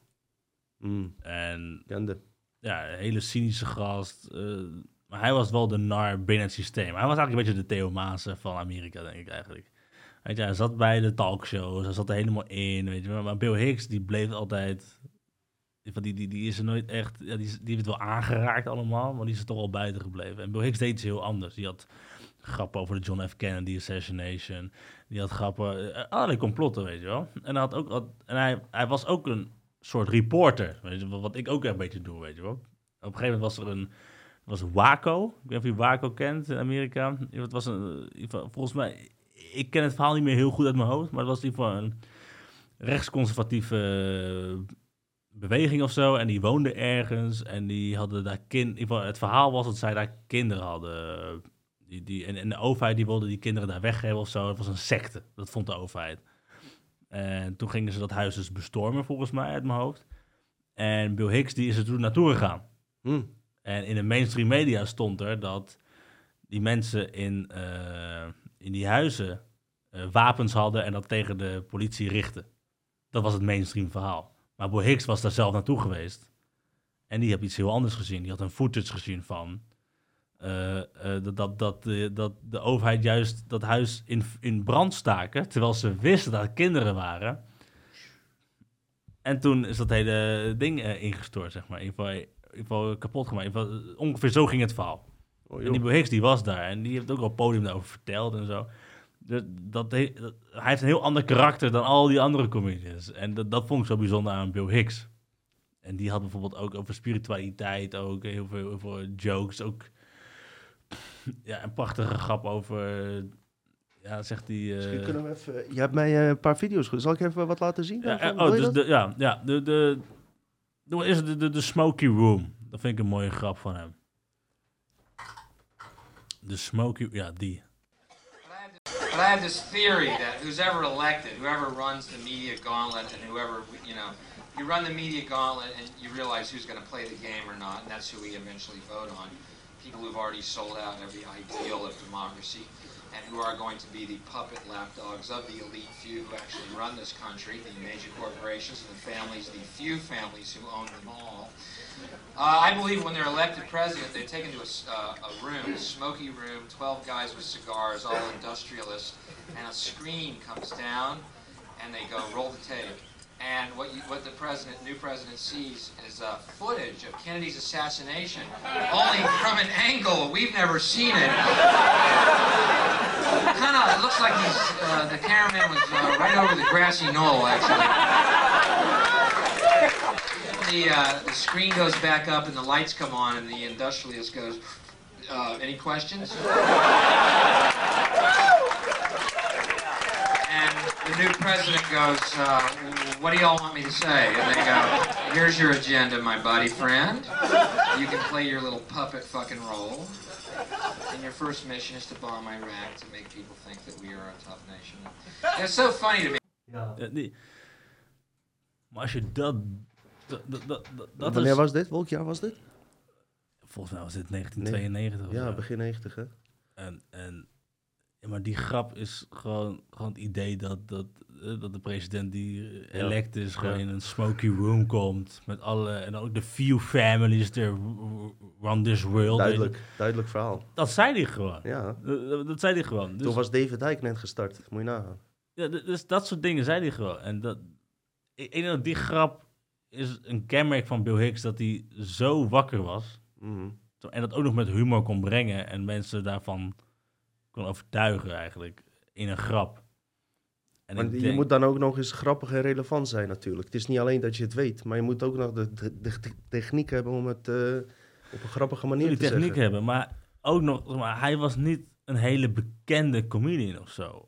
[0.77, 1.15] Mm.
[1.19, 2.21] En Kende.
[2.59, 4.27] ja, een hele cynische gast.
[4.31, 4.61] Uh,
[5.07, 6.95] maar hij was wel de nar binnen het systeem.
[6.95, 9.71] Hij was eigenlijk een beetje de Theo Maassen van Amerika, denk ik eigenlijk.
[10.23, 13.37] Weet je, hij zat bij de talkshows, hij zat er helemaal in, weet je Maar
[13.37, 14.99] Bill Hicks, die bleef altijd...
[15.83, 17.17] Die, die, die is er nooit echt...
[17.19, 20.01] Ja, die, die heeft het wel aangeraakt allemaal, maar die is er toch al buiten
[20.01, 20.43] gebleven.
[20.43, 21.53] En Bill Hicks deed iets heel anders.
[21.53, 21.87] Die had
[22.41, 23.35] grappen over de John F.
[23.35, 24.71] Kennedy assassination.
[25.07, 27.27] Die had grappen, uh, allerlei complotten, weet je wel.
[27.43, 30.79] En, hij, had ook, en hij, hij was ook een soort reporter,
[31.09, 32.51] wat ik ook een beetje doe, weet je wel.
[32.51, 32.61] Op
[32.99, 33.91] een gegeven moment was er een,
[34.43, 37.17] was Waco, ik weet niet of je Waco kent in Amerika.
[37.29, 40.87] Het was een, volgens mij, ik ken het verhaal niet meer heel goed uit mijn
[40.87, 41.93] hoofd, maar het was in ieder geval een
[42.77, 44.65] rechtsconservatieve
[45.41, 46.15] beweging of zo.
[46.15, 48.79] En die woonde ergens en die hadden daar kind.
[48.89, 51.41] Het verhaal was dat zij daar kinderen hadden
[51.91, 54.47] die, die, en, en de overheid die wilde die kinderen daar weggeven of zo.
[54.47, 56.23] Het was een secte, dat vond de overheid.
[57.07, 60.05] En toen gingen ze dat huis dus bestormen, volgens mij, uit mijn hoofd.
[60.73, 62.65] En Bill Hicks die is er toen naartoe gegaan.
[63.01, 63.33] Hmm.
[63.61, 65.77] En in de mainstream media stond er dat
[66.47, 68.27] die mensen in, uh,
[68.57, 69.41] in die huizen
[69.91, 72.45] uh, wapens hadden en dat tegen de politie richten.
[73.09, 74.30] Dat was het mainstream verhaal.
[74.61, 76.31] Maar Bill Hicks was daar zelf naartoe geweest.
[77.07, 78.21] En die heeft iets heel anders gezien.
[78.21, 79.61] Die had een footage gezien van
[80.43, 80.83] uh, uh,
[81.23, 81.83] dat, dat, dat,
[82.13, 86.53] dat de overheid juist dat huis in, in brand staken, terwijl ze wisten dat het
[86.53, 87.43] kinderen waren.
[89.21, 91.79] En toen is dat hele ding ingestort, zeg maar.
[91.81, 93.45] In ieder, geval, in ieder geval kapot gemaakt.
[93.47, 95.05] In ieder geval, ongeveer zo ging het verhaal.
[95.47, 98.35] Oh, en die Hicks die was daar en die heeft ook al podium daarover verteld
[98.35, 98.67] en zo.
[99.25, 100.13] Dat, dat, hij
[100.51, 103.11] heeft een heel ander karakter dan al die andere comedians.
[103.11, 105.09] En dat, dat vond ik zo bijzonder aan Bill Hicks.
[105.81, 109.89] En die had bijvoorbeeld ook over spiritualiteit, ook heel veel, veel jokes, ook
[111.43, 112.85] ja, een prachtige grap over.
[114.03, 114.49] Ja, zegt.
[114.49, 114.75] Uh...
[114.75, 115.73] Misschien kunnen we even.
[115.73, 116.89] Je hebt mij eh, een paar video's.
[116.89, 118.01] Zal ik even wat laten zien?
[118.01, 119.97] Ja, oh, dus de, ja, ja, de, de,
[120.83, 122.55] de, is de, de, de Smoky Room.
[122.69, 123.95] Dat vind ik een mooie grap van hem.
[126.39, 127.63] de Smoky, ja, die.
[129.11, 133.21] But I have this theory that who's ever elected, whoever runs the media gauntlet, and
[133.29, 134.11] whoever, you know,
[134.57, 137.57] you run the media gauntlet and you realize who's going to play the game or
[137.57, 139.27] not, and that's who we eventually vote on.
[139.83, 142.61] People who've already sold out every ideal of democracy
[143.13, 146.63] and who are going to be the puppet lapdogs of the elite few who actually
[146.77, 151.49] run this country, the major corporations, the families, the few families who own them all.
[152.37, 155.77] Uh, I believe when they're elected president, they take into a, uh, a room, a
[155.77, 159.15] smoky room, 12 guys with cigars, all industrialists,
[159.57, 161.19] and a screen comes down,
[161.83, 162.97] and they go roll the tape.
[163.41, 168.43] And what you, what the president, new president, sees is uh, footage of Kennedy's assassination,
[168.93, 171.29] only from an angle we've never seen it.
[173.57, 177.45] Kind of, looks like he's uh, the cameraman was uh, right over the grassy knoll,
[177.47, 178.80] actually.
[180.71, 184.33] The, uh, the screen goes back up and the lights come on, and the industrialist
[184.33, 184.57] goes,
[185.29, 186.31] uh, "Any questions?"
[190.53, 190.75] And
[191.07, 192.61] the new president goes, uh,
[193.19, 194.79] "What do y'all want me to say?" And they go,
[195.33, 197.19] "Here's your agenda, my buddy friend.
[197.99, 200.07] You can play your little puppet fucking role."
[201.11, 204.29] And your first mission is to bomb Iraq to make people think that we are
[204.29, 204.99] a tough nation.
[205.59, 206.37] It's so funny to me.
[206.71, 206.95] Ja.
[206.97, 207.33] Ja, die.
[208.87, 209.55] Maar als je dat...
[209.55, 209.55] Dat,
[210.47, 211.89] dat, dat, dat Wanneer is, was dit?
[211.89, 212.53] Welk jaar was dit?
[213.65, 216.23] Volgens mij was dit 1992 of Ja, begin 90 hè?
[216.73, 217.47] En, en,
[218.19, 221.05] ja, maar die grap is gewoon, gewoon het idee dat, dat,
[221.41, 222.87] eh, dat de president die Ja.
[222.91, 223.79] elect is, gewoon Ja.
[223.79, 225.41] in een smoky room komt.
[225.45, 227.73] Met alle, en ook de few families that
[228.61, 229.37] run this world.
[229.37, 230.65] Duidelijk, duidelijk verhaal.
[230.73, 231.59] Dat zei hij gewoon.
[231.63, 231.97] Ja,
[232.45, 233.17] Dat, zei hij gewoon.
[233.17, 234.61] Dus, toen was David Dijk net gestart.
[234.69, 235.19] Moet je nagaan.
[235.53, 237.19] ja, dus dat soort dingen zei hij gewoon.
[237.19, 237.57] En dat,
[238.33, 239.45] ik, ik denk dat die grap
[239.91, 243.19] is een kenmerk van Bill Hicks, dat hij zo wakker was.
[243.39, 243.69] Mhm.
[244.09, 246.75] En dat ook nog met humor kon brengen en mensen daarvan
[247.51, 249.83] kon overtuigen eigenlijk in een grap.
[250.85, 253.65] En Maar je moet dan ook nog eens grappig en relevant zijn natuurlijk.
[253.65, 256.01] Het is niet alleen dat je het weet, maar je moet ook nog de, de,
[256.01, 256.13] de
[256.49, 257.75] techniek hebben om het eh,
[258.33, 259.61] op een grappige manier die te techniek zeggen.
[259.61, 264.27] hebben, maar ook nog, maar, hij was niet een hele bekende comedian of zo.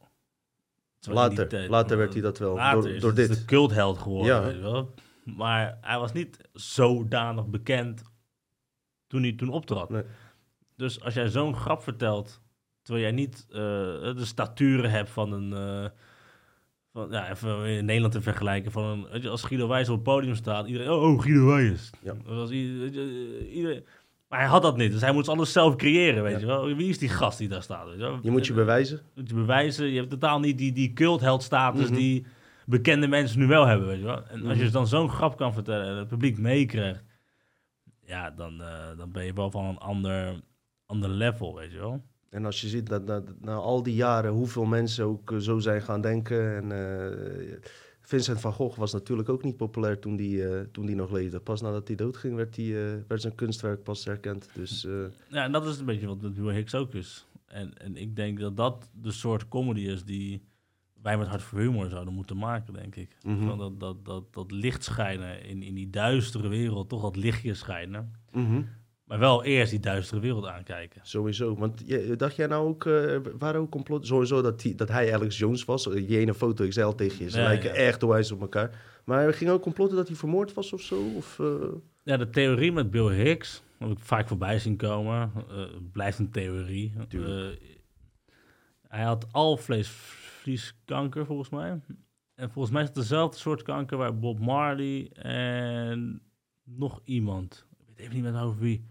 [1.00, 3.28] Terwijl die Later, tijd- later werd hij dat wel, door, dit.
[3.30, 4.44] de cultheld geworden, Ja.
[4.44, 4.94] weet je wel.
[5.26, 8.02] Maar hij was niet zodanig bekend
[9.08, 9.90] toen hij toen optrad.
[9.90, 10.04] Nee.
[10.78, 12.42] Dus als jij zo'n grap vertelt,
[12.82, 13.56] terwijl jij niet eh,
[14.16, 15.54] de staturen hebt van een...
[15.54, 15.90] eh,
[16.92, 18.72] van, ja, even in Nederland te vergelijken.
[18.72, 20.90] Van een, weet je, als Guido Wijs op het podium staat, iedereen...
[20.92, 21.90] Oh, oh, Guido Wijs.
[22.02, 22.14] Ja.
[22.26, 23.86] Was iedereen,
[24.30, 26.40] maar hij had dat niet, dus hij moet alles zelf creëren, weet Ja.
[26.40, 26.76] je wel.
[26.76, 28.20] Wie is die gast die daar staat, weet je wel?
[28.22, 29.02] Je moet je bewijzen.
[29.16, 29.88] moet je bewijzen.
[29.88, 31.94] Je hebt totaal niet die, die cultheldstatus Mhm.
[31.98, 32.26] die
[32.66, 34.28] bekende mensen nu wel hebben, weet je wel.
[34.28, 34.74] En als je Mhm.
[34.74, 37.04] dan zo'n grap kan vertellen en het publiek meekrijgt,
[38.06, 40.42] ja, dan, eh, dan ben je wel van een ander,
[40.86, 42.04] ander level, weet je wel.
[42.30, 45.60] En als je ziet dat, dat na al die jaren hoeveel mensen ook eh, zo
[45.60, 46.56] zijn gaan denken.
[46.56, 47.58] En eh,
[48.02, 51.40] Vincent van Gogh was natuurlijk ook niet populair toen die, toen die nog leefde.
[51.40, 52.74] Pas nadat hij doodging werd, die,
[53.08, 54.50] werd zijn kunstwerk pas erkend.
[54.54, 54.88] Dus
[55.30, 57.26] Ja, en dat is een beetje wat met Bill Hicks ook is.
[57.46, 60.44] En, en ik denk dat dat de soort comedy is die
[61.04, 63.16] wij met Hart voor Humor zouden moeten maken, denk ik.
[63.24, 63.58] Mhm.
[63.58, 68.14] Dat, dat, dat, dat licht schijnen in, in die duistere wereld, toch dat lichtje schijnen.
[68.32, 68.62] mhm,
[69.06, 71.02] Maar wel eerst die duistere wereld aankijken.
[71.04, 71.56] sowieso.
[71.56, 75.14] Want je, dacht jij nou ook, eh waren ook complot, sowieso dat, die, dat hij
[75.14, 75.84] Alex Jones was?
[75.84, 77.76] Die ene foto, ik zei al tegen je, ze Ja, lijken ja.
[77.76, 78.82] echt onwijs op elkaar.
[79.04, 81.02] Maar er ging ook complotten dat hij vermoord was of zo?
[81.16, 81.48] Of, eh,
[82.04, 85.32] Ja, de theorie met Bill Hicks, heb ik vaak voorbij zien komen.
[85.50, 86.94] eh, blijft een theorie.
[87.10, 87.20] Eh,
[88.88, 89.28] hij had
[90.48, 91.82] alvleeskanker volgens mij.
[92.36, 96.22] En volgens mij is het dezelfde soort kanker waar Bob Marley en
[96.64, 97.66] nog iemand.
[97.80, 98.86] Ik weet even niet meer over wie.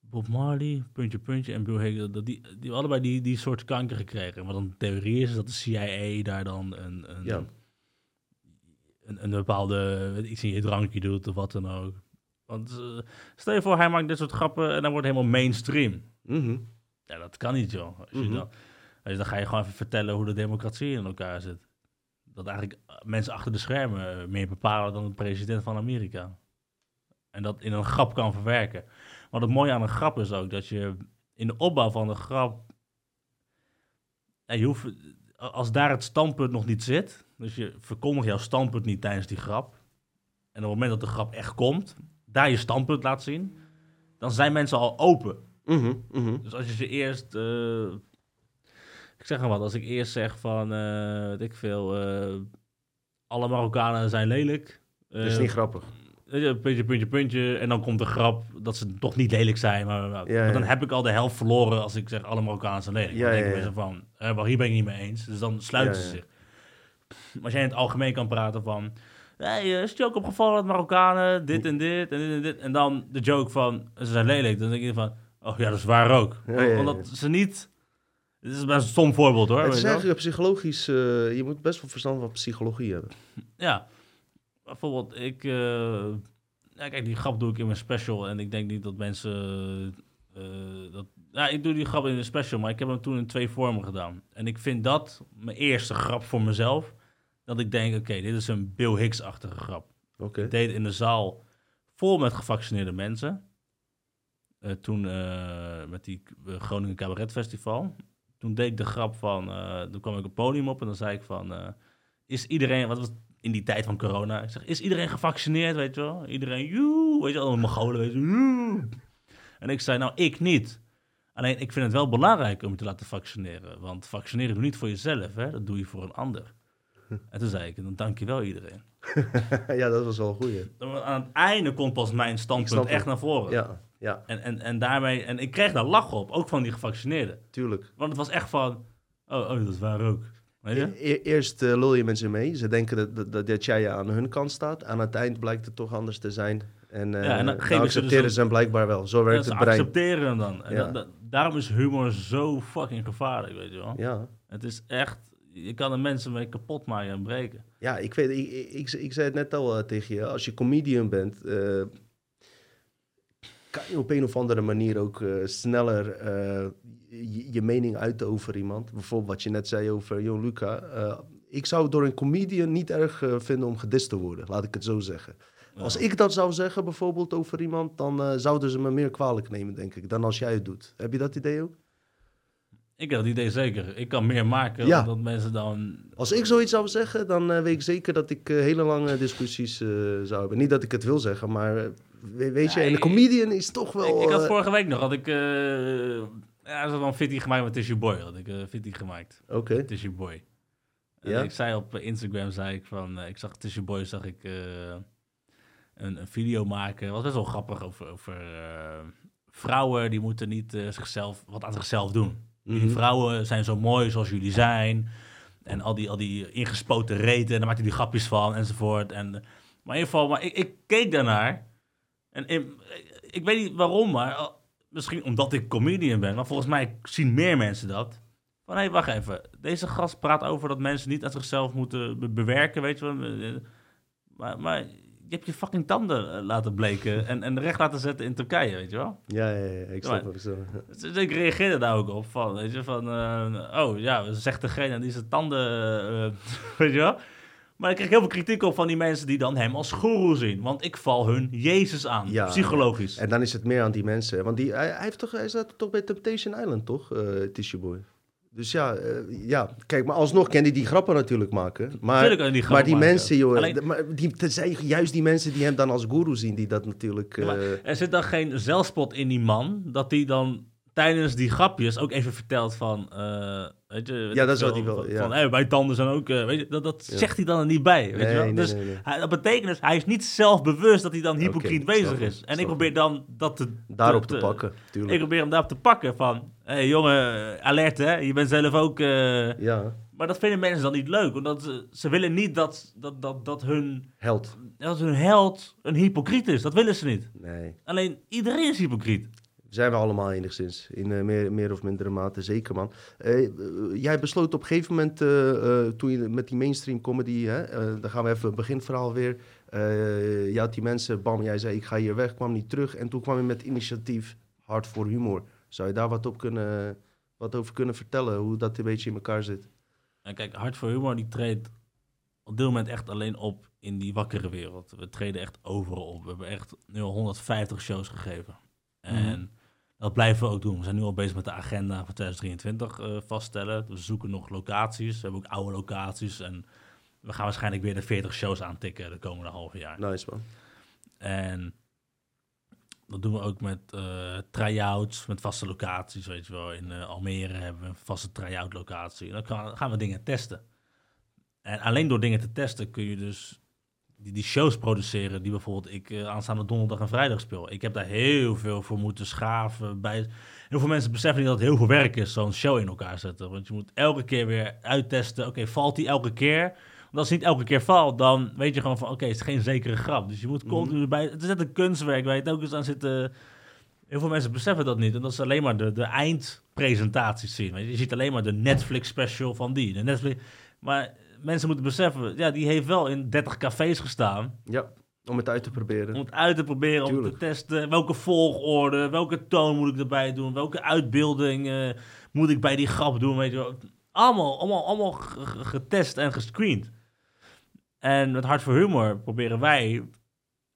[0.00, 2.08] Bob Marley, puntje, puntje en Bill.
[2.10, 4.40] Dat die, die allebei die, die soort kanker gekregen.
[4.40, 7.44] En wat dan de theorie is, is dat de CIA daar dan een, een, Ja.
[9.02, 12.02] een, een bepaalde iets in je drankje doet of wat dan ook.
[12.44, 12.98] Want eh,
[13.36, 16.02] stel je voor, hij maakt dit soort grappen en dan wordt het helemaal mainstream.
[16.22, 16.56] mhm.
[17.06, 17.98] Ja, dat kan niet, joh.
[18.00, 18.32] Als je Mhm.
[18.34, 18.48] dan,
[19.12, 21.68] je- dan ga je gewoon even vertellen hoe de democratie in elkaar zit.
[22.24, 26.38] Dat eigenlijk eh, mensen achter de schermen eh, meer bepalen dan de president van Amerika.
[27.30, 28.84] En dat in een grap kan verwerken.
[29.30, 30.96] Wat het mooie aan een grap is ook, dat je
[31.34, 32.72] in de opbouw van de grap...
[34.46, 34.86] Ja, je hoeft,
[35.36, 39.36] als daar het standpunt nog niet zit, dus je verkondigt jouw standpunt niet tijdens die
[39.36, 39.74] grap,
[40.52, 43.56] en op het moment dat de grap echt komt, daar je standpunt laat zien,
[44.18, 45.36] dan zijn mensen al open.
[45.64, 46.42] Mhm, mhm.
[46.42, 47.34] Dus als je ze eerst.
[47.34, 47.94] eh,
[49.24, 50.68] ik zeg maar wat, als ik eerst zeg van.
[51.28, 51.96] weet ik veel.
[51.96, 52.34] eh,
[53.26, 54.80] alle Marokkanen zijn lelijk.
[55.08, 55.84] Dat is eh, niet grappig.
[56.30, 57.58] puntje, puntje, puntje.
[57.58, 59.86] En dan komt de grap dat ze toch niet lelijk zijn.
[59.86, 60.68] Maar, maar Ja, dan ja.
[60.68, 63.14] heb ik al de helft verloren als ik zeg alle Marokkanen zijn lelijk.
[63.14, 65.24] Ja, dan denk ik zo van, maar hier ben ik niet mee eens.
[65.24, 66.26] Dus dan sluiten ze zich.
[67.32, 68.92] Maar als jij in het algemeen kan praten van...
[69.36, 72.58] Hey, is het je ook opgevallen dat Marokkanen dit en dit en dit en dit...
[72.58, 74.58] En dan de joke van, ze zijn lelijk.
[74.58, 76.36] Dan denk je van, oh ja, dat is waar ook.
[76.78, 77.72] Omdat ze niet...
[78.44, 79.62] Dit is best een stom voorbeeld hoor.
[79.62, 80.94] Het is eigenlijk psychologisch, eh,
[81.36, 83.10] je moet best wel verstand van psychologie hebben.
[83.56, 83.86] Ja,
[84.64, 85.42] bijvoorbeeld, ik.
[85.42, 88.28] ja, kijk, die grap doe ik in mijn special.
[88.28, 89.94] En ik denk niet dat mensen.
[90.34, 90.42] eh,
[90.92, 93.26] dat, ja, ik doe die grap in de special, maar ik heb hem toen in
[93.26, 94.22] twee vormen gedaan.
[94.32, 96.94] En ik vind dat mijn eerste grap voor mezelf.
[97.44, 99.86] Dat ik denk, oké, dit is een Bill Hicks-achtige grap.
[100.18, 100.42] Oké.
[100.42, 101.44] Ik deed in de zaal
[101.94, 103.48] vol met gevaccineerde mensen.
[104.80, 105.00] Toen
[105.90, 107.96] met die Groningen Cabaret Festival.
[108.44, 110.96] Toen deed ik de grap van, eh toen kwam ik op podium op en dan
[110.96, 111.68] zei ik van, eh,
[112.26, 114.42] is iedereen, wat was het in die tijd van corona?
[114.42, 116.26] Ik zeg, is iedereen gevaccineerd, weet je wel?
[116.26, 118.88] Iedereen, joe, weet je wel, Mongolen, weet je joe.
[119.58, 120.80] En ik zei, nou, ik niet.
[121.32, 123.80] Alleen, ik vind het wel belangrijk om je te laten vaccineren.
[123.80, 125.50] Want vaccineren doe je niet voor jezelf, hè?
[125.50, 126.54] dat doe je voor een ander.
[127.30, 128.82] En toen zei ik, dan dank je wel iedereen.
[129.80, 130.70] ja, dat was wel een goeie.
[130.78, 133.50] Aan het einde komt pas mijn standpunt echt naar voren.
[133.50, 136.72] Ja, ja, En, en, en daarmee, en ik kreeg daar lachen op, ook van die
[136.72, 137.38] gevaccineerden.
[137.50, 137.92] tuurlijk.
[137.96, 138.84] Want het was echt van,
[139.26, 140.22] oh, oh dat is waar ook.
[140.60, 140.82] Weet je?
[140.82, 142.54] E- e- eerst eh, lul je mensen mee.
[142.54, 144.84] Ze denken dat, dat- dat, dat jij aan hun kant staat.
[144.84, 146.62] Aan het eind blijkt het toch anders te zijn.
[146.88, 149.06] En, eh Ja, en dan dan ze dus accepteren ze hem blijkbaar wel.
[149.06, 149.68] Zo werkt het brein.
[149.80, 150.64] accepteren hem dan.
[150.64, 151.06] En Ja.
[151.20, 153.94] daarom is humor zo fucking gevaarlijk, weet je wel.
[153.96, 154.28] Ja.
[154.46, 155.18] Het is echt,
[155.52, 157.64] je kan er mensen mee kapot maken en breken.
[157.78, 160.26] Ja, ik, weet, ik, ik, ik, ik zei het net al eh, tegen je.
[160.26, 161.82] Als je comedian bent, eh,
[163.74, 166.66] kan je op een of andere manier ook eh, sneller eh,
[167.08, 168.92] je, je mening uiten over iemand.
[168.92, 170.78] Bijvoorbeeld wat je net zei over Jon Luca.
[170.78, 171.18] Eh,
[171.48, 174.74] ik zou het door een comedian niet erg vinden om gedist te worden, laat ik
[174.74, 175.36] het zo zeggen.
[175.76, 179.74] Als ik dat zou zeggen bijvoorbeeld over iemand, dan zouden ze me meer kwalijk nemen,
[179.74, 180.94] denk ik, dan als jij het doet.
[180.96, 181.76] Heb je dat idee ook?
[182.96, 183.96] Ik heb dat idee zeker.
[183.96, 185.02] Ik kan meer maken Ja.
[185.02, 185.96] dan mensen dan...
[186.14, 189.76] Als ik zoiets zou zeggen, dan weet ik zeker dat ik hele lange discussies
[190.22, 190.58] zou hebben.
[190.58, 191.90] Niet dat ik het wil zeggen, maar
[192.32, 194.16] weet je, en een ik- comedian is toch wel...
[194.22, 195.28] ik, ik had eh, vorige week nog, had ik...
[195.28, 196.22] eh
[196.64, 198.18] ja, zo van Fitty gemaakt met Tissue Boy.
[198.18, 199.42] Had ik uh, Fitty gemaakt.
[199.48, 200.42] Oké, Tissue Boy.
[201.20, 201.42] En Ja?
[201.42, 203.18] ik zei op Instagram, zei ik van...
[203.18, 204.44] eh, ik zag Tissue Boy, zag ik...
[204.44, 204.52] eh,
[205.94, 207.04] een, een video maken.
[207.04, 209.00] Het was best wel grappig over, over eh,
[209.50, 212.36] vrouwen die moeten niet eh, zichzelf, wat aan zichzelf doen.
[212.62, 212.78] Mhm.
[212.78, 215.08] Die vrouwen zijn zo mooi zoals jullie zijn.
[215.62, 219.12] En al die, al die ingespoten reten, en daar maakt hij die grapjes van enzovoort.
[219.12, 221.66] En, maar in ieder geval, maar ik, ik keek daarnaar.
[222.34, 222.48] En
[223.20, 224.46] ik weet niet waarom, maar eh,
[224.88, 226.34] misschien omdat ik comedian ben.
[226.34, 228.20] Maar volgens mij zien meer mensen dat.
[228.66, 229.40] Van, hé, hey, wacht even.
[229.60, 233.60] Deze gast praat over dat mensen niet aan zichzelf moeten be- bewerken, weet je wel.
[234.36, 234.78] Maar, maar
[235.28, 238.74] je hebt je fucking tanden eh, laten bleken en, en recht laten zetten in Turkije,
[238.76, 239.20] weet je wel.
[239.26, 240.56] Ja, ja, ja, ik snap ik zo.
[240.86, 244.98] Dus ik reageerde daar ook op van, weet je, van, eh, oh ja, zegt degene
[244.98, 245.68] die zijn tanden,
[246.08, 246.32] eh,
[246.78, 247.16] weet je wel.
[247.76, 250.36] Maar ik kreeg heel veel kritiek op van die mensen die dan hem als goeroe
[250.36, 250.62] zien.
[250.62, 252.44] Want ik val hun Jezus aan, Ja.
[252.46, 253.16] psychologisch.
[253.16, 254.44] En dan is het meer aan die mensen.
[254.44, 257.12] Want die, hij, hij, heeft toch, hij zat toch bij Temptation Island, toch?
[257.12, 257.22] eh
[257.52, 257.98] Tissue Boy.
[258.50, 259.16] Dus ja, eh,
[259.48, 261.92] ja, kijk, maar alsnog kan hij die grappen natuurlijk maken.
[262.00, 262.38] Maar, die
[262.68, 262.98] maar die maken.
[262.98, 266.36] mensen, joh, Alleen- maar die, het zijn juist die mensen die hem dan als guru
[266.36, 267.36] zien, die dat natuurlijk...
[267.36, 271.50] Ja, eh, er zit dan geen zelfspot in die man, dat hij dan tijdens die
[271.50, 273.08] grapjes ook even vertelt van,
[273.94, 274.12] weet je...
[274.12, 275.18] weet Ja, dat is wat hij wil, Van, ja.
[275.22, 277.16] van, hey, mijn tanden zijn ook, eh, weet je, dat, dat Ja.
[277.16, 278.44] zegt hij dan er niet bij, weet Nee, je wel.
[278.44, 278.98] nee, dus nee.
[279.02, 282.42] Hij, dat betekent dus, hij is niet zelfbewust dat hij dan hypocriet bezig is.
[282.44, 283.74] En ik probeer dan dat te...
[283.88, 285.12] daarop te pakken, tuurlijk.
[285.12, 288.72] Ik probeer hem daarop te pakken van, hé hey, jongen, alert hè, je bent zelf
[288.74, 289.00] ook...
[289.00, 292.92] eh, Ja, Maar dat vinden mensen dan niet leuk, omdat ze, ze willen niet dat,
[292.96, 294.56] dat, dat, dat, hun, held.
[294.78, 296.62] dat hun held een hypocriet is.
[296.62, 297.30] Dat willen ze niet.
[297.40, 297.74] Nee.
[297.84, 299.28] Alleen iedereen is hypocriet.
[299.74, 302.92] Zijn we allemaal enigszins, in eh, meer, meer of mindere mate, zeker man.
[303.18, 303.52] Eh, eh,
[303.94, 305.16] jij besloot op een gegeven moment,
[305.98, 309.36] toen je met die mainstream comedy, hè, dan gaan we even het beginverhaal weer.
[309.66, 312.94] Eh je had die mensen, bam, jij zei ik ga hier weg, kwam niet terug.
[312.94, 315.42] En toen kwam je met initiatief Hart voor Humor.
[315.68, 316.96] Zou je daar wat, op kunnen,
[317.36, 319.68] wat over kunnen vertellen, hoe dat een beetje in elkaar zit?
[320.22, 321.70] En kijk, Hart voor Humor die treedt
[322.42, 324.94] op dit moment echt alleen op in die wakkere wereld.
[324.96, 326.22] We treden echt overal op.
[326.22, 328.56] We hebben echt nu al 150 shows gegeven.
[329.00, 329.50] En
[330.04, 330.78] dat blijven we ook doen.
[330.78, 333.86] We zijn nu al bezig met de agenda van 2023 eh, vaststellen.
[333.88, 335.14] We zoeken nog locaties.
[335.14, 336.40] We hebben ook oude locaties.
[336.40, 336.66] En
[337.20, 340.00] we gaan waarschijnlijk weer de 40 shows aantikken de komende halve jaar.
[340.00, 340.42] Nice man.
[341.18, 341.74] En
[343.06, 346.72] dat doen we ook met eh try-outs, met vaste locaties, weet je wel.
[346.72, 349.32] In eh, Almere hebben we een vaste try-out locatie.
[349.32, 350.64] En dan gaan we dingen testen.
[351.62, 353.60] En alleen door dingen te testen kun je dus
[354.24, 357.72] die, die shows produceren die bijvoorbeeld ik eh, aanstaande donderdag en vrijdag speel.
[357.72, 360.00] Ik heb daar heel veel voor moeten schaven.
[360.00, 360.26] Bij,
[360.68, 363.18] heel veel mensen beseffen niet dat het heel veel werk is, zo'n show in elkaar
[363.18, 363.50] zetten.
[363.50, 366.62] Want je moet elke keer weer uittesten, oké, valt die elke keer?
[367.14, 369.40] Want als het niet elke keer valt, dan weet je gewoon van, oké, het is
[369.40, 370.28] geen zekere grap.
[370.28, 371.22] Dus je moet continu erbij...
[371.22, 373.30] Het is net een kunstwerk waar je ook eens aan zit te...
[374.08, 375.14] Heel veel mensen beseffen dat niet.
[375.14, 377.88] En dat is alleen maar de, de eindpresentaties zien.
[377.88, 379.92] Je ziet alleen maar de Netflix special van die.
[379.92, 380.42] De Netflix...
[380.78, 381.14] Maar
[381.44, 384.60] mensen moeten beseffen, ja, die heeft wel in 30 cafés gestaan.
[384.64, 384.92] Ja,
[385.24, 386.14] om het uit te proberen.
[386.14, 387.90] Om het uit te proberen, om te testen.
[387.90, 390.52] Welke volgorde, welke toon moet ik erbij doen?
[390.54, 391.90] Welke uitbeelding eh,
[392.32, 393.36] moet ik bij die grap doen?
[393.36, 393.78] Weet je wel.
[394.12, 396.90] Allemaal, allemaal, allemaal ge- ge- getest en gescreend.
[397.98, 399.94] En met Hart voor Humor proberen wij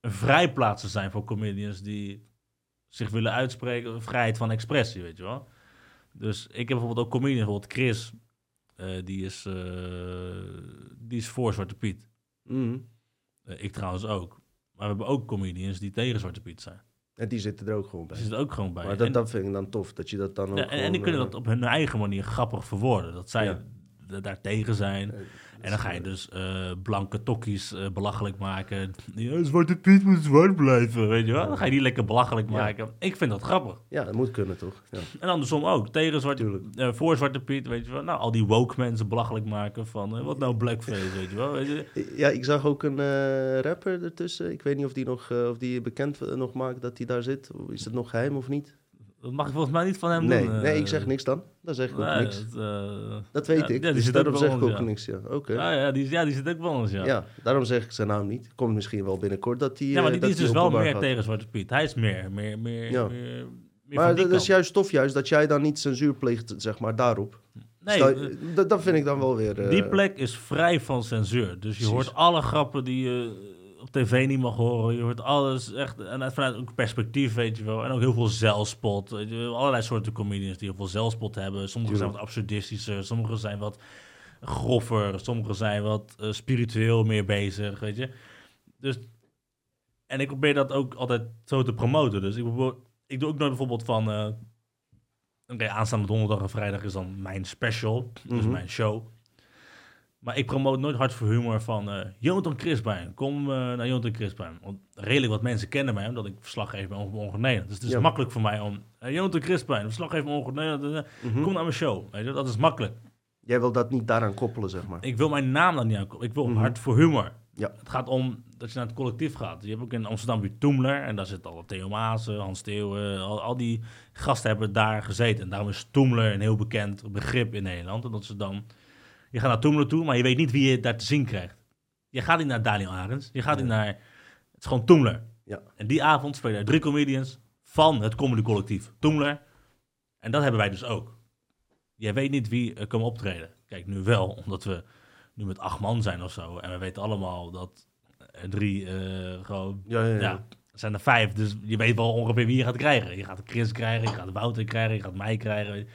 [0.00, 2.26] een vrijplaats te zijn voor comedians die
[2.88, 4.02] zich willen uitspreken.
[4.02, 5.48] Vrijheid van expressie, weet je wel.
[6.12, 8.12] Dus ik heb bijvoorbeeld ook comedians, bijvoorbeeld Chris.
[8.78, 9.54] Eh, die, is, eh,
[10.98, 12.08] die is voor Zwarte Piet.
[12.42, 12.78] Mhm.
[13.42, 14.40] Eh, ik trouwens ook.
[14.72, 16.80] Maar we hebben ook comedians die tegen Zwarte Piet zijn.
[17.14, 18.16] En die zitten er ook gewoon bij.
[18.16, 18.84] Die zitten ook gewoon bij.
[18.84, 20.78] Maar dat, en, dat vind ik dan tof, dat je dat dan ook ja, en,
[20.78, 23.14] en die kunnen dat op hun eigen manier grappig verwoorden.
[23.14, 23.64] Dat zij Ja.
[24.08, 25.12] D- daar tegen zijn.
[25.60, 28.94] En dan ga je dus eh, blanke tokkies eh, belachelijk maken.
[29.14, 31.46] Ja, Zwarte Piet moet zwart blijven, weet je wel.
[31.48, 32.56] Dan ga je die lekker belachelijk Ja.
[32.56, 32.88] maken.
[32.98, 33.76] Ik vind dat grappig.
[33.88, 34.82] Ja, dat moet kunnen toch?
[34.90, 34.98] Ja.
[35.20, 35.88] En andersom ook.
[35.88, 38.02] Tegen Zwarte, eh, voor Zwarte Piet, weet je wel.
[38.02, 40.22] Nou, al die woke mensen belachelijk maken van...
[40.24, 41.52] wat nou blackface, weet je wel.
[41.52, 42.12] Weet je?
[42.16, 42.96] Ja, ik zag ook een
[43.62, 44.52] rapper ertussen.
[44.52, 47.50] Ik weet niet of die, nog, of die bekend nog maakt dat hij daar zit.
[47.70, 48.76] Is het nog geheim of niet?
[49.20, 50.54] Dat mag je volgens mij niet van hem Nee, doen.
[50.54, 50.60] eh.
[50.60, 51.42] nee, ik zeg niks dan.
[51.62, 52.44] Dan zeg ik ook Nee, niks.
[52.50, 53.70] dat, eh, Dat weet ja, ik.
[53.70, 55.04] ja, die dus zit daarom ook zeg ik ook niks.
[55.04, 55.52] Ja, oké.
[55.52, 57.04] Ja, ja, die, ja, die zit ook bij ons, ja.
[57.04, 57.24] Ja.
[57.42, 58.48] daarom zeg ik zijn naam niet.
[58.54, 59.88] Komt misschien wel binnenkort dat die.
[59.88, 61.00] Ja, maar eh, die, die is dus wel meer gaat.
[61.00, 61.70] tegen Zwarte Piet.
[61.70, 63.06] Hij is meer, meer, meer, Ja.
[63.08, 63.46] meer,
[63.88, 67.40] Maar dat is juist tof, juist dat jij dan niet censuur pleegt, zeg maar, daarop.
[67.84, 69.60] Nee, Stel- eh, dat, dat vind ik dan wel weer.
[69.60, 71.46] eh, die plek is vrij van censuur.
[71.46, 71.86] Dus je Precies.
[71.86, 73.46] hoort alle grappen die je
[73.80, 74.96] op tv niet mag horen.
[74.96, 75.98] Je hoort alles echt.
[76.00, 77.84] En uit- vanuit ook perspectief, weet je wel.
[77.84, 79.10] En ook heel veel zelfspot.
[79.10, 79.56] Weet je, wel.
[79.56, 81.68] allerlei soorten comedians die heel veel zelfspot hebben.
[81.68, 83.78] Sommige zijn wat absurdistischer, sommige zijn wat
[84.40, 88.10] groffer, sommige zijn wat eh, spiritueel meer bezig, weet je.
[88.76, 88.98] Dus,
[90.06, 92.20] en ik probeer dat ook altijd zo te promoten.
[92.20, 92.44] Dus ik,
[93.06, 94.10] ik doe ook nooit bijvoorbeeld van...
[94.10, 94.28] eh
[95.52, 98.50] Oké, aanstaande donderdag en vrijdag is dan mijn special, dus Mhm.
[98.50, 99.06] mijn show.
[100.18, 103.14] Maar ik promote nooit hard voor humor van eh Jonathan Crispijn.
[103.14, 104.58] Kom eh, naar Jonathan Crispijn.
[104.62, 107.68] Want redelijk wat mensen kennen mij, omdat ik verslaggever ben over Ongeveer Nederland.
[107.68, 108.00] Dus het is Ja.
[108.00, 108.82] makkelijk voor mij om...
[108.98, 111.06] eh, Jonathan Crispijn, verslaggever van Ongeveer Nederland.
[111.06, 111.42] eh, mhm.
[111.42, 112.12] Kom naar mijn show.
[112.12, 112.96] Weet je, dat is makkelijk.
[113.40, 114.98] Jij wil dat niet daaraan koppelen, zeg maar.
[115.04, 116.06] Ik wil mijn naam dan niet aan.
[116.20, 116.58] Ik wil Mhm.
[116.58, 117.32] hard voor humor.
[117.54, 117.70] Ja.
[117.78, 119.62] Het gaat om dat je naar het collectief gaat.
[119.62, 121.02] Je hebt ook in Amsterdam weer Toemler.
[121.02, 123.20] En daar zitten al Theo Maassen, Hans Theeuwen.
[123.20, 123.80] Al, al die
[124.12, 125.42] gasten hebben daar gezeten.
[125.42, 128.04] En daarom is Toemler een heel bekend begrip in Nederland.
[128.04, 128.64] En dat ze dan...
[129.30, 131.56] Je gaat naar Toemler toe, maar je weet niet wie je daar te zien krijgt.
[132.08, 133.30] Je gaat niet naar Daniel Arends.
[133.32, 133.86] Je gaat niet naar...
[133.86, 135.22] Het is gewoon Toemler.
[135.44, 135.60] Ja.
[135.76, 139.40] En die avond spelen er drie comedians van het comedy collectief Toemler.
[140.18, 141.18] En dat hebben wij dus ook.
[141.94, 143.50] Jij weet niet wie er komen optreden.
[143.66, 144.84] Kijk, nu wel, omdat we
[145.34, 146.58] nu met acht man zijn of zo.
[146.58, 147.88] En we weten allemaal dat
[148.32, 149.82] er drie eh, gewoon...
[149.86, 150.20] Ja, ja, ja.
[150.20, 153.16] Ja, er zijn er vijf, dus je weet wel ongeveer wie je gaat krijgen.
[153.16, 155.88] Je gaat Chris krijgen, je gaat Wouter krijgen, je gaat mij krijgen.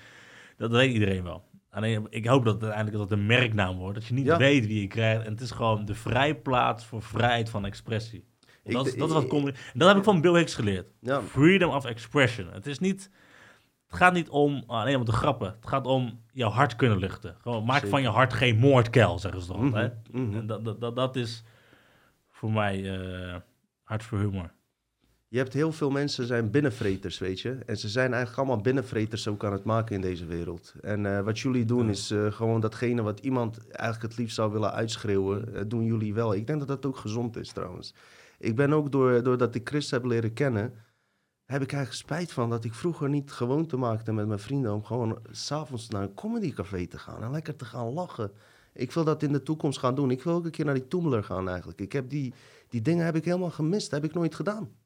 [0.57, 1.43] Dat weet iedereen wel.
[1.73, 3.95] Alleen, ik hoop dat het uiteindelijk dat het een merknaam wordt.
[3.95, 4.37] Dat je niet Ja.
[4.37, 5.25] weet wie je krijgt.
[5.25, 8.25] En het is gewoon de vrijplaats voor vrijheid van expressie.
[8.63, 9.29] Ik- dat, is, dat is wat
[9.73, 10.87] dat heb ik van Bill Hicks geleerd.
[10.99, 12.47] Ja, Freedom of expression.
[12.51, 13.09] Het is niet...
[13.87, 15.47] Het gaat niet om alleen om de grappen.
[15.59, 17.35] Het gaat om jouw hart kunnen luchten.
[17.41, 17.89] Gewoon, maak Zeker.
[17.89, 20.45] van je hart geen moordkuil, zeggen ze toch Mhm, mhm.
[20.45, 21.43] Dat, dat, dat is
[22.31, 23.35] voor mij eh,
[23.83, 24.51] hart voor humor.
[25.33, 27.57] Je hebt heel veel mensen zijn binnenvreters, weet je.
[27.65, 30.73] En ze zijn eigenlijk allemaal binnenvreters ook aan het maken in deze wereld.
[30.81, 31.91] En eh, wat jullie doen Ja.
[31.91, 36.13] is eh, gewoon datgene wat iemand eigenlijk het liefst zou willen uitschreeuwen, eh, doen jullie
[36.13, 36.33] wel.
[36.33, 37.93] Ik denk dat dat ook gezond is trouwens.
[38.37, 40.73] Ik ben ook, door, doordat ik Chris heb leren kennen,
[41.45, 44.83] heb ik eigenlijk spijt van dat ik vroeger niet gewoonte maakte met mijn vrienden om
[44.83, 48.31] gewoon s'avonds naar een comedycafé te gaan en lekker te gaan lachen.
[48.73, 50.11] Ik wil dat in de toekomst gaan doen.
[50.11, 51.81] Ik wil ook een keer naar die Toemler gaan eigenlijk.
[51.81, 52.33] Ik heb die,
[52.69, 53.89] die dingen heb ik helemaal gemist.
[53.89, 54.81] Dat heb ik nooit gedaan.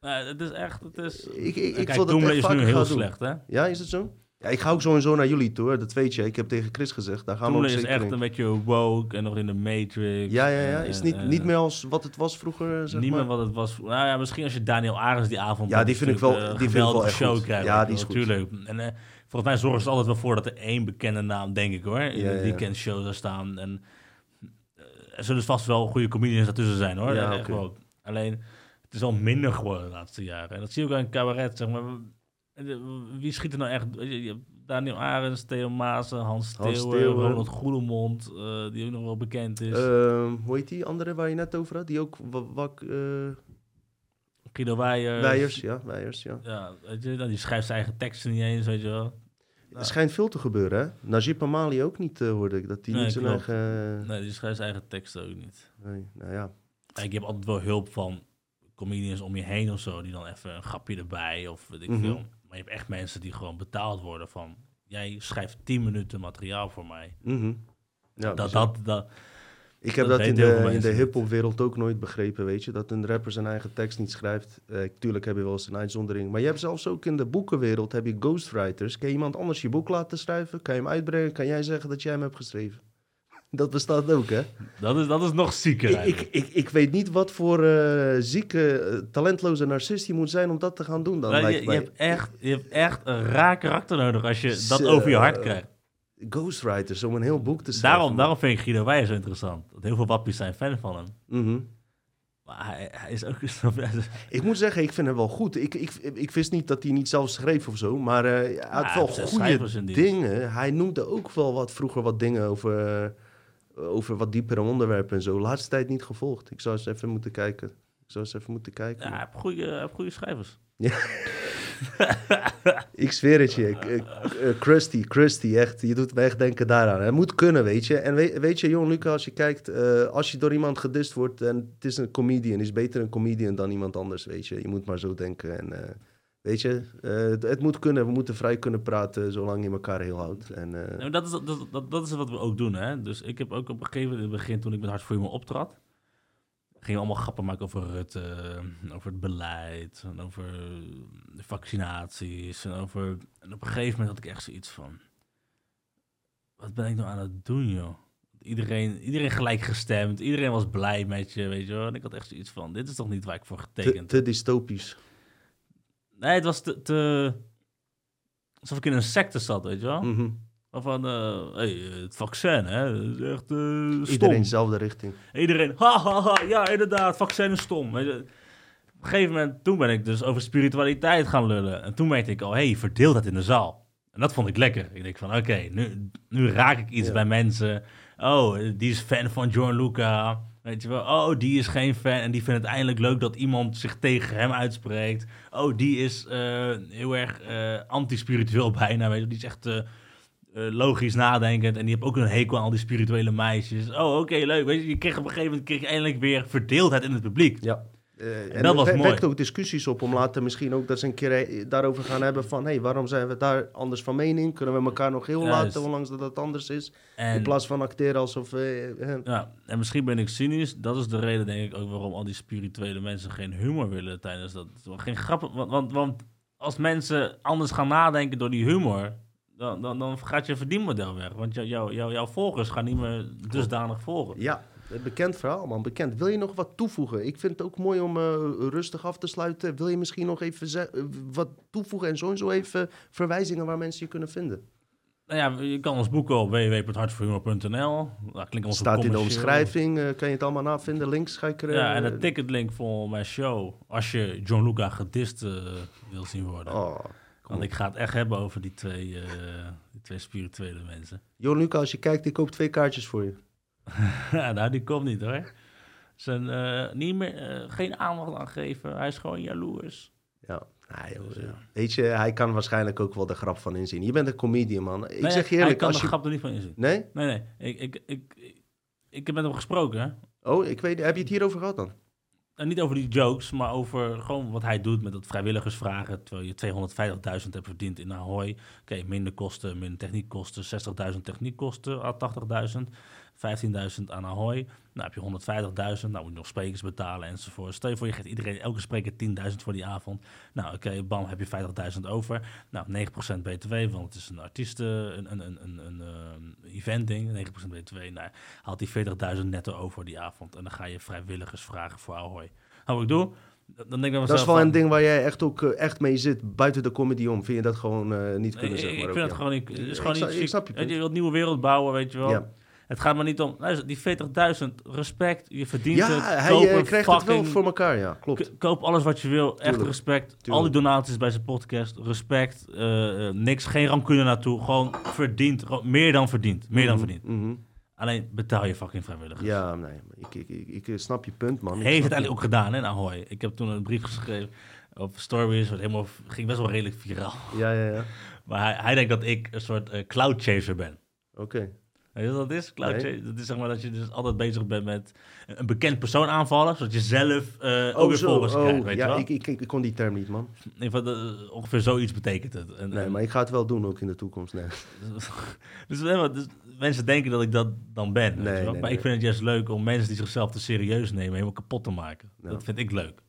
[0.00, 1.26] Eh, het is echt, het is...
[1.26, 3.32] Ik- ik- ik Kijk, echt is nu heel slecht, hè?
[3.46, 4.12] Ja, is het zo?
[4.38, 5.78] Ja, ik ga ook sowieso naar jullie toe, hoor.
[5.78, 6.24] dat weet je.
[6.24, 8.12] Ik heb tegen Chris gezegd, daar gaan we ook is zeker echt in.
[8.12, 10.32] een beetje woke en nog in de Matrix.
[10.32, 10.82] Ja, ja, ja.
[10.82, 13.18] en- Is niet, en- niet meer als wat het was vroeger, zeg niet maar.
[13.18, 13.78] meer wat het was.
[13.78, 15.70] Nou ja, misschien als je Daniel Arends die avond...
[15.70, 17.42] Ja, die vind ik wel- eh, die vind ik wel echt show goed.
[17.44, 17.64] krijgt.
[17.66, 18.14] Ja, die is goed.
[18.14, 18.50] Tuurlijk.
[18.64, 18.86] En eh,
[19.26, 21.82] volgens mij zorgen ze er altijd wel voor dat er één bekende naam, denk ik
[21.84, 23.58] hoor, in Ja, de weekendshow zou staan.
[23.58, 23.82] En
[24.76, 24.82] eh,
[25.16, 27.14] er zullen vast wel goede comedians ertussen zijn hoor.
[27.14, 27.58] Ja, Eh.
[28.02, 28.40] Alleen,
[28.88, 30.50] het is wel minder geworden de laatste jaren.
[30.54, 31.82] En dat zie je ook aan cabaret, zeg maar.
[33.18, 33.86] Wie schiet er nou echt...
[34.66, 37.02] Daniel Arends, Theo Maassen, Hans Steeuwen.
[37.04, 39.72] Ronald Goedemond, eh, die ook nog wel bekend is.
[39.76, 41.86] Ehm, hoe heet die andere waar je net over had?
[41.86, 43.28] Die ook wa- wak, eh,
[44.52, 45.22] Guido Weijers.
[45.22, 46.38] Wijers, ja, Wijers, ja.
[46.42, 49.18] Ja, weet je, nou, die schrijft zijn eigen teksten niet eens, weet je wel.
[49.72, 51.08] Er schijnt veel te gebeuren, hè?
[51.08, 52.68] Najib Amali ook niet, eh, hoorde ik.
[52.68, 54.06] Dat die Nee, niet zijn eigen...
[54.06, 55.72] Nee, die schrijft zijn eigen teksten ook niet.
[55.84, 56.52] Nee, nou ja.
[56.92, 58.22] Kijk, je hebt altijd wel hulp van
[58.78, 61.88] comedians om je heen of zo, die dan even een grapje erbij of weet ik
[61.88, 62.00] Mhm.
[62.00, 62.14] veel.
[62.48, 64.56] Maar je hebt echt mensen die gewoon betaald worden van,
[64.86, 67.14] jij schrijft 10 minuten materiaal voor mij.
[67.22, 67.46] Mhm.
[68.14, 68.66] ja dat, bizar.
[68.66, 69.06] dat, dat,
[69.80, 70.98] Ik heb dat dat, in de, in de mensen niet.
[70.98, 72.72] hip-hop-wereld ook nooit begrepen, weet je.
[72.72, 74.60] Dat een rapper zijn eigen tekst niet schrijft.
[74.66, 76.30] Eh, tuurlijk heb je wel eens een uitzondering.
[76.30, 78.98] Maar je hebt zelfs ook in de boekenwereld heb je ghostwriters.
[78.98, 80.62] Kan je iemand anders je boek laten schrijven?
[80.62, 81.32] Kan je hem uitbrengen?
[81.32, 82.80] Kan jij zeggen dat jij hem hebt geschreven?
[83.50, 84.42] Dat bestaat ook, hè?
[84.80, 88.16] dat, is, dat is nog zieker Ik, ik, ik, ik weet niet wat voor eh,
[88.18, 91.62] zieke, eh, talentloze narcist je moet zijn om dat te gaan doen dan, Nou, je,
[91.62, 95.16] je, hebt echt, je hebt echt een raar karakter nodig als je dat over je
[95.16, 95.66] hart krijgt.
[96.28, 97.98] Ghostwriters, om een heel boek te schrijven.
[97.98, 99.64] Daarom, daarom vind ik Guido Weijer zo interessant.
[99.72, 101.06] Want heel veel wappies zijn fan van hem.
[101.26, 101.58] Mhm.
[102.44, 103.36] Maar hij, hij is ook...
[104.28, 105.56] Ik moet zeggen, ik vind hem wel goed.
[105.56, 108.82] Ik, ik, ik wist niet dat hij niet zelf schreef of zo, maar eh, hij
[108.82, 110.52] had wel goede dingen.
[110.52, 113.14] Hij noemde ook wel wat vroeger wat dingen over,
[113.78, 115.40] over wat diepere onderwerpen en zo.
[115.40, 116.50] Laatste tijd niet gevolgd.
[116.50, 117.68] Ik zou eens even moeten kijken.
[117.68, 119.10] Ik zou eens even moeten kijken.
[119.10, 120.58] Ja, heeft goede, heeft goede schrijvers.
[122.94, 123.76] Ik zweer het je.
[123.76, 125.80] Eh, Krusty, Krusty, echt.
[125.80, 127.00] Je doet me echt denken daaraan.
[127.00, 127.98] Het moet kunnen, weet je.
[127.98, 129.68] En weet, weet je, Jon Luca, als je kijkt...
[129.68, 132.60] eh, als je door iemand gedist wordt en het is een comedian...
[132.60, 134.60] is beter een comedian dan iemand anders, weet je.
[134.60, 135.58] Je moet maar zo denken.
[135.58, 135.94] En eh,
[136.48, 138.06] weet je, eh, het, moet kunnen.
[138.06, 140.50] We moeten vrij kunnen praten zolang je elkaar heel houdt.
[140.50, 143.02] En, eh, maar dat, is, dat, dat, dat is wat we ook doen, hè.
[143.02, 145.02] Dus ik heb ook op een gegeven moment in het begin, toen ik met Hart
[145.02, 145.78] voor Humor optrad...
[146.72, 148.36] gingen we allemaal grappen maken over Rutte,
[148.92, 150.02] over het beleid...
[150.06, 150.44] en over
[151.36, 153.16] de vaccinaties en over...
[153.38, 154.98] En op een gegeven moment had ik echt zoiets van...
[156.56, 157.98] Wat ben ik nou aan het doen, joh?
[158.42, 161.86] Iedereen, iedereen gelijk gestemd, iedereen was blij met je, weet je wel.
[161.86, 164.08] En ik had echt zoiets van, dit is toch niet waar ik voor te, getekend
[164.08, 164.96] te dystopisch.
[166.18, 167.32] Nee, het was te, te...
[168.60, 170.02] Alsof ik in een secte zat, weet je wel?
[170.02, 170.28] Mhm.
[170.70, 172.92] Van, eh hey, het vaccin, hè?
[172.92, 174.04] Dat is echt eh stom.
[174.04, 175.12] Iedereen dezelfde richting.
[175.32, 177.92] Iedereen, ha, ha, ha, ja, inderdaad, vaccin is stom.
[177.92, 178.24] Weet je.
[178.94, 181.82] Op een gegeven moment, toen ben ik dus over spiritualiteit gaan lullen.
[181.82, 183.86] En toen merkte ik al, hey, verdeel dat in de zaal.
[184.12, 184.88] En dat vond ik lekker.
[184.92, 187.12] Ik denk van, oké, nu, nu raak ik iets Ja.
[187.12, 187.82] bij mensen.
[188.16, 190.40] Oh, die is fan van John Luca.
[190.68, 192.12] Weet je wel, oh, die is geen fan.
[192.12, 195.26] En die vindt het eindelijk leuk dat iemand zich tegen hem uitspreekt.
[195.50, 199.08] Oh, die is eh, heel erg eh, anti-spiritueel bijna.
[199.08, 199.66] Weet je, die is echt...
[199.66, 199.80] eh,
[200.52, 201.76] logisch nadenkend.
[201.76, 203.90] En die heeft ook een hekel aan al die spirituele meisjes.
[203.90, 204.64] Oh, oké, leuk.
[204.66, 207.64] Weet je, je kreeg op een gegeven moment kreeg eindelijk weer verdeeldheid in het publiek.
[207.64, 207.82] Ja.
[208.18, 209.20] Eh, en dat dat was mooi.
[209.20, 212.44] ook discussies op om later misschien ook dat ze een keer eh, daarover gaan hebben
[212.44, 212.64] van...
[212.64, 214.54] hé, hey, waarom zijn we daar anders van mening?
[214.54, 215.62] Kunnen we elkaar nog heel Juist.
[215.62, 216.92] laten, ondanks dat dat anders is?
[217.16, 218.52] En, In plaats van acteren alsof...
[218.52, 220.76] eh, ja, en misschien ben ik cynisch.
[220.76, 224.20] Dat is de reden, denk ik, ook waarom al die spirituele mensen geen humor willen
[224.20, 224.66] tijdens dat.
[224.96, 225.50] Geen grappen.
[225.54, 226.22] Want, want, want
[226.56, 229.12] als mensen anders gaan nadenken door die humor...
[229.56, 231.32] Dan, dan, dan gaat je verdienmodel weg.
[231.32, 234.34] Want jou, jou, jou- jouw volgers gaan niet meer dusdanig volgen.
[234.40, 234.62] ja,
[235.02, 235.82] bekend verhaal, man.
[235.82, 236.18] Bekend.
[236.18, 237.26] Wil je nog wat toevoegen?
[237.26, 238.22] Ik vind het ook mooi om eh,
[238.58, 239.76] rustig af te sluiten.
[239.76, 241.02] Wil je misschien nog even eh,
[241.32, 244.68] wat toevoegen en zo en zo even verwijzingen waar mensen je kunnen vinden?
[245.26, 248.10] Nou ja, je kan ons boeken op www.hartvoorhumor.nl.
[248.32, 251.08] Dat klinkt ons Staat in de omschrijving, eh, kan je het allemaal navinden.
[251.08, 251.72] Links ga ik er...
[251.72, 253.74] Ja, en de ticketlink voor mijn show.
[253.86, 255.40] Als je John Luca gedist
[256.10, 256.74] wil zien worden.
[256.74, 257.04] Oh,
[257.42, 259.16] Want ik ga het echt hebben over die twee,
[259.92, 261.20] die twee spirituele mensen.
[261.36, 263.34] Jo, Luca, als je kijkt, ik koop twee kaartjes voor je.
[264.54, 265.52] nou, die komt niet hoor.
[266.14, 268.96] Zijn, eh, niet meer, eh, geen aandacht aan geven.
[268.96, 270.12] Hij is gewoon jaloers.
[270.46, 270.62] Ja.
[270.88, 271.54] Nou, joh, Dus, eh, ja.
[271.72, 274.02] Weet je, hij kan waarschijnlijk ook wel de grap van inzien.
[274.02, 275.08] Je bent een comedian, man.
[275.08, 276.08] Ik zeg je Hij eerlijk, kan als de je...
[276.08, 276.72] grap er niet van inzien.
[276.76, 277.04] Nee?
[277.12, 277.42] Nee, nee.
[277.58, 278.62] Ik, ik, ik, ik,
[279.10, 280.00] ik heb met hem gesproken.
[280.00, 280.08] Hè?
[280.50, 280.98] Oh, ik weet...
[280.98, 281.92] Heb je het hierover gehad dan?
[282.54, 286.22] En niet over die jokes, maar over gewoon wat hij doet met dat vrijwilligersvragen.
[286.22, 288.56] Terwijl je 250.000 hebt verdiend in Ahoy.
[288.80, 290.64] Oké, minder kosten, minder techniekkosten.
[291.14, 292.16] 60.000 techniekkosten à
[292.76, 292.82] 80.000.
[293.38, 294.66] 15.000 aan Ahoy.
[294.92, 295.20] Nou heb je
[296.00, 296.10] 150.000.
[296.10, 297.74] Nou moet je nog sprekers betalen enzovoort.
[297.74, 300.24] Stel je voor, je geeft iedereen, elke spreker 10.000 voor die avond.
[300.52, 301.46] Nou oké, bam, heb je
[301.94, 302.48] 50.000 over.
[302.70, 302.86] Nou,
[303.36, 306.02] 9% BTW, want het is een artiesten, een, een, een, een, een
[306.62, 307.48] eh, eventding.
[307.48, 307.96] 9% BTW.
[307.96, 308.28] Nou,
[308.62, 308.88] haalt die
[309.36, 310.56] 40.000 netto over die avond.
[310.56, 312.50] En dan ga je vrijwilligers vragen voor Ahoy.
[312.86, 313.30] Nou, wat ik doe,
[313.88, 316.00] dan denk ik Dat is wel van, een ding waar jij echt ook eh, echt
[316.00, 317.44] mee zit, buiten de comedy om.
[317.44, 319.02] Vind je dat gewoon eh, niet Ik, kunnen, ik, zeg maar.
[319.02, 319.22] ik ook, vind ja.
[319.22, 319.68] het gewoon niet...
[319.68, 322.18] Het is Ik gewoon niet ik snap je je wilt nieuwe wereld bouwen, weet je
[322.18, 322.30] wel.
[322.30, 322.50] Ja.
[322.88, 323.54] Het gaat maar niet om...
[323.58, 326.08] Luister, die 40.000, respect, je verdient het.
[326.08, 328.52] Ja, hij Koop eh, krijgt het wel voor elkaar, ja, klopt.
[328.58, 329.50] Koop alles wat je wil.
[329.50, 329.84] Echt Tuurlijk.
[329.86, 330.36] respect.
[330.48, 331.96] Al die donaties bij zijn podcast.
[332.02, 332.68] Respect.
[332.74, 333.66] eh, eh, niks.
[333.66, 334.64] Geen rancune naartoe.
[334.64, 335.62] Gewoon verdiend.
[335.66, 336.70] Gewoon meer dan verdiend.
[336.70, 337.24] Meer dan Mhm, verdiend.
[337.24, 337.54] mhm.
[337.94, 339.46] Alleen betaal je fucking vrijwilligers.
[339.46, 341.72] Ja, nee, ik, ik, ik, ik, snap je punt, man.
[341.80, 343.24] Heeft het eigenlijk ook gedaan, hè, Ahoy.
[343.28, 344.50] Ik heb toen een brief geschreven
[344.92, 345.70] op Stories.
[345.70, 347.32] Wat helemaal, ging best wel redelijk viraal.
[347.56, 348.04] Ja, ja, ja.
[348.44, 350.98] Maar hij, hij denkt dat ik een soort cloud chaser ben.
[351.34, 351.70] Oké.
[352.18, 352.74] Weet je wat dat is?
[352.74, 353.22] Cloud Nee.
[353.22, 355.12] Dat is zeg maar dat je dus altijd bezig bent met
[355.46, 356.76] een bekend persoon aanvallen.
[356.76, 359.18] Zodat je zelf eh ook Oh, weer volgers krijgt, Oh, weet je ja, wel?
[359.18, 360.48] ik, ik, ik kon die term niet, man.
[360.78, 362.74] In eh, ongeveer zoiets betekent het.
[362.74, 364.54] En, Nee, en- maar ik ga het wel doen ook in de toekomst.
[364.54, 364.64] Nee.
[365.88, 366.46] dus, nee, dus
[366.78, 368.34] mensen denken dat ik dat dan ben.
[368.42, 371.10] weet Nee, je maar ik vind het juist leuk om mensen die zichzelf te serieus
[371.12, 372.30] nemen helemaal kapot te maken.
[372.42, 373.22] Dat vind ik leuk.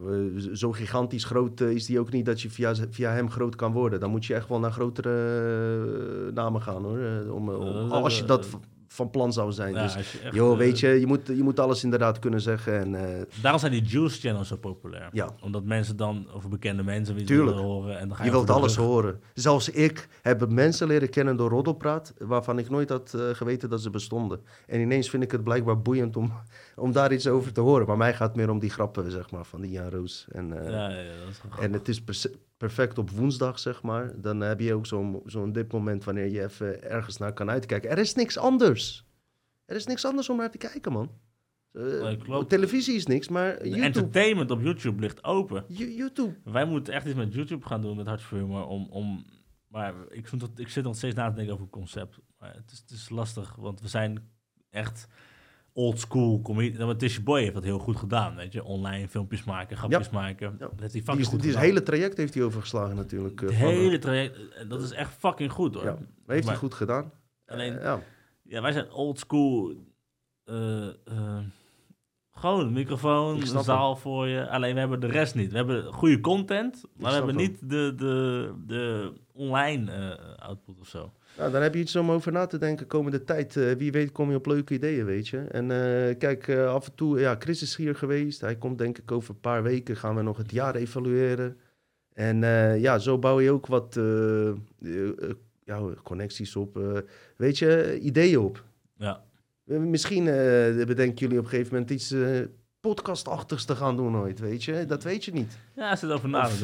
[0.00, 0.06] Eh,
[0.52, 3.72] zo gigantisch groot eh, is die ook niet dat je via, via hem groot kan
[3.72, 4.00] worden.
[4.00, 6.98] Dan moet je echt wel naar grotere eh, namen gaan hoor.
[7.30, 8.46] Om, om- als je dat
[8.94, 9.74] van plan zou zijn.
[9.74, 12.18] Ja, dus als je echt, joh, eh, weet je, je moet, je moet alles inderdaad
[12.18, 12.80] kunnen zeggen.
[12.80, 15.08] En, eh, Daarom zijn die Juice channels zo populair.
[15.12, 15.28] Ja.
[15.40, 17.98] Omdat mensen dan over bekende mensen willen horen.
[17.98, 18.84] En dan ga je je wilt alles rug.
[18.84, 19.20] horen.
[19.34, 23.82] Zelfs ik heb mensen leren kennen door roddelpraat, waarvan ik nooit had eh, geweten dat
[23.82, 24.40] ze bestonden.
[24.66, 26.32] En ineens vind ik het blijkbaar boeiend om,
[26.76, 27.86] om daar iets over te horen.
[27.86, 30.26] Maar mij gaat het meer om die grappen, zeg maar, van die Jan Roos.
[30.32, 32.04] En, Ja, ja, dat is En het is
[32.66, 34.20] perfect op woensdag, zeg maar.
[34.20, 37.90] Dan heb je ook zo'n zo'n dipmoment wanneer je even ergens naar kan uitkijken.
[37.90, 39.04] Er is niks anders.
[39.64, 41.10] Er is niks anders om naar te kijken, man.
[41.72, 43.82] Eh, Nee, televisie is niks, maar YouTube.
[43.84, 45.64] entertainment op YouTube ligt open.
[45.68, 46.34] You- YouTube.
[46.44, 49.24] Wij moeten echt iets met YouTube gaan doen, met Hart voor Humor, om, om...
[49.68, 52.18] Maar ik, vind dat, ik zit nog steeds na te denken over een concept.
[52.38, 54.28] Maar het is, het is lastig, want we zijn
[54.70, 55.06] echt
[55.76, 56.76] old school comedy.
[56.78, 58.64] Nou, Tisha Boy heeft dat heel goed gedaan, weet je.
[58.64, 60.56] Online filmpjes maken, grapjes maken.
[60.58, 60.66] Ja.
[60.66, 63.42] Dat heeft hij Die, fucking is, goed die is hele traject heeft hij overgeslagen natuurlijk.
[63.42, 65.84] eh, Het van, eh, hele traject, en dat is echt fucking goed hoor.
[65.84, 67.12] Ja, maar heeft hij Maar- goed gedaan.
[67.46, 68.00] Alleen, Eh, ja.
[68.42, 69.74] ja, wij zijn old school.
[70.44, 71.38] eh, eh,
[72.30, 74.48] gewoon een microfoon, een zaal voor je.
[74.48, 75.50] Alleen we hebben de rest niet.
[75.50, 77.44] We hebben goede content, maar we hebben hem.
[77.44, 81.12] niet de, de, de online eh, output of zo.
[81.38, 83.56] Nou, dan heb je iets om over na te denken komende tijd.
[83.56, 85.38] Eh, wie weet kom je op leuke ideeën, weet je.
[85.38, 87.20] En eh, kijk, eh, af en toe...
[87.20, 88.40] Ja, Chris is hier geweest.
[88.40, 89.96] Hij komt denk ik over een paar weken.
[89.96, 91.56] Gaan we nog het jaar evalueren.
[92.12, 92.40] En
[92.80, 93.98] ja, zo bouw je ook wat
[95.64, 97.02] ja, connecties op.
[97.36, 98.64] weet je, ideeën op.
[98.96, 99.24] Ja.
[99.64, 100.24] Misschien
[100.86, 102.14] bedenken jullie op een gegeven moment iets...
[102.80, 104.86] podcastachtigs te gaan doen ooit, weet je.
[104.86, 105.58] Dat weet je niet.
[105.76, 106.60] Ja, er zit over na Of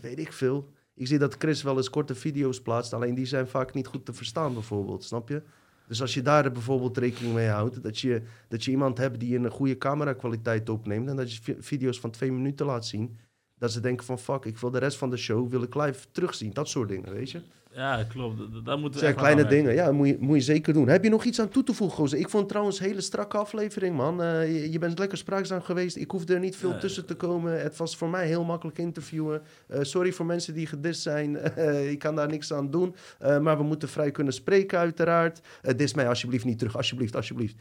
[0.00, 0.72] weet ik veel.
[0.94, 4.04] Ik zie dat Chris wel eens korte video's plaatst, alleen die zijn vaak niet goed
[4.04, 5.42] te verstaan bijvoorbeeld, snap je?
[5.86, 9.36] Dus als je daar bijvoorbeeld rekening mee houdt, dat je, dat je iemand hebt die
[9.36, 13.18] een goede camerakwaliteit opneemt en dat je vi- video's van twee minuten laat zien,
[13.58, 16.06] dat ze denken van fuck, ik wil de rest van de show wil ik live
[16.10, 17.40] terugzien, dat soort dingen, weet je?
[17.74, 18.38] Ja, klopt.
[18.38, 20.88] Moeten Dat we zijn kleine dingen, ja, moet je, moet je zeker doen.
[20.88, 22.18] Heb je nog iets aan toe te voegen, Gozer?
[22.18, 24.22] Ik vond trouwens een hele strakke aflevering, man.
[24.22, 25.96] Eh, je, je bent lekker spraakzaam geweest.
[25.96, 27.62] Ik hoefde er niet veel tussen te komen.
[27.62, 29.42] Het was voor mij heel makkelijk interviewen.
[29.68, 31.22] Eh, sorry voor mensen die gedist zijn.
[31.54, 32.94] Eh, ik kan daar niks aan doen.
[33.18, 35.40] Maar we moeten vrij kunnen spreken, uiteraard.
[35.76, 36.76] Dis mij alsjeblieft niet terug.
[36.76, 37.56] Alsjeblieft, alsjeblieft.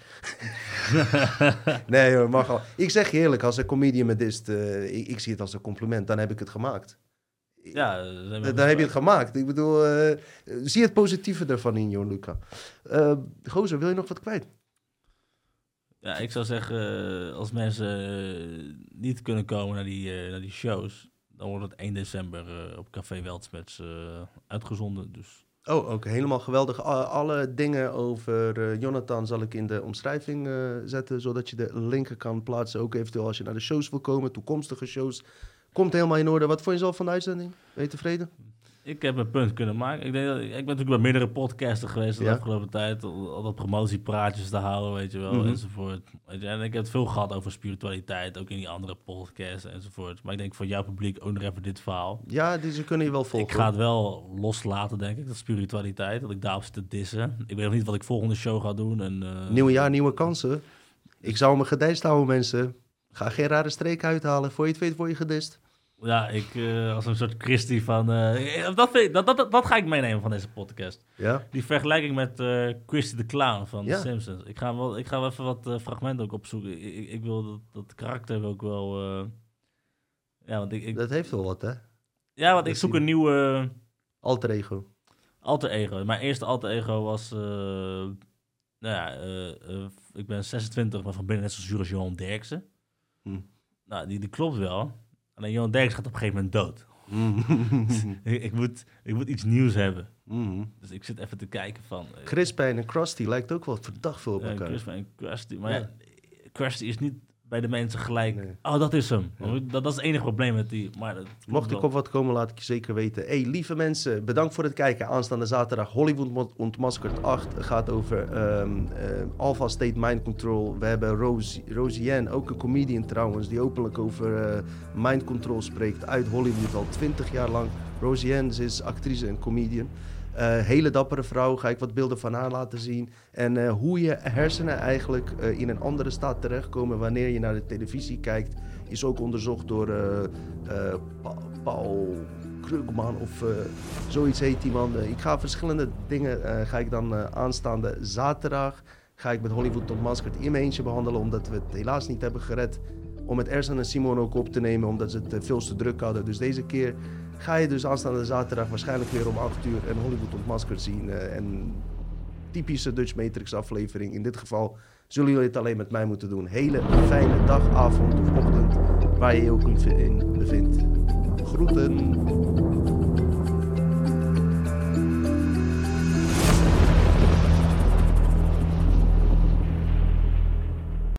[1.88, 2.61] nee hoor, mag al.
[2.76, 5.61] Ik zeg je eerlijk, als een comedian me dist, ik, ik zie het als een
[5.61, 6.07] compliment.
[6.07, 6.98] Dan heb ik het gemaakt.
[7.64, 8.03] Ja,
[8.53, 9.35] daar heb je het gemaakt.
[9.35, 10.18] Ik bedoel, eh,
[10.64, 12.38] zie het positieve ervan in, Jon Luca.
[12.84, 14.48] Eh Gozer, wil je nog wat kwijt?
[15.99, 21.10] Ja, ik zou zeggen, eh, als mensen niet kunnen komen naar die, naar die shows,
[21.27, 22.45] dan wordt het 1 december
[22.77, 23.81] op Café Weltsmets
[24.48, 25.11] uitgezonden.
[25.11, 26.10] Dus Oh, oké.
[26.10, 26.81] Helemaal geweldig.
[26.84, 30.49] Alle dingen over Jonathan zal ik in de omschrijving
[30.85, 32.80] zetten, zodat je de linken kan plaatsen.
[32.80, 35.23] Ook eventueel als je naar de shows wil komen, toekomstige shows.
[35.73, 36.45] Komt helemaal in orde.
[36.45, 37.51] Wat vond je zelf van de uitzending?
[37.73, 38.29] Ben je tevreden?
[38.85, 40.05] ik heb een punt kunnen maken.
[40.05, 42.33] Ik, denk dat, ik ben natuurlijk bij meerdere podcasten geweest de Ja.
[42.33, 43.03] afgelopen tijd.
[43.03, 45.47] Al, dat promotiepraatjes te houden, weet je wel, Mhm.
[45.47, 46.09] enzovoort.
[46.25, 49.65] Weet je, en ik heb het veel gehad over spiritualiteit, ook in die andere podcasts
[49.65, 50.23] enzovoort.
[50.23, 52.21] Maar ik denk voor jouw publiek ook nog even dit verhaal.
[52.27, 53.49] Ja, die, ze kunnen je wel volgen.
[53.49, 56.21] Ik ga het wel loslaten, denk ik, dat spiritualiteit.
[56.21, 57.35] Dat ik daarop zit te dissen.
[57.47, 59.01] Ik weet nog niet wat ik volgende show ga doen.
[59.01, 60.61] En, eh, Nieuwe jaar, nieuwe kansen.
[61.19, 62.75] Ik zou me gedijst houden, mensen.
[63.11, 64.51] Ga geen rare streek uithalen.
[64.51, 65.59] Voor je het weet word je gedist.
[66.03, 68.11] Ja, ik eh, als een soort Christie van...
[68.11, 71.05] eh, dat, vind dat, dat, dat, ga ik meenemen van deze podcast.
[71.15, 71.47] Ja?
[71.51, 73.95] Die vergelijking met eh Christy the Clown van Ja.
[73.95, 74.43] The Simpsons.
[74.43, 76.71] Ik ga, wel, ik ga wel even wat fragmenten ook opzoeken.
[76.71, 78.99] Ik, ik, ik wil dat, dat karakter ik wel...
[80.45, 81.71] ja, want ik, ik, Dat heeft wel wat, hè?
[82.34, 83.69] ja, want ik zoek een nieuwe
[84.19, 84.88] Alter ego.
[85.39, 86.05] alter ego.
[86.05, 87.30] Mijn eerste alter ego was...
[87.31, 88.15] nou
[88.80, 89.11] ja,
[90.13, 92.65] ik ben 26, maar van binnen net zo zuur als Johan Derksen.
[93.21, 93.39] Hm.
[93.85, 95.01] Nou, die, die klopt wel.
[95.34, 96.85] Alleen Johan Derksen gaat op een gegeven moment dood.
[98.34, 100.10] ik, ik moet, ik moet iets nieuws hebben.
[100.23, 100.64] Mhm.
[100.80, 102.05] Dus ik zit even te kijken van...
[102.15, 104.68] eh, Chris Pine en Krusty lijkt ook wel verdacht veel op Ja, elkaar.
[104.68, 105.55] Chris en Krusty.
[105.55, 105.77] Maar Ja.
[105.77, 105.89] ja,
[106.51, 107.14] Krusty is niet
[107.53, 108.35] bij de mensen gelijk.
[108.35, 108.55] Nee.
[108.61, 109.31] Oh, dat is hem.
[109.39, 109.45] Ja.
[109.45, 110.89] Dat, dat is het enige probleem met die.
[110.99, 111.15] Maar
[111.47, 113.23] Mocht ik op wat komen, laat ik je zeker weten.
[113.25, 115.07] Hey, lieve mensen, bedankt voor het kijken.
[115.07, 118.69] Aanstaande zaterdag Hollywood Ontmaskerd 8 gaat over eh,
[119.38, 120.75] Alpha State Mind Control.
[120.80, 124.63] We hebben Rose, Roseanne, ook een comedian trouwens, die openlijk over eh,
[124.93, 127.69] mind control spreekt uit Hollywood al 20 jaar lang.
[128.01, 129.89] Roseanne, ze is actrice en comedian.
[130.34, 133.10] Eh, hele dappere vrouw, ga ik wat beelden van haar laten zien.
[133.31, 137.53] En eh, hoe je hersenen eigenlijk eh, in een andere staat terechtkomen wanneer je naar
[137.53, 138.53] de televisie kijkt,
[138.88, 139.88] is ook onderzocht door
[141.22, 142.15] Pa- Paul
[142.61, 143.43] Krugman of
[144.07, 144.99] zoiets heet die man.
[144.99, 148.84] Ik ga verschillende dingen, eh, ga ik dan aanstaande zaterdag,
[149.15, 152.41] ga ik met Hollywood Ontmaskerd in mijn eentje behandelen, omdat we het helaas niet hebben
[152.41, 152.80] gered
[153.26, 156.01] om met Ersan en Simon ook op te nemen, omdat ze het veel te druk
[156.01, 156.26] hadden.
[156.26, 156.95] Dus deze keer
[157.38, 161.10] ga je dus aanstaande zaterdag waarschijnlijk weer om 8 uur een Hollywood Ontmaskerd zien.
[161.10, 161.73] eh, en
[162.51, 164.14] typische Dutch Matrix aflevering.
[164.14, 164.77] In dit geval
[165.07, 166.45] zullen jullie het alleen met mij moeten doen.
[166.45, 168.76] Hele fijne dag, avond of ochtend,
[169.18, 170.77] waar je je ook in bevindt.
[171.43, 172.72] Groeten.